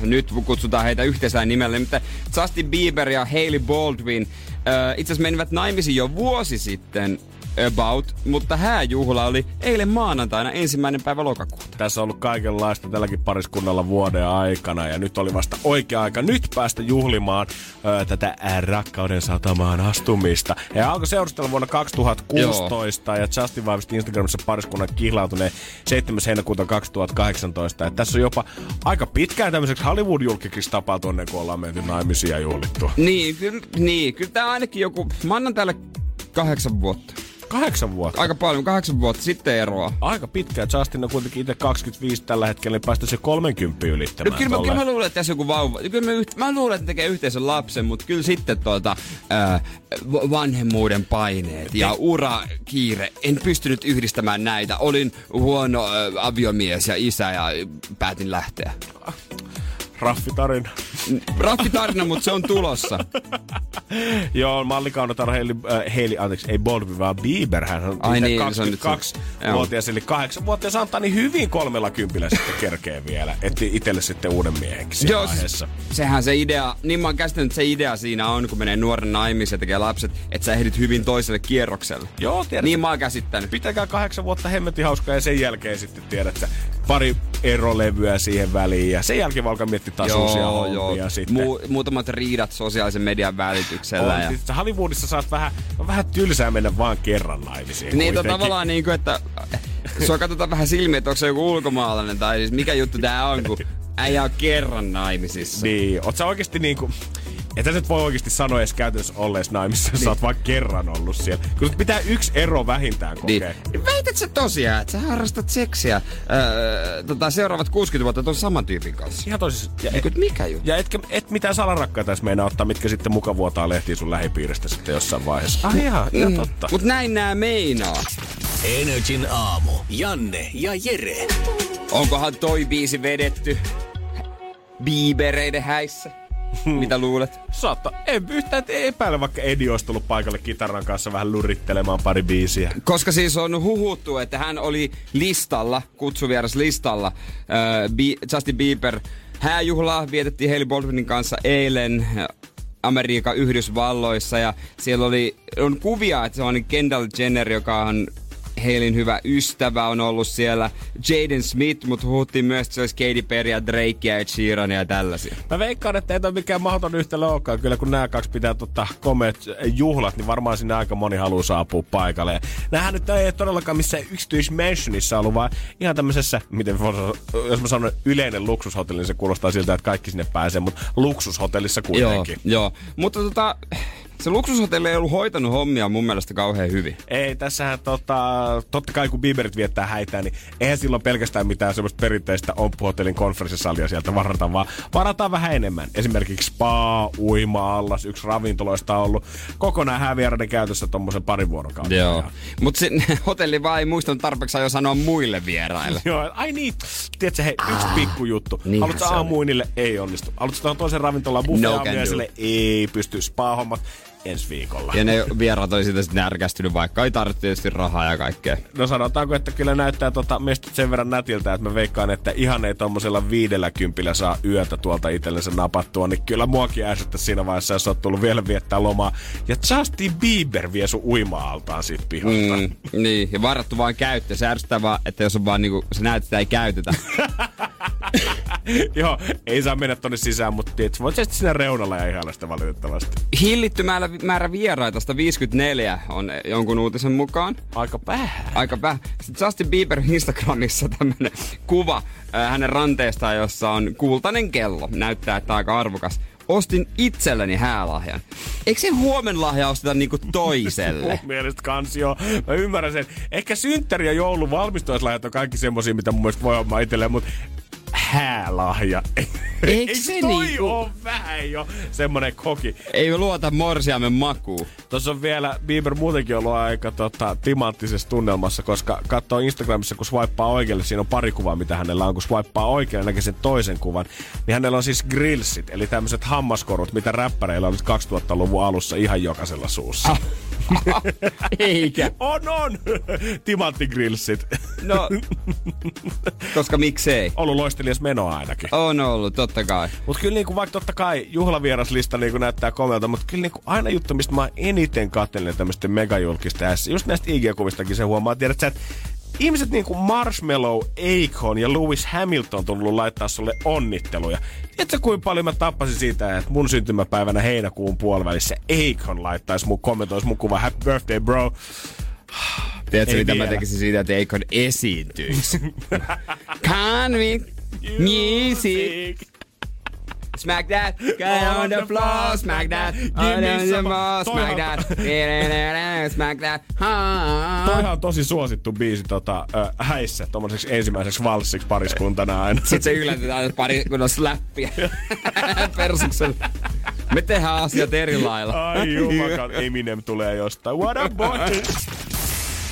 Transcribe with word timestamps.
Nyt 0.02 0.34
kutsutaan 0.46 0.84
heitä 0.84 1.04
yhteisellä 1.04 1.46
nimellä, 1.46 1.80
mutta 1.80 2.02
Justin 2.38 2.70
Bieber 2.70 3.10
ja 3.10 3.26
Hailey 3.26 3.60
Baldwin 3.60 4.28
itse 4.98 5.14
asiassa 5.14 5.22
menivät 5.22 5.52
naimisiin 5.52 5.96
jo 5.96 6.16
vuosi 6.16 6.58
sitten 6.58 7.20
about, 7.68 8.16
mutta 8.26 8.58
hääjuhla 8.58 9.26
oli 9.26 9.46
eilen 9.62 9.90
maanantaina 9.90 10.52
ensimmäinen 10.52 11.04
päivä 11.04 11.24
lokakuuta. 11.24 11.78
Tässä 11.78 12.02
on 12.02 12.04
ollut 12.04 12.20
kaikenlaista 12.20 12.90
tälläkin 12.90 13.20
pariskunnalla 13.20 13.88
vuoden 13.88 14.28
aikana 14.28 14.88
ja 14.88 14.98
nyt 14.98 15.18
oli 15.18 15.34
vasta 15.34 15.58
oikea 15.64 16.02
aika 16.02 16.22
nyt 16.22 16.48
päästä 16.56 16.82
juhlimaan 16.82 17.48
ö, 18.02 18.06
tätä 18.06 18.36
rakkauden 18.62 19.22
satamaan 19.22 19.80
astumista. 19.80 20.56
Ja 20.76 20.92
alkoi 20.92 21.08
seurustella 21.08 21.52
vuonna 21.52 21.68
2016 21.68 23.12
Joo. 23.12 23.22
ja 23.22 23.42
Justin 23.42 23.66
vahvisti 23.66 23.96
Instagramissa 23.96 24.38
pariskunnan 24.46 24.90
kihlautuneen 24.96 25.52
7. 25.88 26.20
heinäkuuta 26.26 26.66
2018. 26.66 27.84
Ja 27.84 27.92
tässä 27.92 28.18
on 28.18 28.22
jopa 28.22 28.44
aika 28.86 29.06
pitkään 29.06 29.52
tämmöiseksi 29.52 29.84
Hollywood-julkikiksi 29.84 30.70
tapahtunut 30.72 31.14
ennen 31.14 31.28
kuin 31.32 31.42
ollaan 31.42 31.60
menty 31.60 31.82
naimisia 31.82 32.40
juhlittu. 32.40 32.92
Niin, 32.98 33.36
kyllä, 33.36 33.62
niin, 33.78 34.14
kyllä 34.14 34.32
tämä 34.32 34.52
ainakin 34.52 34.82
joku, 34.82 35.08
mä 35.24 35.36
annan 35.36 35.54
täällä 35.54 35.74
kahdeksan 36.34 36.82
vuotta. 36.82 37.14
Kahdeksan 37.52 37.96
vuotta? 37.96 38.22
Aika 38.22 38.36
paljon, 38.36 38.64
kahdeksan 38.64 39.02
vuotta 39.02 39.24
sitten 39.24 39.56
eroa. 39.56 39.94
Aika 40.02 40.28
pitkä. 40.28 40.68
Justin 40.74 41.04
on 41.04 41.10
kuitenkin 41.10 41.42
itse 41.42 41.56
25 41.56 42.24
tällä 42.24 42.48
hetkellä, 42.48 42.76
niin 42.76 42.86
päästä 42.86 43.06
se 43.06 43.18
30 43.18 43.88
ylittämään. 43.88 44.32
No, 44.32 44.38
kyllä, 44.38 44.58
mä, 44.58 44.64
kyllä 44.64 44.76
mä 44.76 44.86
luulen, 44.86 45.08
että 45.08 45.16
tässä 45.16 45.32
joku 45.32 45.48
vauva. 45.48 45.80
Kyllä 45.80 46.06
mä, 46.06 46.12
yht, 46.12 46.36
mä 46.36 46.52
luulen, 46.52 46.76
että 46.76 46.86
tekee 46.86 47.08
yhteisen 47.08 47.48
lapsen, 47.48 47.86
mutta 47.86 48.06
kyllä 48.06 48.24
sitten 48.24 48.60
tuota, 48.60 48.96
äh, 49.32 49.62
vanhemmuuden 50.12 51.06
paineet 51.06 51.76
ja 51.76 51.96
ura 51.98 52.44
kiire. 52.66 53.14
En 53.24 53.40
pystynyt 53.44 53.86
yhdistämään 53.86 54.44
näitä. 54.44 54.78
Olin 54.78 55.12
huono 55.34 55.86
äh, 55.86 55.92
aviomies 56.26 56.88
ja 56.88 56.96
isä 56.98 57.32
ja 57.32 57.46
päätin 58.00 58.32
lähteä. 58.32 58.74
Raffitarina. 60.02 60.70
Raffitarina, 61.38 62.06
mutta 62.06 62.24
se 62.24 62.32
on 62.32 62.42
tulossa. 62.44 63.00
Joo, 64.34 64.64
mallikaunotar 64.64 65.32
Heili, 65.32 65.56
äh, 65.72 65.96
Heili, 65.96 66.18
anteeksi, 66.18 66.52
ei 66.52 66.60
Baldwin, 66.60 67.00
vaan 67.00 67.16
Bieber. 67.16 67.66
Hän 67.66 67.84
on 67.84 67.98
Ai 68.02 68.22
niin, 68.22 68.42
22-vuotias, 68.42 69.90
eli 69.90 70.00
8-vuotias 70.00 70.76
antaa 70.76 71.00
niin 71.00 71.16
hyvin 71.16 71.50
kolmella 71.50 71.92
kympillä 71.92 72.30
sitten 72.30 72.56
kerkee 72.60 73.04
vielä. 73.06 73.38
Etti 73.42 73.70
itselle 73.74 74.02
sitten 74.02 74.32
uuden 74.32 74.54
miehenkin 74.60 75.10
Joo, 75.10 75.28
vaiheessa. 75.28 75.68
sehän 75.92 76.24
se 76.24 76.36
idea, 76.36 76.76
niin 76.84 77.00
mä 77.00 77.08
oon 77.08 77.18
käsittänyt, 77.18 77.52
että 77.52 77.56
se 77.56 77.66
idea 77.66 77.98
siinä 77.98 78.28
on, 78.28 78.50
kun 78.50 78.58
menee 78.58 78.78
nuoren 78.78 79.12
naimisiin 79.12 79.56
ja 79.56 79.60
tekee 79.60 79.78
lapset, 79.78 80.12
että 80.32 80.46
sä 80.46 80.54
ehdit 80.54 80.78
hyvin 80.78 81.06
toiselle 81.06 81.40
kierrokselle. 81.40 82.08
Joo, 82.20 82.46
tiedät. 82.50 82.66
Niin 82.66 82.80
mä 82.80 82.90
oon 82.90 83.00
käsittänyt. 83.00 83.50
Pitäkää 83.50 83.88
kahdeksan 83.88 84.26
vuotta 84.26 84.50
hemmetin 84.50 84.86
hauskaa 84.86 85.16
ja 85.16 85.22
sen 85.22 85.40
jälkeen 85.40 85.80
sitten 85.80 86.04
tiedät, 86.10 86.36
että 86.36 86.48
pari 86.88 87.16
erolevyä 87.44 88.18
siihen 88.18 88.54
väliin 88.54 88.92
ja 88.92 89.04
sen 89.04 89.18
jälkeen 89.18 89.48
alkaa 89.48 89.68
miettiä 89.68 89.94
taas 89.98 90.10
joo, 90.10 90.24
uusia 90.24 90.48
hommia 90.48 91.10
sitten. 91.10 91.38
Mu- 91.38 91.68
muutamat 91.68 92.10
riidat 92.10 92.52
sosiaalisen 92.52 93.02
median 93.02 93.38
välityksellä. 93.38 94.14
On, 94.14 94.22
ja... 94.22 94.28
siis 94.28 94.42
Hollywoodissa 94.58 95.08
saat 95.08 95.32
vähän, 95.32 95.52
on 95.80 95.88
vähän 95.88 96.06
tylsää 96.06 96.52
mennä 96.52 96.78
vaan 96.78 96.98
kerran 96.98 97.42
naimisiin. 97.42 97.98
Niin, 97.98 98.14
to, 98.14 98.24
tavallaan 98.24 98.68
niin 98.68 98.84
kuin, 98.84 98.94
että 98.94 99.20
sua 100.06 100.18
katsotaan 100.18 100.50
vähän 100.50 100.68
silmiä, 100.68 100.98
että 100.98 101.10
onko 101.10 101.18
se 101.18 101.28
joku 101.28 101.52
ulkomaalainen 101.52 102.20
tai 102.20 102.38
siis 102.38 102.52
mikä 102.52 102.74
juttu 102.74 102.98
tää 102.98 103.28
on, 103.28 103.44
kun 103.44 103.58
äijä 103.98 104.24
on 104.24 104.30
kerran 104.38 104.92
naimisissa. 104.92 105.66
Niin, 105.66 106.06
oot 106.06 106.18
sä 106.18 106.26
oikeesti 106.26 106.60
niinku... 106.60 106.90
Että 107.58 107.72
nyt 107.72 107.90
voi 107.90 108.02
oikeasti 108.02 108.30
sanoa 108.30 108.60
edes 108.60 108.74
käytännössä 108.74 109.14
ollees 109.16 109.52
naimissa, 109.52 109.92
niin. 109.92 110.04
sä 110.04 110.10
oot 110.10 110.22
vaan 110.22 110.36
kerran 110.44 110.90
ollut 110.90 111.16
siellä. 111.16 111.44
Kun 111.60 111.70
pitää 111.78 112.00
yksi 112.00 112.32
ero 112.36 112.68
vähintään 112.68 113.18
kokea. 113.18 113.54
Niin. 113.72 113.86
Väität 113.86 114.18
sä 114.18 114.28
tosiaan, 114.28 114.82
että 114.82 114.92
sä 114.92 115.00
harrastat 115.00 115.50
seksiä 115.50 116.02
öö, 116.32 117.04
tota, 117.04 117.30
seuraavat 117.30 117.70
60 117.70 118.04
vuotta 118.04 118.24
tuon 118.24 118.36
saman 118.36 118.66
tyypin 118.66 118.96
kanssa? 118.96 119.24
Ihan 119.28 119.40
tosissaan. 119.40 119.78
Ja 119.84 119.92
et, 119.94 120.18
mikä 120.18 120.48
juttu? 120.48 120.70
Ja 120.70 120.78
etkä, 120.78 121.00
et 121.10 121.32
mitään 121.32 121.56
salarakkaita 121.56 122.12
edes 122.12 122.24
meinaa 122.24 122.46
ottaa, 122.46 122.66
mitkä 122.66 122.90
sitten 122.90 123.12
muka 123.12 123.38
vuotaa 123.38 123.70
lehtiin 123.70 123.98
sun 123.98 124.12
lähipiiristä 124.12 124.68
sitten 124.68 124.94
jossain 124.94 125.26
vaiheessa. 125.26 125.68
Ah 125.68 125.76
ihan, 125.76 126.10
ihan 126.14 126.32
mm. 126.32 126.38
totta. 126.38 126.68
Mut 126.72 126.82
näin 126.82 127.14
nää 127.14 127.36
meinaa. 127.36 128.04
Energin 128.64 129.28
aamu. 129.32 129.72
Janne 129.90 130.52
ja 130.54 130.72
Jere. 130.76 131.28
Onkohan 131.92 132.36
toi 132.36 132.66
biisi 132.66 133.02
vedetty 133.02 133.58
Biebereiden 134.84 135.64
häissä? 135.64 136.21
Mitä 136.66 136.98
luulet? 136.98 137.40
Saattaa. 137.52 137.92
En 138.08 138.26
yhtään 138.30 138.64
epäile, 138.68 139.20
vaikka 139.20 139.42
Edi 139.42 139.70
olisi 139.70 139.86
tullut 139.86 140.08
paikalle 140.08 140.38
kitaran 140.38 140.86
kanssa 140.86 141.14
vähän 141.14 141.32
lurittelemaan 141.32 142.00
pari 142.04 142.24
biisiä. 142.24 142.72
Koska 142.84 143.12
siis 143.12 143.38
on 143.38 143.64
huhuttu, 143.64 144.18
että 144.18 144.38
hän 144.38 144.58
oli 144.58 144.92
listalla, 145.14 145.82
kutsuvieras 145.98 146.56
listalla, 146.56 147.08
äh, 147.08 148.18
Justin 148.34 148.58
Bieber. 148.58 149.00
Hääjuhlaa 149.40 150.12
vietettiin 150.12 150.50
Hailey 150.50 150.66
Baldwinin 150.66 151.06
kanssa 151.06 151.38
eilen 151.44 152.08
Amerikan 152.84 153.38
Yhdysvalloissa 153.38 154.40
ja 154.40 154.54
siellä 154.80 155.06
oli, 155.06 155.36
on 155.60 155.80
kuvia, 155.80 156.26
että 156.26 156.36
se 156.36 156.44
on 156.44 156.64
Kendall 156.64 157.08
Jenner, 157.18 157.52
joka 157.52 157.86
on 157.86 158.08
Heilin 158.64 158.96
hyvä 158.96 159.20
ystävä 159.26 159.88
on 159.88 160.02
ollut 160.02 160.28
siellä. 160.28 160.72
Jaden 161.10 161.44
Smith, 161.44 161.86
mutta 161.86 162.08
huhuttiin 162.08 162.46
myös, 162.46 162.68
että 162.68 162.76
se 162.76 162.82
olisi 162.82 162.96
Katy 162.96 163.22
Perry 163.22 163.50
ja 163.50 163.66
Drake 163.66 163.98
ja 164.04 164.18
Ed 164.18 164.28
Sheeran 164.28 164.72
ja 164.72 164.86
tällaisia. 164.86 165.36
Mä 165.50 165.60
veikkaan, 165.60 165.96
että 165.96 166.14
ei 166.14 166.20
ole 166.24 166.32
mikään 166.32 166.62
mahdoton 166.62 166.96
yhtälö 166.96 167.28
olekaan. 167.28 167.60
Kyllä 167.60 167.78
kun 167.78 167.92
nämä 167.92 168.08
kaksi 168.08 168.30
pitää 168.30 168.54
tota 168.54 168.88
komeet 169.00 169.46
juhlat, 169.74 170.18
niin 170.18 170.28
varmaan 170.28 170.58
sinne 170.58 170.74
aika 170.74 170.96
moni 170.96 171.16
haluaa 171.16 171.44
saapua 171.44 171.84
paikalle. 171.92 172.42
Nämähän 172.72 172.94
nyt 172.94 173.10
ei 173.10 173.32
todellakaan 173.32 173.78
missään 173.78 174.04
yksityismansionissa 174.12 175.20
ollut, 175.20 175.34
vaan 175.34 175.50
ihan 175.80 175.96
tämmöisessä, 175.96 176.42
miten 176.50 176.78
jos 177.50 177.62
mä 177.62 177.68
sanon 177.68 177.92
yleinen 178.06 178.46
luksushotelli, 178.46 179.00
niin 179.00 179.08
se 179.08 179.14
kuulostaa 179.14 179.52
siltä, 179.52 179.74
että 179.74 179.86
kaikki 179.86 180.12
sinne 180.12 180.26
pääsee, 180.34 180.62
mutta 180.62 180.82
luksushotellissa 180.96 181.82
kuitenkin. 181.82 182.38
Joo, 182.44 182.62
joo. 182.62 182.74
mutta 182.96 183.20
tota, 183.20 183.56
Se 184.22 184.30
luksushotelli 184.30 184.90
ei 184.90 184.96
ollut 184.96 185.12
hoitanut 185.12 185.52
hommia 185.52 185.90
mun 185.90 186.06
mielestä 186.06 186.34
kauhean 186.34 186.72
hyvin. 186.72 186.98
Ei, 187.08 187.36
tässähän 187.36 187.80
tota, 187.80 188.16
totta 188.72 188.94
kai 188.94 189.10
kun 189.10 189.22
Bieberit 189.22 189.56
viettää 189.56 189.88
häitää, 189.88 190.22
niin 190.22 190.34
eihän 190.60 190.78
silloin 190.78 191.02
pelkästään 191.02 191.48
mitään 191.48 191.74
semmoista 191.74 192.02
perinteistä 192.02 192.54
omppuhotellin 192.56 193.16
konferenssisalia 193.16 193.88
sieltä 193.88 194.16
varata, 194.16 194.54
vaan 194.54 194.66
varataan 194.94 195.32
vähän 195.32 195.54
enemmän. 195.54 195.88
Esimerkiksi 195.96 196.48
spa, 196.48 197.10
uima-allas, 197.18 198.06
yksi 198.06 198.28
ravintoloista 198.28 198.98
on 198.98 199.04
ollut 199.04 199.24
kokonaan 199.58 200.00
häviäräinen 200.00 200.50
käytössä 200.50 200.88
tuommoisen 200.88 201.24
parin 201.24 201.50
vuorokauden. 201.50 201.98
Joo. 201.98 202.24
Mutta 202.62 202.86
hotelli 203.28 203.64
vaan 203.64 203.80
ei 203.80 203.86
muistanut 203.86 204.22
tarpeeksi 204.22 204.58
jo 204.58 204.70
sanoa 204.70 204.96
muille 204.96 205.46
vieraille. 205.46 206.02
Joo, 206.12 206.32
ai 206.34 206.52
niin, 206.52 206.74
tiedätkö, 207.20 207.44
hei, 207.44 207.56
yksi 207.74 207.88
pikkujuttu. 207.96 208.62
niinhän 208.66 208.90
Haluatko 208.90 209.16
aamuinille? 209.16 209.68
Ei 209.76 210.00
onnistu. 210.00 210.34
Haluatko 210.38 210.62
tuohon 210.62 210.78
toisen 210.78 211.02
ravintolaan 211.02 211.46
No 211.46 211.48
buffet 211.48 211.72
aamiaiselle? 211.72 212.32
Ei 212.38 212.88
pysty. 212.94 213.22
Spa-hommat 213.22 213.82
ensi 214.26 214.50
viikolla. 214.50 214.94
Ja 214.96 215.04
ne 215.04 215.26
vieraat 215.40 215.74
oli 215.74 215.84
siitä 215.84 216.02
sitten 216.02 216.24
närkästynyt, 216.24 216.74
vaikka 216.74 217.04
ei 217.04 217.12
tarvitse 217.12 217.42
tietysti 217.42 217.70
rahaa 217.70 218.06
ja 218.06 218.18
kaikkea. 218.18 218.58
No 218.78 218.88
sanotaanko, 218.88 219.36
että 219.36 219.52
kyllä 219.52 219.76
näyttää 219.76 220.12
tota 220.12 220.40
mestit 220.40 220.76
sen 220.76 220.92
verran 220.92 221.10
nätiltä, 221.10 221.54
että 221.54 221.70
mä 221.70 221.76
veikkaan, 221.76 222.10
että 222.10 222.34
ihan 222.36 222.66
ei 222.66 222.76
tommosella 222.76 223.30
viidellä 223.30 223.72
kympillä 223.72 224.14
saa 224.14 224.38
yötä 224.46 224.78
tuolta 224.78 225.10
itsellensä 225.10 225.52
napattua, 225.52 226.08
niin 226.08 226.22
kyllä 226.22 226.46
muakin 226.46 226.86
ärsyttä 226.86 227.18
siinä 227.18 227.46
vaiheessa, 227.46 227.74
jos 227.74 227.88
oot 227.88 228.02
tullut 228.02 228.22
vielä 228.22 228.48
viettää 228.48 228.84
lomaa. 228.84 229.12
Ja 229.48 229.56
Justin 229.70 230.14
Bieber 230.14 230.74
vie 230.74 230.88
sun 230.88 231.02
uima-altaan 231.04 231.84
siitä 231.84 232.04
pihalta. 232.10 232.58
Mm, 232.58 233.02
niin, 233.02 233.30
ja 233.32 233.42
varattu 233.42 233.78
vaan 233.78 233.96
käyttö. 233.96 234.36
Se 234.36 234.48
ärsyttää 234.48 234.82
vaan, 234.82 235.00
että 235.06 235.24
jos 235.24 235.36
on 235.36 235.46
vaan 235.46 235.62
niinku, 235.62 235.84
se 235.92 236.04
näet, 236.04 236.24
että 236.24 236.40
ei 236.40 236.46
käytetä. 236.46 236.92
Joo, 238.96 239.18
ei 239.46 239.62
saa 239.62 239.76
mennä 239.76 239.96
tonne 239.96 240.18
sisään, 240.18 240.54
mutta 240.54 240.72
voit 241.00 241.16
sä 241.16 241.24
siinä 241.30 241.54
reunalla 241.54 241.98
ja 241.98 242.08
ihailla 242.08 242.34
sitä 242.34 242.50
valitettavasti. 242.50 243.22
Hillitty 243.42 243.84
määrä, 244.24 244.52
vieraita, 244.52 245.00
154 245.00 246.00
on 246.10 246.32
jonkun 246.46 246.80
uutisen 246.80 247.12
mukaan. 247.12 247.56
Aika 247.76 248.00
vähän. 248.08 248.46
Aika 248.56 248.82
vähän. 248.82 249.00
Sitten 249.22 249.46
Justin 249.46 249.68
Bieber 249.68 250.02
Instagramissa 250.10 250.90
tämmönen 250.90 251.32
kuva 251.68 252.02
äh, 252.36 252.52
hänen 252.52 252.70
ranteestaan, 252.70 253.36
jossa 253.36 253.70
on 253.70 253.96
kultainen 253.98 254.52
kello. 254.52 254.90
Näyttää, 254.92 255.38
että 255.38 255.56
aika 255.56 255.80
arvokas. 255.80 256.22
Ostin 256.48 256.88
itselleni 256.98 257.56
häälahjan. 257.56 258.22
Eikö 258.68 258.82
se 258.82 258.90
huomenlahja 258.90 259.70
osteta 259.70 259.94
niinku 259.94 260.18
toiselle? 260.32 261.20
Mun 261.22 261.28
mielestä 261.36 261.62
kans 261.62 261.96
joo. 261.96 262.16
Mä 262.48 262.54
ymmärrän 262.54 262.94
sen. 262.94 263.06
Ehkä 263.32 263.56
synttäri 263.56 264.06
ja 264.06 264.14
joulun 264.14 264.52
valmistuislahjat 264.52 265.26
on 265.26 265.32
kaikki 265.32 265.58
semmosia, 265.58 265.94
mitä 265.94 266.12
mun 266.12 266.22
mielestä 266.22 266.44
voi 266.44 266.58
olla 266.58 266.80
itselleen, 266.80 267.12
mutta 267.12 267.30
häälahja. 267.92 269.04
Eikö 269.68 269.96
se 270.06 270.22
toi 270.22 270.46
niinku- 270.46 270.70
on 270.70 270.92
vähän 271.04 271.52
jo 271.52 271.68
semmonen 271.92 272.36
koki? 272.36 272.76
Ei 272.94 273.18
luota 273.18 273.52
morsiamen 273.52 274.14
makuun. 274.14 274.66
Tuossa 274.90 275.12
on 275.12 275.22
vielä, 275.22 275.60
Bieber 275.66 275.96
muutenkin 275.96 276.38
ollut 276.38 276.52
aika 276.52 276.92
tota, 276.92 277.36
timanttisessa 277.42 278.10
tunnelmassa, 278.10 278.64
koska 278.64 279.02
katsoo 279.08 279.40
Instagramissa, 279.40 279.96
kun 279.96 280.06
swipea 280.06 280.46
oikealle, 280.46 280.84
siinä 280.84 281.00
on 281.00 281.08
pari 281.08 281.32
kuvaa, 281.32 281.56
mitä 281.56 281.78
hänellä 281.78 282.06
on. 282.06 282.14
Kun 282.14 282.22
swipea 282.22 282.66
oikealle, 282.66 283.06
näkee 283.06 283.22
sen 283.22 283.36
toisen 283.42 283.80
kuvan, 283.80 284.06
niin 284.48 284.54
hänellä 284.54 284.78
on 284.78 284.84
siis 284.84 285.04
grillsit, 285.04 285.70
eli 285.70 285.88
tämmöiset 285.88 286.24
hammaskorut, 286.24 286.94
mitä 286.94 287.12
räppäreillä 287.12 287.68
on 287.68 287.74
nyt 287.74 287.82
2000-luvun 288.12 288.64
alussa 288.64 288.96
ihan 288.96 289.24
jokaisella 289.24 289.68
suussa. 289.68 290.18
Eikä. 291.60 292.12
On, 292.20 292.50
on! 292.50 292.78
Timanttigrillsit. 293.46 294.48
No, 294.82 295.10
koska 296.56 296.78
miksei. 296.78 297.32
Ollut 297.36 297.56
loistelias 297.56 298.02
meno 298.02 298.28
ainakin. 298.28 298.70
On 298.72 299.00
ollut, 299.00 299.36
totta 299.36 299.64
kai. 299.64 299.90
Mutta 300.06 300.22
kyllä 300.22 300.34
niinku, 300.34 300.56
vaikka 300.56 300.72
totta 300.72 300.94
kai 300.94 301.28
juhlavieraslista 301.30 302.18
niinku 302.18 302.38
näyttää 302.38 302.72
komealta, 302.72 303.08
mutta 303.08 303.26
kyllä 303.28 303.42
niinku 303.42 303.62
aina 303.66 303.90
juttu, 303.90 304.14
mistä 304.14 304.36
mä 304.36 304.50
eniten 304.58 305.12
katselen 305.12 305.56
tämmöisten 305.58 305.92
megajulkista 305.92 306.66
ässä. 306.66 306.92
Just 306.92 307.06
näistä 307.06 307.32
IG-kuvistakin 307.32 307.96
se 307.96 308.04
huomaa, 308.04 308.36
tiedät 308.36 308.60
sä, 308.60 308.68
että 308.68 308.80
ihmiset 309.40 309.70
niinku 309.70 309.94
Marshmallow, 309.94 310.82
Akon 310.82 311.58
ja 311.58 311.74
Lewis 311.74 312.06
Hamilton 312.06 312.66
tullut 312.66 312.94
laittaa 312.94 313.28
sulle 313.28 313.54
onnitteluja. 313.66 314.38
Tiedätkö 314.76 315.00
kuinka 315.00 315.24
paljon 315.24 315.46
mä 315.46 315.54
tappasin 315.54 315.96
siitä, 315.96 316.38
että 316.38 316.52
mun 316.52 316.70
syntymäpäivänä 316.70 317.42
heinäkuun 317.42 317.98
puolivälissä 317.98 318.56
Akon 318.72 319.24
laittaisi 319.24 319.68
mun 319.68 319.80
kommentoisi 319.80 320.28
mun 320.28 320.38
kuva 320.38 320.60
Happy 320.60 320.86
birthday 320.86 321.20
bro. 321.20 321.52
Tiedätkö, 322.92 323.18
mitä 323.18 323.36
mä 323.36 323.48
tekisin 323.48 323.80
siitä, 323.80 324.00
että 324.00 324.14
Eikon 324.14 324.42
esiintyisi? 324.52 325.60
Convict 326.70 327.50
music. 328.00 329.31
Smack 330.42 330.68
that, 330.70 330.98
get 330.98 331.58
on 331.58 331.70
the 331.70 331.86
floor, 331.86 332.38
smack 332.38 332.70
that, 332.70 332.96
on 333.16 333.42
me 333.42 333.58
the 333.58 333.70
some- 333.70 333.84
floor, 333.88 334.24
smack 334.34 334.56
that, 334.58 336.12
smack 336.12 336.40
that. 336.40 336.62
Ha. 336.76 337.64
Toihan 337.66 337.92
on 337.92 338.00
tosi 338.02 338.24
suosittu 338.24 338.72
biisi 338.72 339.04
tota, 339.04 339.46
äh, 339.56 339.70
häissä, 339.78 340.28
tommoseksi 340.32 340.68
ensimmäiseksi 340.76 341.24
valssiksi 341.24 341.68
pariskuntana 341.68 342.44
aina. 342.44 342.60
Sitten 342.64 342.82
se 342.84 342.94
yllätetään 342.94 343.54
pari 343.54 343.84
kun 343.90 344.02
on 344.02 344.10
slappia 344.10 344.70
persuksella. 345.78 346.36
Me 347.14 347.22
tehdään 347.22 347.56
asiat 347.56 347.94
eri 347.94 348.22
lailla. 348.22 348.72
Ai 348.72 348.94
jumakaan, 348.94 349.52
Eminem 349.56 350.04
tulee 350.04 350.36
jostain. 350.36 350.78
What 350.78 350.98
a 350.98 351.10
boy! 351.10 351.40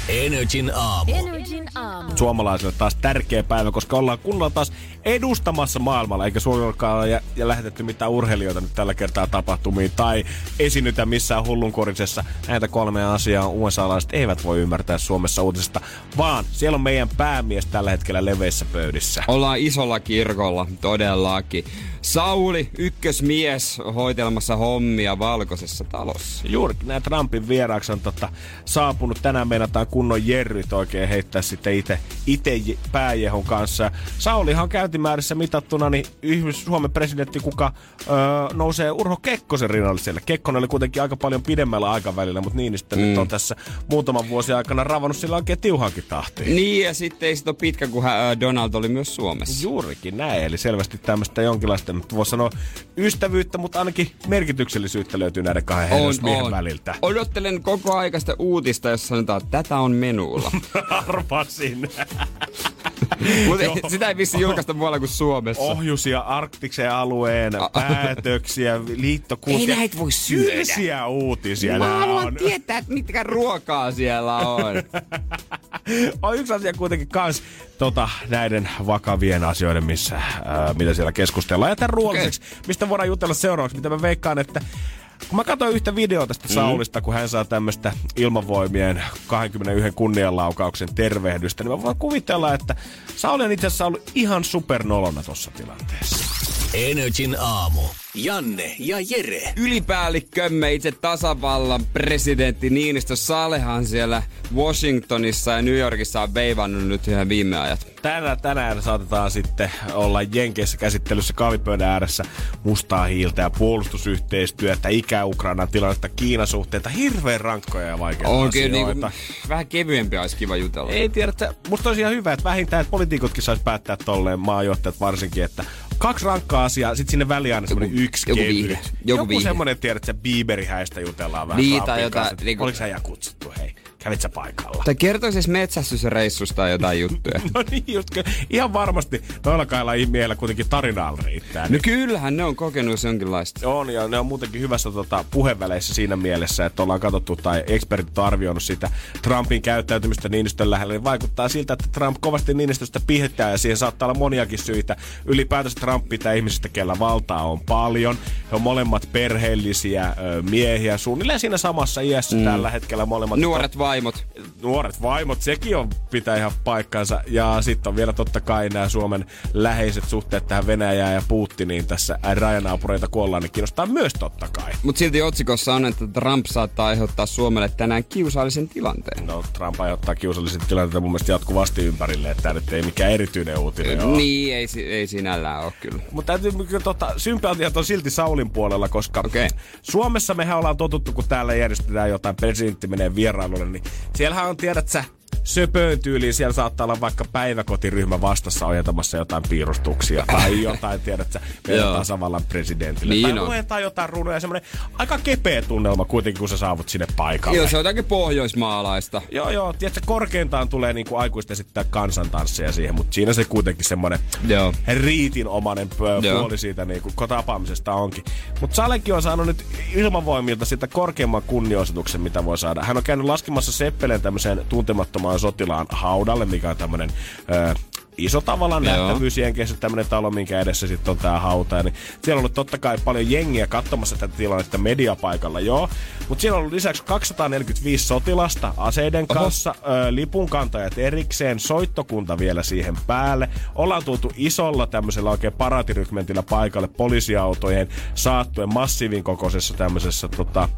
Energin 0.10 0.72
aamu. 0.76 1.12
Energin 1.16 1.70
aamu. 1.76 2.18
Suomalaisille 2.18 2.74
taas 2.78 2.96
tärkeä 2.96 3.44
päivä, 3.44 3.72
koska 3.72 3.98
ollaan 3.98 4.20
kunnolla 4.20 4.50
taas 4.50 4.72
edustamassa 5.06 5.80
maailmalla, 5.80 6.26
eikä 6.26 6.40
Suomellakaan 6.40 7.12
ja, 7.12 7.22
ja 7.36 7.48
lähetetty 7.48 7.84
mitään 7.84 8.12
urheilijoita 8.12 8.62
nyt 8.62 8.74
tällä 8.76 8.94
kertaa 8.94 9.28
tapahtumiin 9.28 9.92
tai 9.96 10.24
esiinnytä 10.60 11.06
missään 11.06 11.46
hullunkorisessa. 11.46 12.24
Näitä 12.48 12.68
kolmea 12.68 13.14
asiaa 13.14 13.48
USA-laiset 13.48 14.10
eivät 14.14 14.44
voi 14.44 14.60
ymmärtää 14.60 14.98
Suomessa 14.98 15.42
uutisesta, 15.42 15.82
vaan 16.18 16.46
siellä 16.52 16.76
on 16.76 16.82
meidän 16.82 17.10
päämies 17.18 17.66
tällä 17.66 17.92
hetkellä 17.92 18.26
leveissä 18.26 18.66
pöydissä. 18.74 19.24
Ollaan 19.28 19.60
isolla 19.60 20.00
kirkolla, 20.00 20.68
todellakin. 20.82 21.66
Sauli, 22.02 22.70
ykkösmies, 22.78 23.82
hoitelemassa 23.96 24.56
hommia 24.56 25.20
valkoisessa 25.20 25.84
talossa. 25.84 26.48
Juuri 26.48 26.76
nämä 26.86 27.00
Trumpin 27.00 27.48
vieraaksi 27.48 27.92
on 27.92 28.00
tota, 28.00 28.30
saapunut. 28.66 29.20
Tänään 29.22 29.48
meinataan 29.48 29.88
kunnon 29.88 30.28
jerryt 30.28 30.74
oikein 30.74 31.10
heittää 31.10 31.42
sitten 31.42 31.74
itse 31.74 32.00
ite 32.28 32.62
pääjehon 32.92 33.44
kanssa. 33.44 33.92
Saulihan 34.18 34.64
on 34.64 34.70
käyntimäärissä 34.70 35.36
mitattuna, 35.36 35.90
niin 35.90 36.06
Yhdys- 36.22 36.66
Suomen 36.66 36.92
presidentti, 36.92 37.40
kuka 37.40 37.74
öö, 38.08 38.16
nousee 38.54 38.92
Urho 38.92 39.18
Kekkosen 39.18 39.70
rinnalle 39.70 40.00
siellä. 40.00 40.22
Kekkonen 40.26 40.60
oli 40.60 40.68
kuitenkin 40.68 41.02
aika 41.02 41.18
paljon 41.18 41.44
pidemmällä 41.44 41.92
aikavälillä, 41.92 42.42
mutta 42.42 42.58
Niinistö 42.58 42.96
mm. 42.96 43.02
nyt 43.02 43.18
on 43.18 43.28
tässä 43.28 43.56
muutaman 43.90 44.30
vuosi 44.30 44.54
aikana 44.54 44.84
ravannut 44.84 45.18
sillä 45.18 45.36
oikein 45.36 45.60
tiuhankin 45.60 46.04
tahtiin. 46.10 46.56
Niin, 46.56 46.86
ja 46.86 46.94
sitten 46.94 47.30
ei 47.30 47.36
sit 47.36 47.48
ole 47.48 47.56
pitkä, 47.60 47.88
kun 47.88 48.04
hän, 48.04 48.40
Donald 48.40 48.74
oli 48.74 48.88
myös 48.90 49.16
Suomessa. 49.16 49.64
Juurikin 49.64 50.18
näin, 50.18 50.44
eli 50.44 50.58
selvästi 50.58 50.98
tämmöistä 50.98 51.42
jonkinlaista, 51.42 51.89
nyt 51.94 52.16
voisi 52.16 52.30
sanoa 52.30 52.50
ystävyyttä, 52.98 53.58
mutta 53.58 53.80
ainakin 53.80 54.12
merkityksellisyyttä 54.28 55.20
löytyy 55.20 55.44
näiden 55.44 55.66
kahden 55.66 55.90
herrasmiehen 55.90 56.52
väliltä. 56.52 56.96
Odottelen 57.02 57.64
koko 57.64 57.98
aikaista 57.98 58.36
uutista, 58.40 58.90
jossa 58.90 59.08
sanotaan, 59.08 59.42
että 59.42 59.64
tätä 59.64 59.80
on 59.80 59.92
menulla. 59.92 60.52
Arvasin. 61.08 61.82
Mutta 63.74 63.90
sitä 63.90 64.08
ei 64.10 64.18
vissi 64.18 64.40
julkaista 64.40 64.74
muualla 64.74 65.00
kuin 65.00 65.10
Suomessa. 65.10 65.62
ohjusia 65.62 66.20
arktiksen 66.20 66.92
alueen 66.92 67.54
päätöksiä, 67.74 68.80
liittokuntia. 68.96 69.60
Ei 69.74 69.78
näitä 69.78 69.98
voi 69.98 70.12
syödä. 70.12 71.06
Uutisia 71.08 71.78
Mä 71.80 71.98
haluan 72.00 72.28
on. 72.28 72.36
tietää, 72.36 72.78
että 72.78 72.94
mitkä 72.94 73.24
ruokaa 73.24 73.92
siellä 73.92 74.38
on. 74.38 74.76
On 76.22 76.36
yksi 76.36 76.54
asia 76.54 76.74
kuitenkin 76.74 77.08
kans 77.08 77.44
tota, 77.78 78.10
näiden 78.28 78.70
vakavien 78.86 79.44
asioiden, 79.44 79.84
missä, 79.84 80.16
ää, 80.16 80.74
mitä 80.74 80.94
siellä 80.94 81.12
keskustellaan. 81.12 81.70
Ja 81.72 81.76
tämän 81.76 81.90
ruoalliseksi, 81.90 82.42
mistä 82.68 82.90
voidaan 82.90 83.08
jutella 83.08 83.34
seuraavaksi, 83.34 83.78
mitä 83.78 83.90
mä 83.90 84.02
veikkaan, 84.02 84.40
että 84.40 84.62
kun 85.30 85.36
mä 85.36 85.44
katsoin 85.44 85.76
yhtä 85.76 85.96
videoa 85.96 86.28
tästä 86.28 86.48
Mm. 86.48 86.54
Saulista, 86.54 87.02
kun 87.02 87.14
hän 87.14 87.30
saa 87.30 87.46
tämmöistä 87.46 87.92
ilmavoimien 88.16 89.04
21 89.28 89.92
kunnianlaukauksen 89.96 90.96
tervehdystä, 90.96 91.64
niin 91.64 91.72
mä 91.72 91.82
voin 91.82 91.98
kuvitella, 91.98 92.54
että 92.54 92.76
Sauli 93.16 93.44
on 93.44 93.52
itse 93.52 93.68
asiassa 93.68 93.86
ollut 93.86 94.12
ihan 94.16 94.44
supernolona 94.44 95.24
tuossa 95.24 95.52
tilanteessa. 95.52 96.39
Energin 96.74 97.36
aamu. 97.40 97.82
Janne 98.16 98.76
ja 98.80 98.98
Jere. 99.10 99.54
Ylipäällikkömme 99.56 100.74
itse 100.74 100.92
tasavallan 100.92 101.86
presidentti 101.94 102.70
Niinistö 102.70 103.16
Salehan 103.16 103.86
siellä 103.86 104.24
Washingtonissa 104.56 105.52
ja 105.52 105.62
New 105.62 105.78
Yorkissa 105.78 106.22
on 106.22 106.34
veivannut 106.34 106.88
nyt 106.88 107.08
ihan 107.08 107.30
viime 107.30 107.58
ajat. 107.58 107.88
Tänään, 108.02 108.42
tänään 108.42 108.82
saatetaan 108.82 109.32
sitten 109.32 109.72
olla 109.94 110.22
Jenkeissä 110.22 110.78
käsittelyssä 110.78 111.34
kahvipöydän 111.34 111.90
ääressä 111.90 112.24
mustaa 112.64 113.06
hiiltä 113.06 113.42
ja 113.42 113.50
puolustusyhteistyötä, 113.50 114.90
Itä-Ukrainan 114.90 115.68
tilannetta, 115.68 116.10
Kiinan 116.10 116.48
suhteita, 116.48 116.90
hirveän 116.90 117.42
rankkoja 117.42 117.88
ja 117.88 118.00
vaikeita 118.00 118.30
On 118.30 118.50
kyllä 118.50 118.66
asioita. 118.66 118.94
niinku, 118.94 119.18
vähän 119.50 119.68
kevyempi 119.68 120.18
olisi 120.18 120.38
kiva 120.38 120.56
jutella. 120.56 120.92
Ei 120.92 121.10
tiedä, 121.10 121.30
että 121.30 121.54
musta 121.70 121.90
olisi 121.90 122.02
ihan 122.02 122.14
hyvä, 122.14 122.34
että 122.34 122.44
vähintään 122.44 122.82
että 122.82 122.92
poliitikotkin 122.92 123.44
saisi 123.44 123.64
päättää 123.64 123.98
tolleen, 124.06 124.40
maajohtajat 124.40 125.00
varsinkin, 125.00 125.44
että 125.44 125.66
kaksi 126.00 126.26
rankkaa 126.26 126.66
asiaa, 126.66 126.96
sit 126.96 127.10
sinne 127.10 127.28
väliin 127.28 127.56
aina 127.56 127.68
semmonen 127.68 127.94
yksi 127.98 128.30
joku 128.30 128.42
kevyt. 128.42 128.54
viihde. 128.56 128.74
Joku 128.74 128.92
Joku 129.06 129.28
viihde. 129.30 129.44
semmonen, 129.44 129.78
tiedät, 129.78 130.10
että 130.10 130.22
Bieberi 130.22 130.66
häistä 130.66 131.02
jutellaan 131.02 131.48
vähän. 131.48 131.62
Niin, 131.62 131.84
tai 131.84 132.02
jotain, 132.04 132.32
että 132.32 132.46
niinku- 132.46 132.64
Oliko 132.64 132.78
ja 132.86 133.00
kutsuttu, 133.04 133.54
hei? 133.58 133.76
Kävit 134.00 134.22
sä 134.22 134.30
paikalla? 134.30 134.84
Tai 134.86 134.96
kertoisi 134.96 135.38
edes 135.38 135.48
metsästysreissusta 135.48 136.56
tai 136.56 136.72
jotain 136.72 137.00
juttuja. 137.00 137.40
No 137.54 137.64
niin, 137.72 137.84
just, 137.88 138.08
ihan 138.50 138.74
varmasti 138.74 139.24
noilla 139.46 139.66
kailla 139.66 139.92
miehillä 140.10 140.36
kuitenkin 140.36 140.70
tarinaa 140.70 141.18
riittää. 141.26 141.68
No 141.70 141.78
kyllähän 141.84 142.38
ne 142.38 142.44
on 142.44 142.56
kokenut 142.56 143.04
jonkinlaista. 143.04 143.70
On, 143.70 143.90
ja 143.90 144.08
ne 144.08 144.20
on 144.20 144.26
muutenkin 144.26 144.62
hyvässä 144.62 144.92
tota, 144.92 145.26
puheväleissä 145.32 145.94
siinä 145.94 146.16
mielessä, 146.16 146.66
että 146.66 146.84
ollaan 146.84 147.00
katsottu 147.00 147.36
tai 147.36 147.64
ekspertit 147.68 148.18
on 148.18 148.26
arvioinut 148.26 148.64
sitä 148.64 148.92
Trumpin 149.22 149.62
käyttäytymistä 149.62 150.30
Niinistön 150.30 150.70
lähellä. 150.70 150.94
Niin 150.94 151.04
vaikuttaa 151.04 151.50
siltä, 151.50 151.74
että 151.74 151.86
Trump 151.92 152.18
kovasti 152.22 152.54
Niinistöstä 152.54 153.00
pihettää 153.08 153.52
ja 153.52 153.58
siihen 153.58 153.78
saattaa 153.78 154.10
olla 154.10 154.20
moniakin 154.20 154.60
syitä. 154.60 154.96
Ylipäätänsä 155.26 155.80
Trump 155.80 156.10
pitää 156.10 156.34
ihmisistä, 156.34 156.70
kellä 156.70 157.00
valtaa 157.00 157.44
on 157.44 157.60
paljon. 157.60 158.18
He 158.52 158.56
on 158.56 158.62
molemmat 158.62 159.10
perheellisiä 159.12 160.16
miehiä, 160.50 160.98
suunnilleen 160.98 161.40
siinä 161.40 161.58
samassa 161.58 162.02
iässä 162.02 162.36
mm. 162.36 162.44
tällä 162.44 162.70
hetkellä 162.70 163.06
molemmat. 163.06 163.40
Nuoret 163.40 163.78
vaimot. 163.90 164.26
nuoret 164.62 165.02
vaimot, 165.02 165.42
sekin 165.42 165.78
on 165.78 165.90
pitää 166.12 166.38
ihan 166.38 166.52
paikkansa. 166.64 167.22
Ja 167.28 167.58
sitten 167.62 167.90
on 167.90 167.96
vielä 167.96 168.14
totta 168.14 168.42
kai 168.42 168.70
nämä 168.70 168.90
Suomen 168.90 169.26
läheiset 169.54 170.04
suhteet 170.10 170.48
tähän 170.48 170.68
Venäjään 170.68 171.14
ja 171.14 171.22
Putiniin 171.28 171.86
tässä 171.86 172.20
rajanaapureita 172.34 173.08
kuollaan, 173.08 173.44
niin 173.44 173.52
kiinnostaa 173.52 173.86
myös 173.86 174.14
totta 174.14 174.48
kai. 174.48 174.74
Mutta 174.84 175.00
silti 175.00 175.22
otsikossa 175.22 175.74
on, 175.74 175.86
että 175.86 176.08
Trump 176.08 176.46
saattaa 176.46 176.88
aiheuttaa 176.88 177.26
Suomelle 177.26 177.70
tänään 177.70 178.04
kiusallisen 178.04 178.70
tilanteen. 178.70 179.28
No, 179.28 179.44
Trump 179.54 179.82
aiheuttaa 179.82 180.16
kiusallisia 180.16 180.60
tilanteita 180.68 181.00
mun 181.00 181.12
mielestä 181.12 181.32
jatkuvasti 181.32 181.86
ympärille, 181.86 182.32
että 182.32 182.44
tämä 182.44 182.54
nyt 182.54 182.74
ei 182.74 182.82
mikään 182.82 183.12
erityinen 183.12 183.58
uutinen 183.58 184.02
ole. 184.02 184.18
Niin, 184.18 184.56
ei, 184.56 184.68
ei 184.88 185.08
sinällään 185.08 185.64
ole 185.64 185.74
kyllä. 185.82 186.04
Mutta 186.12 186.38
täytyy 186.38 186.66
kyllä 186.66 186.84
tota, 186.84 187.14
sympatiat 187.18 187.78
on 187.78 187.86
silti 187.86 188.10
Saulin 188.10 188.50
puolella, 188.50 188.90
koska 188.90 189.20
Okei. 189.26 189.50
Suomessa 189.82 190.34
mehän 190.34 190.58
ollaan 190.58 190.78
totuttu, 190.78 191.14
kun 191.14 191.24
täällä 191.28 191.56
järjestetään 191.56 192.10
jotain, 192.10 192.36
presidentti 192.36 192.88
menee 192.88 193.16
vierailulle, 193.16 193.66
niin 193.66 193.79
siellähän 194.16 194.50
on, 194.50 194.58
tiedät 194.58 194.90
sä, 194.90 195.04
söpöön 195.50 196.00
tyyliin, 196.00 196.34
siellä 196.34 196.54
saattaa 196.54 196.86
olla 196.86 197.00
vaikka 197.02 197.26
päiväkotiryhmä 197.32 198.22
vastassa 198.22 198.66
ojentamassa 198.66 199.18
jotain 199.18 199.44
piirustuksia 199.50 200.24
tai 200.28 200.64
jotain, 200.70 201.02
tiedät 201.02 201.32
sä, 201.32 201.40
meidän 201.68 201.94
tasavallan 201.94 202.42
presidentille. 202.50 203.14
Niin 203.14 203.30
tai 203.30 203.40
on. 203.40 203.46
luetaan 203.46 203.82
jotain 203.82 204.10
runoja, 204.10 204.40
semmoinen 204.40 204.70
aika 204.94 205.18
kepeä 205.18 205.62
tunnelma 205.62 206.06
kuitenkin, 206.06 206.40
kun 206.40 206.50
sä 206.50 206.58
saavut 206.58 206.90
sinne 206.90 207.08
paikalle. 207.18 207.58
Joo, 207.58 207.68
se 207.68 207.78
on 207.78 207.80
jotakin 207.80 208.06
pohjoismaalaista. 208.06 209.22
Joo, 209.32 209.50
joo. 209.50 209.74
Tiedätkö, 209.74 210.02
korkeintaan 210.06 210.70
tulee 210.70 210.94
niinku 210.94 211.16
aikuisten 211.16 211.54
esittää 211.56 211.84
kansantansseja 211.84 212.72
siihen, 212.72 212.96
mutta 212.96 213.14
siinä 213.14 213.34
se 213.34 213.46
kuitenkin 213.46 213.86
semmoinen 213.86 214.20
Joo. 214.48 214.74
riitinomainen 214.88 215.90
pö- 215.90 216.26
Joo. 216.26 216.40
puoli 216.40 216.58
siitä 216.58 216.86
niinku, 216.86 217.12
tapaamisesta 217.28 217.94
onkin. 217.94 218.24
Mutta 218.62 218.76
Salekin 218.76 219.14
on 219.14 219.22
saanut 219.22 219.48
nyt 219.48 219.66
ilmavoimilta 219.96 220.66
sitä 220.66 220.88
korkeimman 220.88 221.42
kunnioituksen, 221.48 222.22
mitä 222.22 222.46
voi 222.46 222.58
saada. 222.58 222.84
Hän 222.84 222.98
on 222.98 223.04
käynyt 223.04 223.26
laskemassa 223.26 223.72
Seppeleen 223.72 224.22
tämmöiseen 224.22 224.66
tuntemattomaan 224.70 225.39
sotilaan 225.40 225.86
haudalle, 225.90 226.46
mikä 226.46 226.70
on 226.70 226.78
tämmöinen... 226.78 227.10
Öö, 227.52 227.74
iso 228.20 228.42
tavallaan 228.42 228.86
Joo. 228.86 229.08
nähtävyys 229.08 229.38
Jenkeissä, 229.38 229.76
tämmöinen 229.80 230.06
talo, 230.10 230.32
minkä 230.32 230.62
edessä 230.62 230.88
sitten 230.88 231.12
on 231.12 231.18
tää 231.18 231.40
hauta. 231.40 231.76
Ja 231.76 231.84
Niin 231.84 231.94
siellä 232.24 232.38
on 232.38 232.42
ollut 232.42 232.54
totta 232.54 232.78
kai 232.78 232.98
paljon 233.06 233.32
jengiä 233.32 233.68
katsomassa 233.68 234.16
tätä 234.16 234.34
tilannetta 234.38 234.78
mediapaikalla, 234.78 235.60
joo. 235.60 235.90
Mutta 236.30 236.42
siellä 236.42 236.56
on 236.56 236.60
ollut 236.60 236.74
lisäksi 236.74 237.04
245 237.04 238.06
sotilasta 238.06 238.74
aseiden 238.78 239.28
kanssa, 239.28 239.76
ö, 239.82 240.16
lipunkantajat 240.16 240.98
erikseen, 240.98 241.60
soittokunta 241.60 242.38
vielä 242.38 242.64
siihen 242.64 242.98
päälle. 243.08 243.50
Ollaan 243.76 244.04
tultu 244.04 244.32
isolla 244.36 244.88
tämmöisellä 244.88 245.30
oikein 245.30 245.54
paratirykmentillä 245.54 246.44
paikalle 246.44 246.88
poliisiautojen 246.88 247.88
saattuen 248.16 248.74
massiivin 248.74 249.24
kokoisessa 249.24 249.74
tämmöisessä 249.74 250.28
tota, 250.28 250.70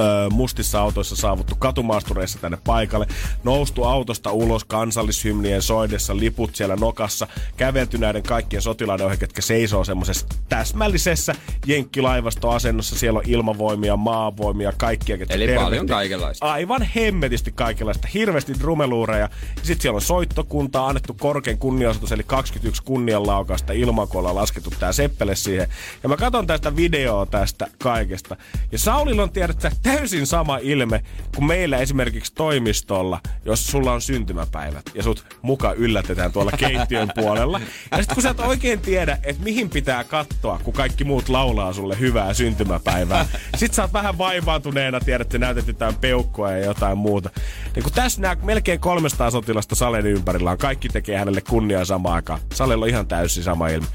ö, 0.00 0.30
mustissa 0.30 0.80
autoissa 0.80 1.16
saavuttu 1.16 1.54
katumaastureissa 1.58 2.38
tänne 2.38 2.58
paikalle, 2.64 3.06
noustu 3.44 3.84
autosta 3.84 4.32
ulos 4.32 4.64
kansallishymnien 4.64 5.62
soidessa, 5.62 6.16
liput 6.16 6.56
siellä 6.56 6.76
nokassa, 6.76 7.26
kävelty 7.56 7.98
näiden 7.98 8.22
kaikkien 8.22 8.62
sotilaiden 8.62 9.06
ohi, 9.06 9.16
ketkä 9.16 9.42
seisoo 9.42 9.84
semmoisessa 9.84 10.26
täsmällisessä 10.48 11.34
jenkkilaivastoasennossa, 11.66 12.98
siellä 12.98 13.18
on 13.18 13.24
ilmavoimia, 13.26 13.96
maavoimia, 13.96 14.72
kaikkia, 14.76 15.18
ketkä 15.18 15.34
Eli 15.34 15.46
tervehtii. 15.46 15.64
paljon 15.64 15.86
kaikenlaista. 15.86 16.46
Aivan 16.52 16.82
hemmetisti 16.82 17.52
kaikenlaista, 17.52 18.08
hirveästi 18.14 18.52
rumeluureja. 18.60 19.28
Sitten 19.62 19.80
siellä 19.80 19.96
on 19.96 20.02
soittokunta, 20.02 20.86
annettu 20.86 21.14
korkein 21.14 21.58
kunnianosoitus, 21.58 22.12
eli 22.12 22.22
21 22.26 22.82
kunnianlaukasta 22.82 23.72
ilman, 23.72 24.08
kun 24.08 24.18
ollaan 24.18 24.34
laskettu 24.36 24.70
tää 24.80 24.92
seppele 24.92 25.36
siihen. 25.36 25.68
Ja 26.02 26.08
mä 26.08 26.16
katson 26.16 26.46
tästä 26.46 26.76
videoa 26.76 27.26
tästä 27.26 27.66
kaikesta. 27.82 28.36
Ja 28.72 28.78
Saulilla 28.78 29.22
on 29.22 29.30
tiedät 29.30 29.60
sä, 29.60 29.70
täysin 29.96 30.26
sama 30.26 30.58
ilme 30.58 31.02
kuin 31.34 31.46
meillä 31.46 31.78
esimerkiksi 31.78 32.34
toimistolla, 32.34 33.20
jos 33.44 33.66
sulla 33.66 33.92
on 33.92 34.02
syntymäpäivät 34.02 34.90
ja 34.94 35.02
sut 35.02 35.24
muka 35.42 35.72
yllätetään 35.72 36.32
tuolla 36.32 36.50
keittiön 36.50 37.12
puolella. 37.20 37.60
Ja 37.90 37.96
sitten 37.96 38.14
kun 38.14 38.22
sä 38.22 38.30
et 38.30 38.40
oikein 38.40 38.80
tiedä, 38.80 39.18
että 39.22 39.42
mihin 39.42 39.70
pitää 39.70 40.04
katsoa, 40.04 40.60
kun 40.64 40.72
kaikki 40.72 41.04
muut 41.04 41.28
laulaa 41.28 41.72
sulle 41.72 41.98
hyvää 41.98 42.34
syntymäpäivää. 42.34 43.26
Sit 43.56 43.74
sä 43.74 43.82
oot 43.82 43.92
vähän 43.92 44.18
vaivaantuneena, 44.18 45.00
tiedät, 45.00 45.26
että 45.26 45.38
näytät 45.38 45.66
jotain 45.66 45.94
peukkua 45.94 46.50
ja 46.50 46.64
jotain 46.64 46.98
muuta. 46.98 47.30
Niin 47.74 47.82
kun 47.82 47.92
tässä 47.92 48.20
nämä 48.20 48.36
melkein 48.42 48.80
300 48.80 49.30
sotilasta 49.30 49.74
Salen 49.74 50.06
ympärillä 50.06 50.50
on, 50.50 50.58
kaikki 50.58 50.88
tekee 50.88 51.18
hänelle 51.18 51.40
kunniaa 51.40 51.84
samaan 51.84 52.14
aikaan. 52.14 52.40
Salella 52.54 52.84
on 52.84 52.88
ihan 52.88 53.06
täysin 53.06 53.42
sama 53.42 53.68
ilme 53.68 53.86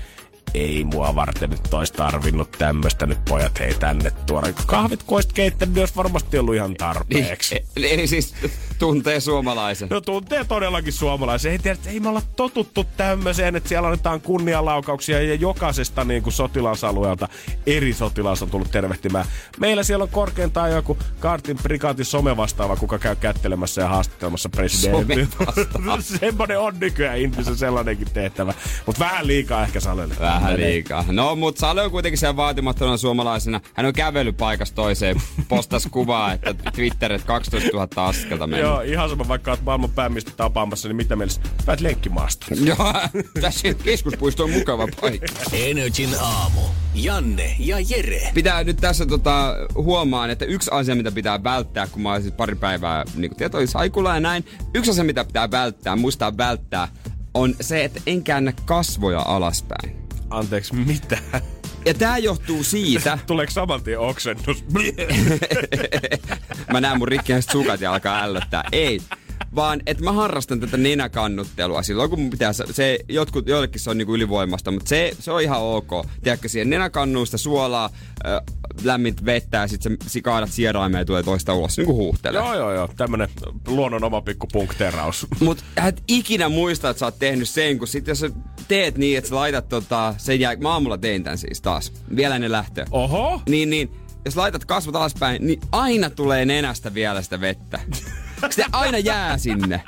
ei 0.55 0.83
mua 0.83 1.15
varten 1.15 1.49
nyt 1.49 1.73
ois 1.73 1.91
tarvinnut 1.91 2.51
tämmöstä 2.51 3.05
nyt 3.05 3.25
pojat 3.29 3.59
hei 3.59 3.73
tänne 3.73 4.11
tuoda. 4.25 4.53
Kahvit 4.65 5.03
koist 5.03 5.33
keittänyt, 5.33 5.77
olisi 5.77 5.95
varmasti 5.95 6.37
ollut 6.37 6.55
ihan 6.55 6.75
tarpeeksi. 6.75 7.65
Eli, 7.75 7.93
eli 7.93 8.07
siis 8.07 8.35
tuntee 8.79 9.19
suomalaisen. 9.19 9.87
No 9.89 10.01
tuntee 10.01 10.45
todellakin 10.45 10.93
suomalaisen. 10.93 11.51
Ei 11.51 11.59
tiedä, 11.59 11.77
ei 11.85 11.99
me 11.99 12.09
olla 12.09 12.21
totuttu 12.35 12.85
tämmöiseen, 12.97 13.55
että 13.55 13.69
siellä 13.69 13.87
annetaan 13.87 14.21
kunnianlaukauksia 14.21 15.21
ja 15.21 15.35
jokaisesta 15.35 16.03
niin 16.03 16.23
kuin 16.23 16.33
sotilasalueelta 16.33 17.27
eri 17.65 17.93
sotilas 17.93 18.41
on 18.41 18.49
tullut 18.49 18.71
tervehtimään. 18.71 19.25
Meillä 19.59 19.83
siellä 19.83 20.03
on 20.03 20.09
korkeintaan 20.09 20.71
joku 20.71 20.97
Kartin 21.19 21.57
prikaatin 21.63 22.05
somevastaava, 22.05 22.75
kuka 22.75 22.99
käy 22.99 23.15
kättelemässä 23.15 23.81
ja 23.81 23.87
haastattelemassa 23.87 24.49
presidentin. 24.49 25.27
Somevastaava. 25.37 26.01
Semmoinen 26.19 26.59
on 26.59 26.73
nykyään 26.79 27.17
ihmisen 27.17 27.57
sellainenkin 27.57 28.07
tehtävä. 28.13 28.53
Mutta 28.85 28.99
vähän 28.99 29.27
liikaa 29.27 29.63
ehkä 29.63 29.79
Salelle. 29.79 30.15
Vähän 30.19 30.57
liikaa. 30.57 31.05
No, 31.07 31.35
mutta 31.35 31.59
Sale 31.59 31.81
on 31.81 31.91
kuitenkin 31.91 32.17
siellä 32.17 32.35
vaatimattomana 32.35 32.97
suomalaisena. 32.97 33.61
Hän 33.73 33.85
on 33.85 33.93
kävellyt 33.93 34.37
paikasta 34.37 34.75
toiseen. 34.75 35.21
Postas 35.47 35.87
kuvaa, 35.91 36.33
että 36.33 36.71
Twitter, 36.71 37.11
että 37.11 37.27
12 37.27 37.69
000 37.73 38.07
askelta 38.07 38.47
mennyt. 38.47 38.64
Joo, 38.65 38.81
ihan 38.81 39.09
sama 39.09 39.27
vaikka 39.27 39.51
oot 39.51 39.61
maailman 39.61 39.89
päämiestä 39.89 40.31
tapaamassa, 40.37 40.87
niin 40.87 40.95
mitä 40.95 41.15
mielessä? 41.15 41.41
Päät 41.65 41.81
lenkkimaasta. 41.81 42.45
Joo, 42.63 42.93
tässä 43.41 43.73
keskuspuisto 43.73 44.43
on 44.43 44.51
mukava 44.51 44.87
paikka. 45.01 45.27
Energin 45.53 46.09
aamu. 46.21 46.61
Janne 46.95 47.55
ja 47.59 47.77
Jere. 47.89 48.31
Pitää 48.33 48.63
nyt 48.63 48.77
tässä 48.77 49.05
tota, 49.05 49.55
huomaan, 49.75 50.29
että 50.29 50.45
yksi 50.45 50.69
asia, 50.73 50.95
mitä 50.95 51.11
pitää 51.11 51.43
välttää, 51.43 51.87
kun 51.87 52.01
mä 52.01 52.11
oon 52.11 52.21
siis 52.21 52.33
pari 52.33 52.55
päivää 52.55 53.05
niin 53.15 53.29
kuin 53.29 53.37
tietoin 53.37 53.67
saikulla 53.67 54.13
ja 54.13 54.19
näin. 54.19 54.45
Yksi 54.73 54.91
asia, 54.91 55.03
mitä 55.03 55.25
pitää 55.25 55.51
välttää, 55.51 55.95
muistaa 55.95 56.37
välttää, 56.37 56.87
on 57.33 57.55
se, 57.61 57.83
että 57.83 58.01
en 58.07 58.23
käännä 58.23 58.53
kasvoja 58.65 59.19
alaspäin. 59.19 59.95
Anteeksi, 60.29 60.75
mitä? 60.75 61.17
Ja 61.85 61.93
tää 61.93 62.17
johtuu 62.17 62.63
siitä, 62.63 63.17
Tuleeko 63.27 63.51
saman 63.51 63.83
tien 63.83 63.99
oksennus? 63.99 64.65
mä 66.73 66.81
näen 66.81 66.97
mun 66.97 67.07
rikkinäiset 67.07 67.51
sukat 67.51 67.81
ja 67.81 67.93
alkaa 67.93 68.23
ällöttää. 68.23 68.63
Ei. 68.71 69.01
Vaan 69.55 69.81
että 69.85 70.03
mä 70.03 70.11
harrastan 70.11 70.59
tätä 70.59 70.77
nenäkannuttelua 70.77 71.83
silloin, 71.83 72.09
kun 72.09 72.19
mun 72.19 72.29
pitää, 72.29 72.53
se, 72.53 72.99
jotkut, 73.09 73.47
joillekin 73.47 73.81
se 73.81 73.89
on 73.89 73.97
niinku 73.97 74.15
ylivoimasta, 74.15 74.71
mutta 74.71 74.89
se, 74.89 75.11
se 75.19 75.31
on 75.31 75.41
ihan 75.41 75.61
ok. 75.61 75.89
Tiedätkö, 76.23 76.49
siihen 76.49 76.69
nenäkannuun 76.69 77.27
sitä 77.27 77.37
suolaa, 77.37 77.89
äh, 78.27 78.41
lämmintä 78.83 79.25
vettä 79.25 79.57
ja 79.57 79.67
sitten 79.67 79.97
sä 80.07 80.21
kaadat 80.21 80.51
sieraimeen 80.51 81.01
ja 81.01 81.05
tulee 81.05 81.23
toista 81.23 81.53
ulos, 81.53 81.77
niinku 81.77 81.95
huuhtelee. 81.95 82.41
joo, 82.41 82.55
joo, 82.55 82.73
joo. 82.73 82.89
Tämmönen 82.97 83.29
luonnon 83.67 84.03
oma 84.03 84.21
pikku 84.21 84.47
punkteraus. 84.51 85.27
Mut 85.39 85.63
et 85.87 86.03
ikinä 86.07 86.49
muista, 86.49 86.89
että 86.89 86.99
sä 86.99 87.05
oot 87.05 87.19
tehnyt 87.19 87.49
sen, 87.49 87.77
kun 87.77 87.87
sit 87.87 88.07
jos 88.07 88.19
sä 88.19 88.29
teet 88.67 88.97
niin, 88.97 89.17
että 89.17 89.29
sä 89.29 89.35
laitat 89.35 89.69
tota, 89.69 90.15
sen 90.17 90.39
jää, 90.39 90.55
mä 90.55 90.71
aamulla 90.71 90.97
tein 90.97 91.23
tän 91.23 91.37
siis 91.37 91.61
taas, 91.61 91.93
vielä 92.15 92.35
ennen 92.35 92.51
lähtöä. 92.51 92.85
Oho! 92.91 93.41
Niin, 93.49 93.69
niin, 93.69 93.91
jos 94.25 94.37
laitat 94.37 94.65
kasvot 94.65 94.95
alaspäin, 94.95 95.47
niin 95.47 95.59
aina 95.71 96.09
tulee 96.09 96.45
nenästä 96.45 96.93
vielä 96.93 97.21
sitä 97.21 97.41
vettä. 97.41 97.79
Se 98.49 98.65
aina 98.71 98.97
jää 98.97 99.37
sinne. 99.37 99.81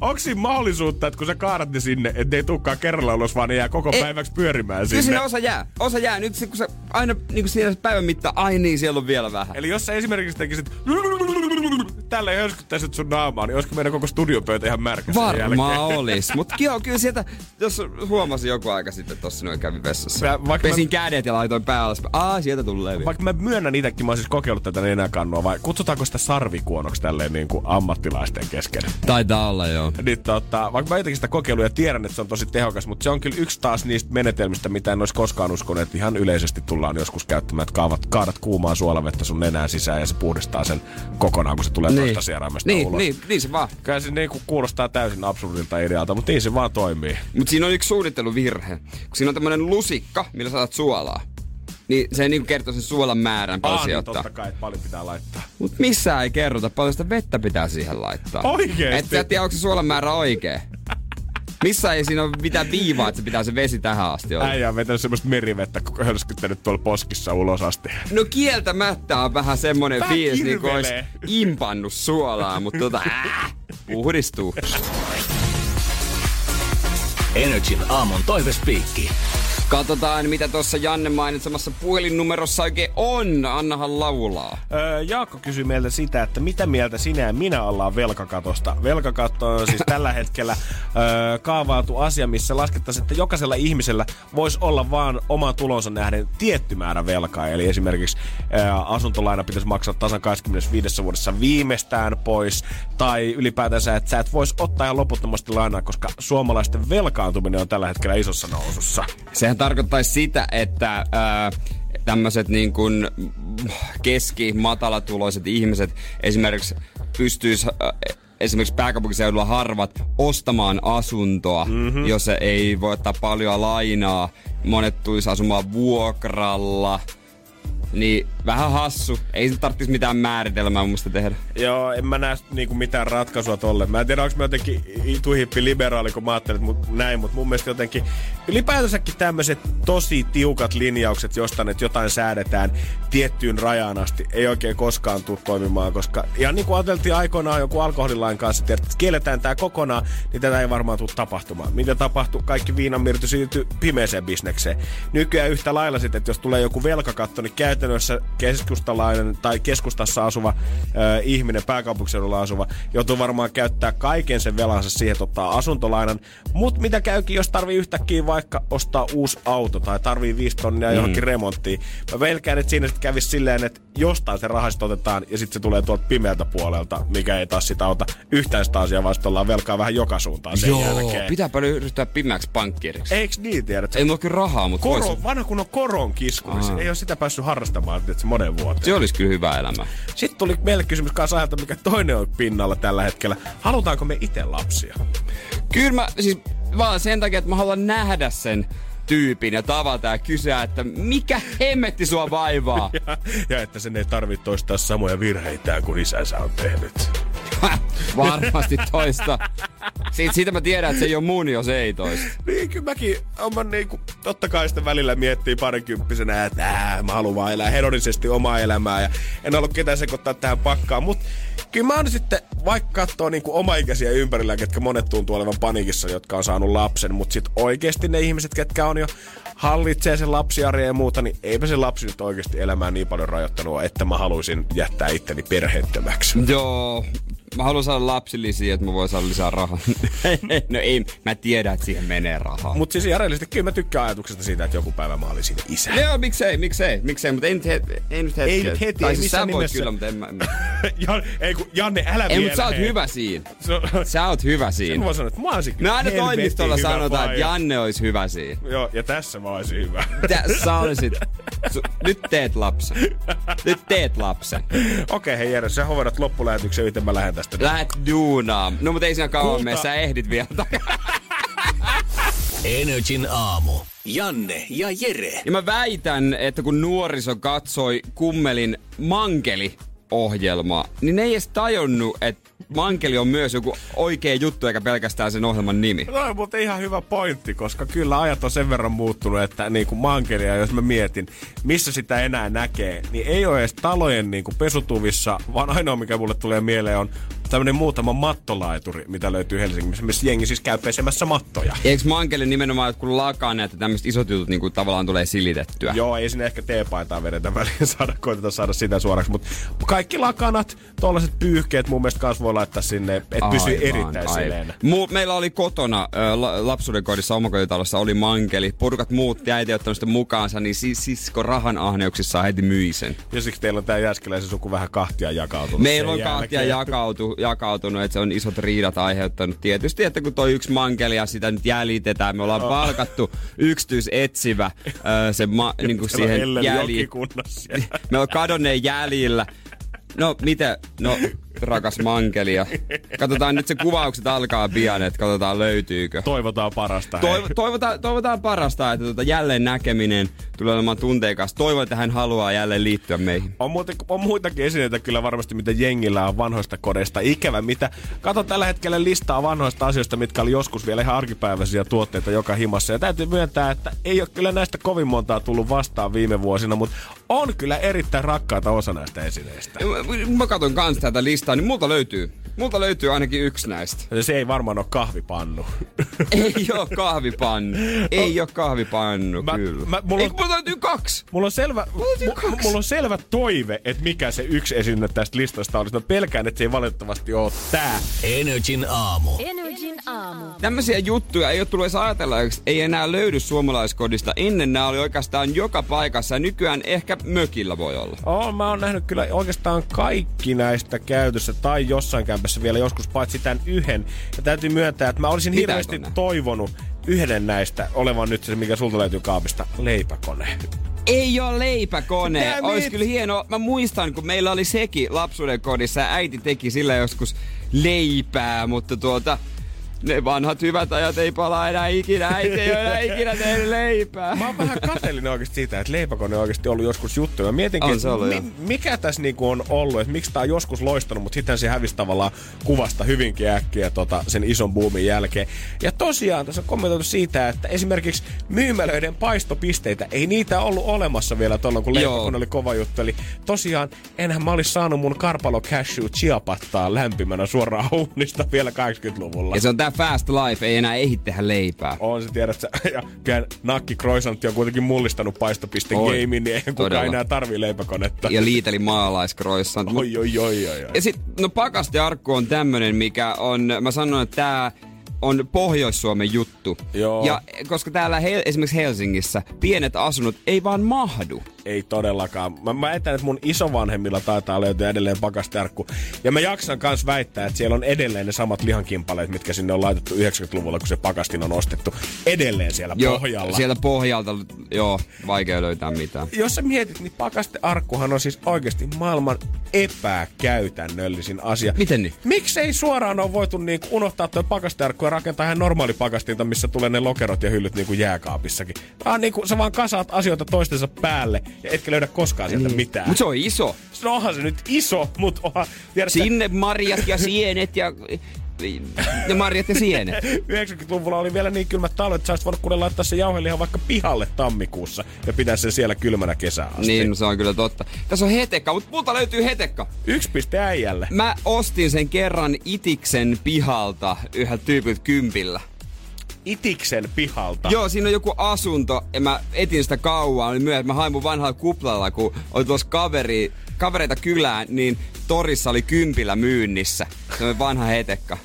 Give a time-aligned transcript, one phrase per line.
[0.00, 3.34] Onko siinä mahdollisuutta, että kun sä kaadat ne sinne, että ne ei tulekaan kerralla ulos,
[3.34, 4.00] vaan ne jää koko Ei.
[4.02, 5.20] päiväksi pyörimään Kyllä sinne?
[5.20, 5.66] osa jää.
[5.80, 6.20] Osa jää.
[6.20, 9.56] Nyt kun sä aina niin kuin siinä päivän mittaan, ai niin, siellä on vielä vähän.
[9.56, 10.70] Eli jos sä esimerkiksi tekisit
[12.08, 16.34] tällä hörskyttäisit sun naamaa, niin olisiko meidän koko studiopöytä ihan märkä Varmaan olis.
[16.34, 17.24] Mut joo, kyllä sieltä,
[17.60, 20.26] jos huomasin joku aika sitten tossa noin kävin vessassa.
[20.26, 22.02] Mä- vaikka Pesin mä- kädet ja laitoin pää alas.
[22.12, 23.04] Aa, sieltä tulee vielä.
[23.04, 27.32] Vaikka mä myönnän itsekin, mä oon siis kokeillut tätä nenäkannua, vai kutsutaanko sitä sarvikuonoksi tälleen
[27.32, 28.82] niin kuin ammattilaisten kesken?
[29.06, 29.92] Taitaa olla joo.
[30.02, 33.04] Niin tota, vaikka mä jotenkin sitä kokeillut ja tiedän, että se on tosi tehokas, mutta
[33.04, 36.60] se on kyllä yksi taas niistä menetelmistä, mitä en olisi koskaan uskonut, että ihan yleisesti
[36.60, 40.82] tullaan joskus käyttämään, että kaavat, kaadat kuumaa suolavettä sun nenään sisään ja se puhdistaa sen
[41.18, 42.14] kokonaan, kun se tulee niin.
[42.14, 42.98] toista sieraimesta niin, ulos.
[42.98, 43.68] niin, niin se vaan.
[43.82, 47.18] Kyllä se niin kuin kuulostaa täysin absurdilta idealta, mutta niin se vaan toimii.
[47.38, 48.76] Mut siinä on yksi suunnitteluvirhe.
[48.78, 51.20] Kun siinä on tämmönen lusikka, millä saat suolaa.
[51.88, 54.82] Niin se ei niinku kertoo sen suolan määrän paljon Ah, niin totta kai, että paljon
[54.82, 55.42] pitää laittaa.
[55.58, 58.42] Mut missään ei kerrota, paljon sitä vettä pitää siihen laittaa.
[58.42, 58.98] Oikeesti?
[58.98, 60.62] Et sä tiedä, onko se suolan määrä oikee.
[61.64, 64.46] Missä ei siinä ole mitään viivaa, että se pitää se vesi tähän asti olla.
[64.48, 67.88] Äijä on vetänyt semmoista merivettä, kun hörskyttänyt tuolla poskissa ulos asti.
[68.10, 70.92] No kieltämättä on vähän semmonen Vähän fiilis, niin kuin olisi
[71.26, 73.54] impannut suolaa, mutta tota, äh,
[73.86, 74.54] puhdistuu.
[77.34, 79.10] Energin aamun toivespiikki.
[79.68, 83.46] Katsotaan, mitä tuossa Janne mainitsemassa puhelinnumerossa oikein on.
[83.46, 84.58] Annahan laulaa.
[84.72, 88.76] Öö, Jaakko kysyi meiltä sitä, että mitä mieltä sinä ja minä ollaan velkakatosta.
[88.82, 90.56] Velkakatto on siis tällä hetkellä
[90.96, 96.74] öö, kaavailtu asia, missä laskettaisiin, että jokaisella ihmisellä voisi olla vaan oman tulonsa nähden tietty
[96.74, 97.48] määrä velkaa.
[97.48, 98.16] Eli esimerkiksi
[98.54, 102.64] öö, asuntolaina pitäisi maksaa tasan 25 vuodessa viimeistään pois.
[102.98, 107.88] Tai ylipäätänsä, että sä et voisi ottaa ihan loputtomasti lainaa, koska suomalaisten velkaantuminen on tällä
[107.88, 109.04] hetkellä isossa nousussa.
[109.32, 111.50] Sehän tarkoittaisi sitä, että ää,
[112.04, 113.08] tämmöiset niin kuin
[114.02, 116.74] keski, matalatuloiset ihmiset esimerkiksi
[117.18, 117.92] pystyis ää,
[118.40, 122.06] esimerkiksi pääkaupunkiseudulla harvat ostamaan asuntoa, mm-hmm.
[122.06, 124.28] jos ei voi ottaa paljon lainaa.
[124.64, 127.00] Monet tulisi asumaan vuokralla.
[127.92, 129.18] Niin vähän hassu.
[129.32, 131.36] Ei se tarvitsisi mitään määritelmää mun mielestä tehdä.
[131.56, 133.86] Joo, en mä näe niinku mitään ratkaisua tolle.
[133.86, 134.84] Mä en tiedä, onko mä jotenkin
[135.22, 138.04] tuhippi liberaali, kun mä ajattelin mut, näin, mutta mun mielestä jotenkin
[138.48, 142.72] ylipäätänsäkin tämmöiset tosi tiukat linjaukset jostain, että jotain säädetään
[143.10, 147.80] tiettyyn rajaan asti, ei oikein koskaan tule toimimaan, koska ihan niin kuin ajateltiin aikoinaan joku
[147.80, 151.72] alkoholilain kanssa, että kielletään tämä kokonaan, niin tätä ei varmaan tule tapahtumaan.
[151.72, 152.42] Mitä tapahtuu?
[152.44, 154.78] Kaikki viinanmyrty siirtyy pimeeseen bisnekseen.
[155.12, 160.54] Nykyään yhtä lailla sitten, että jos tulee joku velkakatto, niin käytännössä keskustalainen tai keskustassa asuva
[160.80, 166.20] ö, ihminen, pääkaupunkiseudulla asuva, joutuu varmaan käyttää kaiken sen velansa siihen, että ottaa asuntolainan.
[166.52, 171.22] Mutta mitä käykin, jos tarvii yhtäkkiä vaikka ostaa uusi auto tai tarvii viisi tonnia johonkin
[171.22, 171.80] remonttiin.
[172.12, 175.52] Mä velkään, että siinä sitten kävisi silleen, että jostain se raha sit otetaan ja sitten
[175.52, 179.46] se tulee tuolta pimeältä puolelta, mikä ei taas sitä auta yhtään sitä asiaa, vaan ollaan
[179.46, 181.28] velkaa vähän joka suuntaan sen jälkeen.
[181.28, 183.14] pitääpä ryhtyä pimeäksi pankkiriksi.
[183.14, 183.96] Eiks niin tiedät?
[183.96, 186.94] Ei mulla kyllä rahaa, mutta Koro, vois, vanha kun on koron kisku, niin ei ole
[186.94, 187.67] sitä päässyt harrastamaan
[188.08, 188.84] että se monen vuoteen.
[188.84, 189.86] se olisi kyllä hyvä elämä.
[190.14, 193.36] Sitten tuli meille kysymys kanssa ajalta, mikä toinen on pinnalla tällä hetkellä.
[193.60, 194.94] Halutaanko me itse lapsia?
[195.72, 196.38] Kyllä mä, siis
[196.78, 198.66] vaan sen takia, että mä haluan nähdä sen
[199.08, 202.90] tyypin ja tavata ja kysyä, että mikä hemmetti sua vaivaa.
[203.06, 203.16] Ja,
[203.48, 207.10] ja että sen ei tarvitse toistaa samoja virheitä kuin isänsä on tehnyt.
[208.16, 209.38] Varmasti toista.
[210.12, 212.26] Siitä, siitä mä tiedän, että se ei ole mun, jos ei toista.
[212.46, 217.34] Niin, kyllä mäkin oman niinku, totta kai sitä välillä miettii parikymppisenä, että ää, mä haluan
[217.34, 219.10] vaan elää hedonisesti omaa elämää ja
[219.44, 221.24] en halua ketään sekoittaa tähän pakkaan, mutta
[221.72, 226.36] kyllä mä oon sitten, vaikka katsoo niinku omaikäisiä ympärillä, ketkä monet tuntuu olevan panikissa, jotka
[226.36, 229.06] on saanut lapsen, mutta sitten oikeasti ne ihmiset, ketkä on jo
[229.54, 233.84] hallitsee sen lapsiarjen ja muuta, niin eipä se lapsi nyt oikeasti elämää niin paljon rajoittanut,
[233.84, 236.38] että mä haluaisin jättää itteni perheettömäksi.
[236.46, 237.04] Joo,
[237.56, 239.78] mä haluan saada lapsillisia, että mä voin saada lisää rahaa.
[240.68, 242.74] no ei, mä tiedän, että siihen menee rahaa.
[242.74, 245.90] Mutta siis järjellisesti kyllä mä tykkään ajatuksesta siitä, että joku päivä mä olisin isä.
[245.94, 248.52] Joo, miksei, miksei, miksei, mutta ei nyt, het, ei nyt hetki.
[248.52, 249.78] Ei nyt heti, tai ei siis missään sä voit nimessä.
[249.78, 250.28] kyllä, mutta en mä...
[250.32, 250.44] mä.
[251.08, 252.42] Jan, ei kun Janne, älä ei, vielä.
[252.42, 252.88] mutta sä oot hei.
[252.88, 253.50] hyvä siinä.
[253.60, 255.04] Se on- Sä oot hyvä Sen siinä.
[255.04, 257.40] voi sanoa, että mä olisin Me aina helvetin toimistolla sanotaan, että.
[257.40, 258.60] Janne olisi hyvä siinä.
[258.70, 260.04] Joo, ja tässä mä olisin hyvä.
[260.28, 261.12] Tä, sä olisit.
[261.70, 262.96] Su, nyt teet lapsen.
[263.64, 264.64] Nyt teet lapsen.
[265.10, 267.56] Okei, hei Jere, sä hovedat loppulähetyksen, miten mä lähden tästä.
[267.60, 268.78] Lähet duunaan.
[268.80, 270.46] No mutta ei siinä kauan mene, sä ehdit vielä.
[272.64, 273.72] Energin aamu.
[274.04, 275.42] Janne ja Jere.
[275.44, 278.78] Ja mä väitän, että kun nuoriso katsoi Kummelin
[280.10, 285.32] Mankeli-ohjelmaa, niin ne ei edes tajunnut, että Mankeli on myös joku oikea juttu, eikä pelkästään
[285.32, 286.04] sen ohjelman nimi.
[286.04, 289.98] No muuten ihan hyvä pointti, koska kyllä ajat on sen verran muuttunut, että niin kuin
[289.98, 291.26] mankelia, jos mä mietin,
[291.64, 296.16] missä sitä enää näkee, niin ei ole edes talojen niin kuin pesutuvissa, vaan ainoa mikä
[296.16, 297.10] mulle tulee mieleen on
[297.50, 301.76] tämmönen muutama mattolaituri, mitä löytyy Helsingissä, missä jengi siis käy pesemässä mattoja.
[301.84, 305.92] Eikö mankeli nimenomaan jotkut lakan, että tämmöiset isot jutut niin kuin tavallaan tulee silitettyä?
[305.96, 309.48] Joo, ei sinne ehkä teepaitaa vedetä väliin saada, koiteta saada sitä suoraksi, mutta
[309.86, 314.74] kaikki lakanat, tollaset pyyhkeet mun mielestä kanssa voi laittaa sinne, että pysyy erittäin sileenä.
[314.84, 318.72] Mu- meillä oli kotona la- lapsuuden kodissa omakotitalossa oli mankeli.
[318.78, 323.16] Porukat muut äiti ottanut sitä mukaansa, niin sis- sisko rahan ahneuksissa heti myi sen.
[323.32, 325.80] Ja siksi teillä on tää Jääskeläisen suku vähän kahtia jakautunut.
[325.80, 326.68] Meillä on kahtia jälkeen.
[326.68, 329.60] jakautu, jakautunut, että se on isot riidat aiheuttanut.
[329.60, 334.70] Tietysti, että kun toi yksi mankeli ja sitä nyt jäljitetään, me ollaan palkattu yksityisetsivä
[335.32, 337.88] se ma- niin kuin siihen siellä.
[338.10, 339.46] Me on kadonneen jäljillä.
[340.16, 340.76] No, miten?
[341.00, 341.18] No,
[341.60, 342.54] rakas mankeli.
[342.54, 342.66] Ja
[343.18, 346.22] katsotaan nyt se kuvaukset alkaa pian, että katsotaan löytyykö.
[346.22, 347.18] Toivotaan parasta.
[347.18, 350.28] Toiv- toivotaan, toivotaan parasta, että tuota jälleen näkeminen
[350.58, 351.54] tulee olemaan tunteikas.
[351.54, 353.54] Toivon, että hän haluaa jälleen liittyä meihin.
[353.58, 357.20] On, muuten, on muitakin esineitä kyllä varmasti, mitä jengillä on vanhoista kodeista.
[357.20, 357.90] Ikävä mitä.
[358.20, 362.92] Kato tällä hetkellä listaa vanhoista asioista, mitkä oli joskus vielä ihan arkipäiväisiä tuotteita joka himassa.
[362.92, 366.96] Ja täytyy myöntää, että ei ole kyllä näistä kovin montaa tullut vastaan viime vuosina, mutta
[367.28, 369.78] on kyllä erittäin rakkaita osa näistä esineistä.
[369.84, 372.32] Mä- Mä katson kans tätä listaa, niin multa löytyy.
[372.56, 374.16] Multa löytyy ainakin yksi näistä.
[374.16, 375.66] Ja se ei varmaan ole kahvipannu.
[376.30, 377.76] Ei oo kahvipannu.
[378.10, 379.86] Ei oo kahvipannu, Mä- kyllä.
[379.86, 381.24] mä- mulla Ei, on- kun mulla löytyy kaksi.
[381.32, 382.62] Mulla on, selvä, löytyy mu- kaksi.
[382.62, 385.94] mulla on selvä toive, että mikä se yksi esine tästä listasta olisi.
[385.94, 388.00] Mä pelkään, että se ei valitettavasti ole tää.
[388.22, 389.30] Energin aamu.
[389.38, 390.44] Energin aamu.
[390.60, 394.32] Tämmöisiä juttuja ei ole tullut edes ajatelleeksi, ei enää löydy suomalaiskodista.
[394.36, 398.16] Ennen nämä oli oikeastaan joka paikassa ja nykyään ehkä mökillä voi olla.
[398.26, 403.38] Oh, mä oon nähnyt kyllä oikeastaan kaikki näistä käytössä tai jossain kämpässä vielä joskus, paitsi
[403.38, 404.04] tämän yhden.
[404.36, 406.70] Ja täytyy myöntää, että mä olisin Pitääkö hirveästi toivonut
[407.08, 410.48] yhden näistä olevan nyt se, mikä sulta löytyy kaapista, leipäkone.
[411.06, 412.60] Ei ole leipäkone.
[412.62, 413.44] Olisi kyllä hienoa.
[413.48, 417.36] Mä muistan, kun meillä oli sekin lapsuuden kodissa ja äiti teki sillä joskus
[417.72, 419.38] leipää, mutta tuota...
[420.02, 422.28] Ne vanhat hyvät ajat ei palaa enää ikinä.
[422.28, 424.36] Äiti ei ole enää ikinä tehnyt leipää.
[424.36, 427.42] Mä oon vähän kateellinen oikeasti siitä, että leipäkone on oikeasti ollut joskus juttu.
[427.42, 430.42] Mä mietinkin, On se ollut, että mi- mikä tässä niinku on ollut, että miksi tää
[430.42, 432.30] on joskus loistanut, mutta sitten se hävisi tavallaan
[432.64, 435.46] kuvasta hyvinkin äkkiä tota, sen ison boomin jälkeen.
[435.82, 441.58] Ja tosiaan tässä on kommentoitu siitä, että esimerkiksi myymälöiden paistopisteitä, ei niitä ollut olemassa vielä
[441.58, 443.00] tuolloin, kun leipäkone oli kova juttu.
[443.02, 443.14] Eli
[443.46, 443.88] tosiaan,
[444.18, 449.54] enhän mä olisi saanut mun Karpalo Cashew chiapattaa lämpimänä suoraan uunista vielä 80-luvulla.
[449.54, 451.96] Ja se on tää fast life, ei enää ehdi tehdä leipää.
[452.00, 452.68] On se, tiedät sä.
[452.94, 457.04] Ja kyllä Nakki Croissantti on kuitenkin mullistanut paistopiste gamein, niin eihän kukaan Todella.
[457.04, 458.28] enää tarvii leipäkonetta.
[458.30, 459.96] Ja liiteli maalaiskroissaan.
[459.96, 460.86] Oi, oi, oi, oi, oi.
[460.94, 464.72] Ja sit, no pakastearkku on tämmönen, mikä on, mä sanon, että tää
[465.22, 466.78] on Pohjois-Suomen juttu.
[466.94, 467.26] Joo.
[467.26, 471.42] Ja koska täällä Hel- esimerkiksi Helsingissä pienet asunnot ei vaan mahdu.
[471.68, 472.58] Ei todellakaan.
[472.62, 475.86] Mä, mä etän, että mun isovanhemmilla taitaa löytyä edelleen pakastearkku.
[476.24, 479.80] Ja mä jaksan kans väittää, että siellä on edelleen ne samat lihankimpaleet, mitkä sinne on
[479.80, 481.94] laitettu 90-luvulla, kun se pakastin on ostettu.
[482.26, 483.56] Edelleen siellä pohjalla.
[483.56, 484.34] sieltä pohjalta,
[484.70, 486.28] joo, vaikea löytää mitään.
[486.32, 489.38] jos sä mietit, niin pakastearkkuhan on siis oikeasti maailman
[489.72, 491.74] epäkäytännöllisin asia.
[491.78, 492.12] Miten niin?
[492.24, 496.88] Miksei suoraan ole voitu niinku unohtaa tuo pakastearkku ja rakentaa ihan normaali pakastinta, missä tulee
[496.90, 498.74] ne lokerot ja hyllyt niinku jääkaapissakin.
[499.04, 503.08] Tää on niinku, sä vaan kasaat asioita toistensa päälle ja etkä löydä koskaan sieltä mitään.
[503.08, 503.76] Mutta se on iso.
[504.02, 507.92] No onhan se nyt iso, mutta onhan, tiedät, sä, Sinne marjat ja sienet ja...
[509.28, 510.24] Ja marjat ja sienet.
[510.68, 513.78] 90-luvulla oli vielä niin kylmät talvet, että sä olisit voinut kuule laittaa se jauhelihan vaikka
[513.86, 516.86] pihalle tammikuussa ja pitää sen siellä kylmänä kesään asti.
[516.86, 517.84] Niin, no se on kyllä totta.
[518.08, 519.86] Tässä on hetekka, mutta multa löytyy hetekka.
[520.06, 521.08] Yksi piste äijälle.
[521.10, 525.60] Mä ostin sen kerran Itiksen pihalta yhdeltä tyypiltä kympillä.
[526.44, 527.68] Itiksen pihalta.
[527.68, 530.50] Joo, siinä on joku asunto ja mä etin sitä kauan.
[530.50, 535.70] Oli myöhemmin, mä hain mun vanhalla kuplalla, kun oli tuossa kaveri, kavereita kylään, niin torissa
[535.70, 537.06] oli kympillä myynnissä.
[537.38, 538.38] Se on vanha hetekka.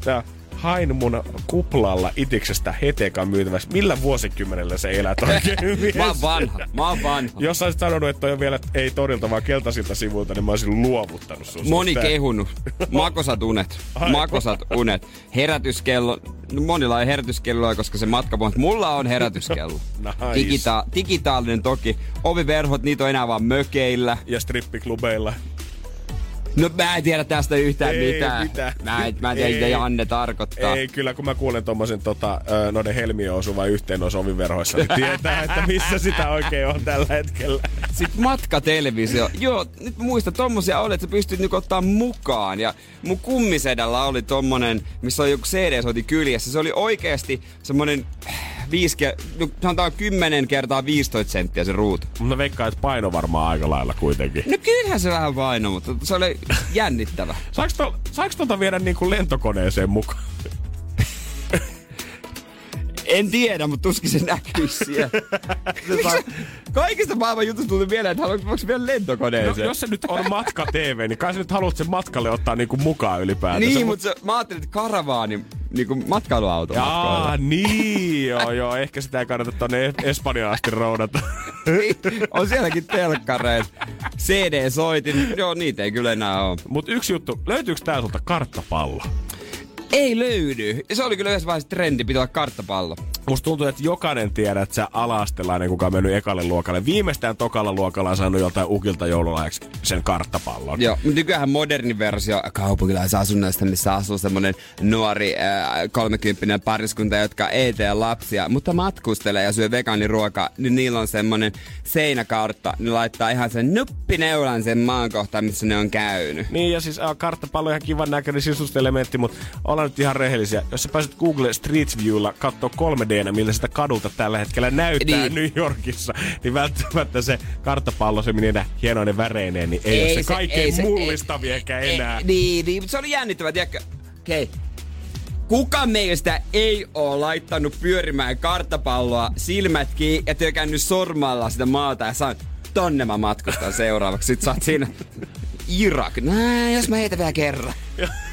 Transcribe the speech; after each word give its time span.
Tää 0.00 0.22
hain 0.62 0.96
mun 0.96 1.22
kuplalla 1.46 2.10
itiksestä 2.16 2.74
hetekan 2.82 3.28
myytävässä. 3.28 3.68
Millä 3.72 4.02
vuosikymmenellä 4.02 4.78
se 4.78 4.90
elät 4.90 5.18
oikein? 5.22 5.58
Mä 5.98 6.06
oon 6.06 6.16
vanha, 6.22 6.58
mä 6.72 6.88
oon 6.88 7.02
vanha. 7.02 7.30
Jos 7.38 7.62
olisit 7.62 7.80
sanonut, 7.80 8.08
että 8.08 8.26
on 8.26 8.40
vielä 8.40 8.58
ei 8.74 8.90
torilta, 8.90 9.30
vaan 9.30 9.42
keltaisilta 9.42 9.94
sivuilta, 9.94 10.34
niin 10.34 10.44
mä 10.44 10.52
olisin 10.52 10.82
luovuttanut 10.82 11.46
sun. 11.46 11.68
Moni 11.68 11.92
suhteen. 11.92 12.12
kehunut. 12.12 12.48
Makosat 12.90 13.42
unet. 13.42 13.78
Makosat 14.10 14.60
unet. 14.76 15.06
Herätyskello. 15.36 16.18
Monilla 16.66 17.00
ei 17.00 17.06
herätyskelloa, 17.06 17.74
koska 17.74 17.98
se 17.98 18.06
matka, 18.06 18.36
mutta 18.36 18.58
mulla 18.60 18.90
on 18.96 19.06
herätyskello. 19.06 19.80
Nice. 20.02 20.34
Digita- 20.34 20.84
digitaalinen 20.94 21.62
toki. 21.62 21.96
Oviverhot, 22.24 22.82
niitä 22.82 23.04
on 23.04 23.10
enää 23.10 23.28
vaan 23.28 23.44
mökeillä. 23.44 24.16
Ja 24.26 24.40
strippiklubeilla. 24.40 25.32
No 26.56 26.70
mä 26.76 26.96
en 26.96 27.02
tiedä 27.02 27.24
tästä 27.24 27.56
yhtään 27.56 27.94
Ei 27.94 28.12
mitään. 28.12 28.42
mitään. 28.42 28.72
Mä 28.84 29.06
en, 29.06 29.16
mä 29.20 29.30
en 29.30 29.36
tiedä, 29.36 29.50
mitä 29.54 29.66
Ei. 29.66 29.72
Janne 29.72 30.06
tarkoittaa. 30.06 30.76
Ei, 30.76 30.88
kyllä 30.88 31.14
kun 31.14 31.24
mä 31.24 31.34
kuulen 31.34 31.64
tommosen 31.64 32.00
tota, 32.00 32.40
noiden 32.72 32.94
helmien 32.94 33.32
osuvan 33.32 33.70
yhteen 33.70 34.00
noissa 34.00 34.18
oviverhoissa, 34.18 34.78
niin 34.78 34.88
tietää, 34.94 35.42
että 35.42 35.64
missä 35.66 35.98
sitä 35.98 36.30
oikein 36.30 36.66
on 36.66 36.80
tällä 36.84 37.06
hetkellä. 37.08 37.62
Sitten 37.92 38.22
matkatelevisio. 38.22 39.30
Joo, 39.38 39.66
nyt 39.80 39.98
mä 39.98 40.04
muistan, 40.04 40.32
tommosia 40.32 40.80
oli, 40.80 40.94
että 40.94 41.06
sä 41.06 41.10
pystyt 41.10 41.38
niinku 41.38 41.56
ottaa 41.56 41.80
mukaan. 41.80 42.60
Ja 42.60 42.74
mun 43.02 43.18
kummisedällä 43.18 44.04
oli 44.04 44.22
tommonen, 44.22 44.82
missä 45.02 45.22
oli 45.22 45.30
joku 45.30 45.44
CD-soiti 45.44 46.02
kyljessä. 46.02 46.52
Se 46.52 46.58
oli 46.58 46.72
oikeasti 46.74 47.42
semmonen 47.62 48.06
viisi, 48.72 48.96
no, 49.38 49.48
sanotaan 49.62 49.92
10 49.92 50.48
kertaa 50.48 50.84
15 50.84 51.32
senttiä 51.32 51.64
se 51.64 51.72
ruutu. 51.72 52.06
Mutta 52.18 52.38
veikkaan, 52.38 52.68
että 52.68 52.80
paino 52.80 53.12
varmaan 53.12 53.48
aika 53.50 53.70
lailla 53.70 53.94
kuitenkin. 53.94 54.44
No 54.46 54.56
kyllähän 54.64 55.00
se 55.00 55.10
vähän 55.10 55.34
paino, 55.34 55.70
mutta 55.70 55.94
se 56.02 56.14
oli 56.14 56.38
jännittävä. 56.74 57.34
Saanko, 57.52 57.74
to, 57.76 57.94
saanko 58.12 58.34
tota 58.38 58.60
viedä 58.60 58.78
niin 58.78 58.96
kuin 58.96 59.10
lentokoneeseen 59.10 59.90
mukaan? 59.90 60.22
En 63.06 63.30
tiedä, 63.30 63.66
mutta 63.66 63.82
tuskin 63.88 64.10
se 64.10 64.18
näkyy 64.18 64.68
siellä. 64.68 65.08
se 65.88 66.02
saa... 66.02 66.18
Kaikista 66.72 67.14
maailman 67.14 67.46
jutusta 67.46 67.68
tuli 67.68 67.86
mieleen, 67.86 68.12
että 68.12 68.22
haluatko 68.22 68.56
vielä 68.66 68.80
No, 68.80 68.86
lentokoneeseen. 68.86 69.66
jos 69.66 69.80
se 69.80 69.86
nyt 69.86 70.04
on 70.08 70.24
matka 70.28 70.66
TV, 70.72 71.08
niin 71.08 71.18
kai 71.18 71.32
sä 71.32 71.38
nyt 71.38 71.50
haluat 71.50 71.76
sen 71.76 71.90
matkalle 71.90 72.30
ottaa 72.30 72.56
niinku 72.56 72.76
mukaan 72.76 73.22
ylipäätään. 73.22 73.60
Niin, 73.60 73.86
mutta 73.86 74.02
se, 74.02 74.14
mä 74.24 74.36
ajattelin, 74.36 74.62
että 74.62 74.72
karavaani, 74.72 75.44
niinku 75.76 75.94
matkailuauto 75.94 76.74
Jaa, 76.74 77.36
niin, 77.36 78.28
joo, 78.28 78.50
joo. 78.52 78.76
Ehkä 78.76 79.00
sitä 79.00 79.20
ei 79.20 79.26
kannata 79.26 79.52
tonne 79.52 79.94
Espanjaan 80.02 80.52
asti 80.52 80.70
roudata. 80.70 81.20
on 82.30 82.48
sielläkin 82.48 82.84
telkkareet. 82.84 83.74
CD-soitin, 84.18 85.34
joo 85.36 85.54
niitä 85.54 85.82
ei 85.82 85.92
kyllä 85.92 86.12
enää 86.12 86.42
ole. 86.44 86.56
Mut 86.68 86.88
yksi 86.88 87.12
juttu, 87.12 87.40
löytyykö 87.46 87.80
tää 87.84 88.00
sulta 88.00 88.20
karttapallo? 88.24 89.02
Ei 89.92 90.18
löydy. 90.18 90.80
Ja 90.88 90.96
se 90.96 91.04
oli 91.04 91.16
kyllä 91.16 91.30
yhdessä 91.30 91.46
vaiheessa 91.46 91.68
trendi, 91.68 92.04
pitää 92.04 92.20
olla 92.20 92.32
karttapallo. 92.32 92.96
Musta 93.28 93.44
tuntuu, 93.44 93.66
että 93.66 93.82
jokainen 93.82 94.30
tiedät, 94.30 94.62
että 94.62 94.74
sä 94.74 94.88
alastelainen, 94.92 95.68
kuka 95.68 95.86
on 95.86 95.92
mennyt 95.92 96.14
ekalle 96.14 96.44
luokalle. 96.44 96.84
Viimeistään 96.84 97.36
tokalla 97.36 97.72
luokalla 97.72 98.10
on 98.10 98.16
saanut 98.16 98.40
joltain 98.40 98.66
ukilta 98.70 99.06
joululahjaksi 99.06 99.60
sen 99.82 100.02
karttapallon. 100.02 100.80
Joo, 100.80 100.96
mutta 100.96 101.14
nykyään 101.14 101.50
moderni 101.50 101.98
versio 101.98 102.42
kaupunkilaisasunnoista, 102.52 103.64
missä 103.64 103.94
asuu 103.94 104.18
semmonen 104.18 104.54
nuori 104.80 105.34
äh, 105.38 105.70
kolmekymppinen 105.92 106.60
pariskunta, 106.60 107.16
jotka 107.16 107.48
ei 107.48 107.72
tee 107.72 107.94
lapsia, 107.94 108.48
mutta 108.48 108.72
matkustelee 108.72 109.44
ja 109.44 109.52
syö 109.52 109.70
vegaaniruokaa, 109.70 110.48
niin 110.58 110.74
niillä 110.74 111.00
on 111.00 111.08
semmonen 111.08 111.52
seinäkartta, 111.84 112.74
ne 112.78 112.90
laittaa 112.90 113.30
ihan 113.30 113.50
sen 113.50 113.74
nuppineulan 113.74 114.62
sen 114.62 114.78
maankohtaan, 114.78 115.44
missä 115.44 115.66
ne 115.66 115.76
on 115.76 115.90
käynyt. 115.90 116.50
Niin, 116.50 116.72
ja 116.72 116.80
siis 116.80 116.98
äh, 116.98 117.16
karttapallo 117.18 117.68
on 117.68 117.72
ihan 117.72 117.82
kivan 117.86 118.10
näköinen 118.10 118.42
sisustuselementti, 118.42 119.18
mutta 119.18 119.38
ollaan 119.82 119.90
nyt 119.90 119.98
ihan 119.98 120.16
rehellisiä. 120.16 120.62
Jos 120.70 120.82
sä 120.82 120.88
pääset 120.88 121.14
Google 121.14 121.52
Street 121.52 121.96
Viewlla 122.04 122.32
katsoo 122.32 122.70
3 122.76 123.08
d 123.08 123.32
miltä 123.32 123.52
sitä 123.52 123.68
kadulta 123.68 124.10
tällä 124.16 124.38
hetkellä 124.38 124.70
näyttää 124.70 125.18
Niin. 125.18 125.34
New 125.34 125.48
Yorkissa, 125.56 126.12
niin 126.44 126.54
välttämättä 126.54 127.22
se 127.22 127.38
karttapallo, 127.62 128.22
se 128.22 128.32
minä 128.32 128.66
hienoinen 128.82 129.16
väreineen, 129.16 129.70
niin 129.70 129.82
ei, 129.84 130.00
ei 130.00 130.04
ole 130.04 130.22
se 130.22 130.32
kaikkein 130.32 130.74
mullistaviekään 130.82 131.82
enää. 131.82 132.18
Ei, 132.18 132.24
niin, 132.24 132.66
niin, 132.66 132.82
mutta 132.82 132.90
se 132.90 132.98
oli 132.98 133.10
jännittävä, 133.10 133.52
tiedätkö? 133.52 133.80
Okei. 134.20 134.42
Okay. 134.42 134.56
Kuka 135.48 135.86
meistä 135.86 136.40
ei 136.52 136.86
oo 136.94 137.20
laittanut 137.20 137.80
pyörimään 137.80 138.38
karttapalloa 138.38 139.30
silmät 139.36 139.88
kiinni 139.94 140.22
ja 140.26 140.34
tökännyt 140.34 140.82
sormalla 140.82 141.50
sitä 141.50 141.66
maata 141.66 142.06
ja 142.06 142.12
sanonut, 142.12 142.42
tonne 142.74 143.04
mä 143.04 143.18
matkustan 143.18 143.72
seuraavaksi. 143.72 144.26
Sitten 144.26 144.44
sä 144.44 144.50
oot 144.50 144.62
siinä 144.62 144.86
Irak. 145.68 146.16
Nää, 146.20 146.70
jos 146.70 146.88
mä 146.88 146.96
heitän 146.96 147.18
vielä 147.18 147.32
kerran. 147.32 147.74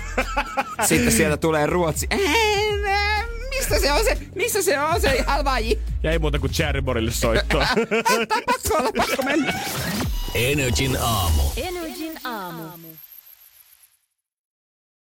Sitten 0.86 1.12
sieltä 1.12 1.38
tulee 1.38 1.66
Ruotsi. 1.66 2.08
"Ei, 2.12 2.82
nää, 2.84 3.24
Mistä 3.50 3.80
se 3.80 3.92
on 3.92 4.04
se? 4.04 4.18
Missä 4.36 4.62
se 4.62 4.80
on 4.80 5.02
se 5.02 5.22
halvaji? 5.28 5.80
Ja 6.04 6.12
ei 6.12 6.20
muuta 6.20 6.40
kuin 6.40 6.52
Cherryborille 6.52 7.12
soittoa. 7.12 7.68
Pakko 8.46 8.78
olla, 8.78 8.92
pakko 8.98 9.24
mennä. 9.24 9.54
Energin 10.36 10.98
aamu. 11.02 11.42
Energin 11.58 12.20
aamu. 12.24 12.64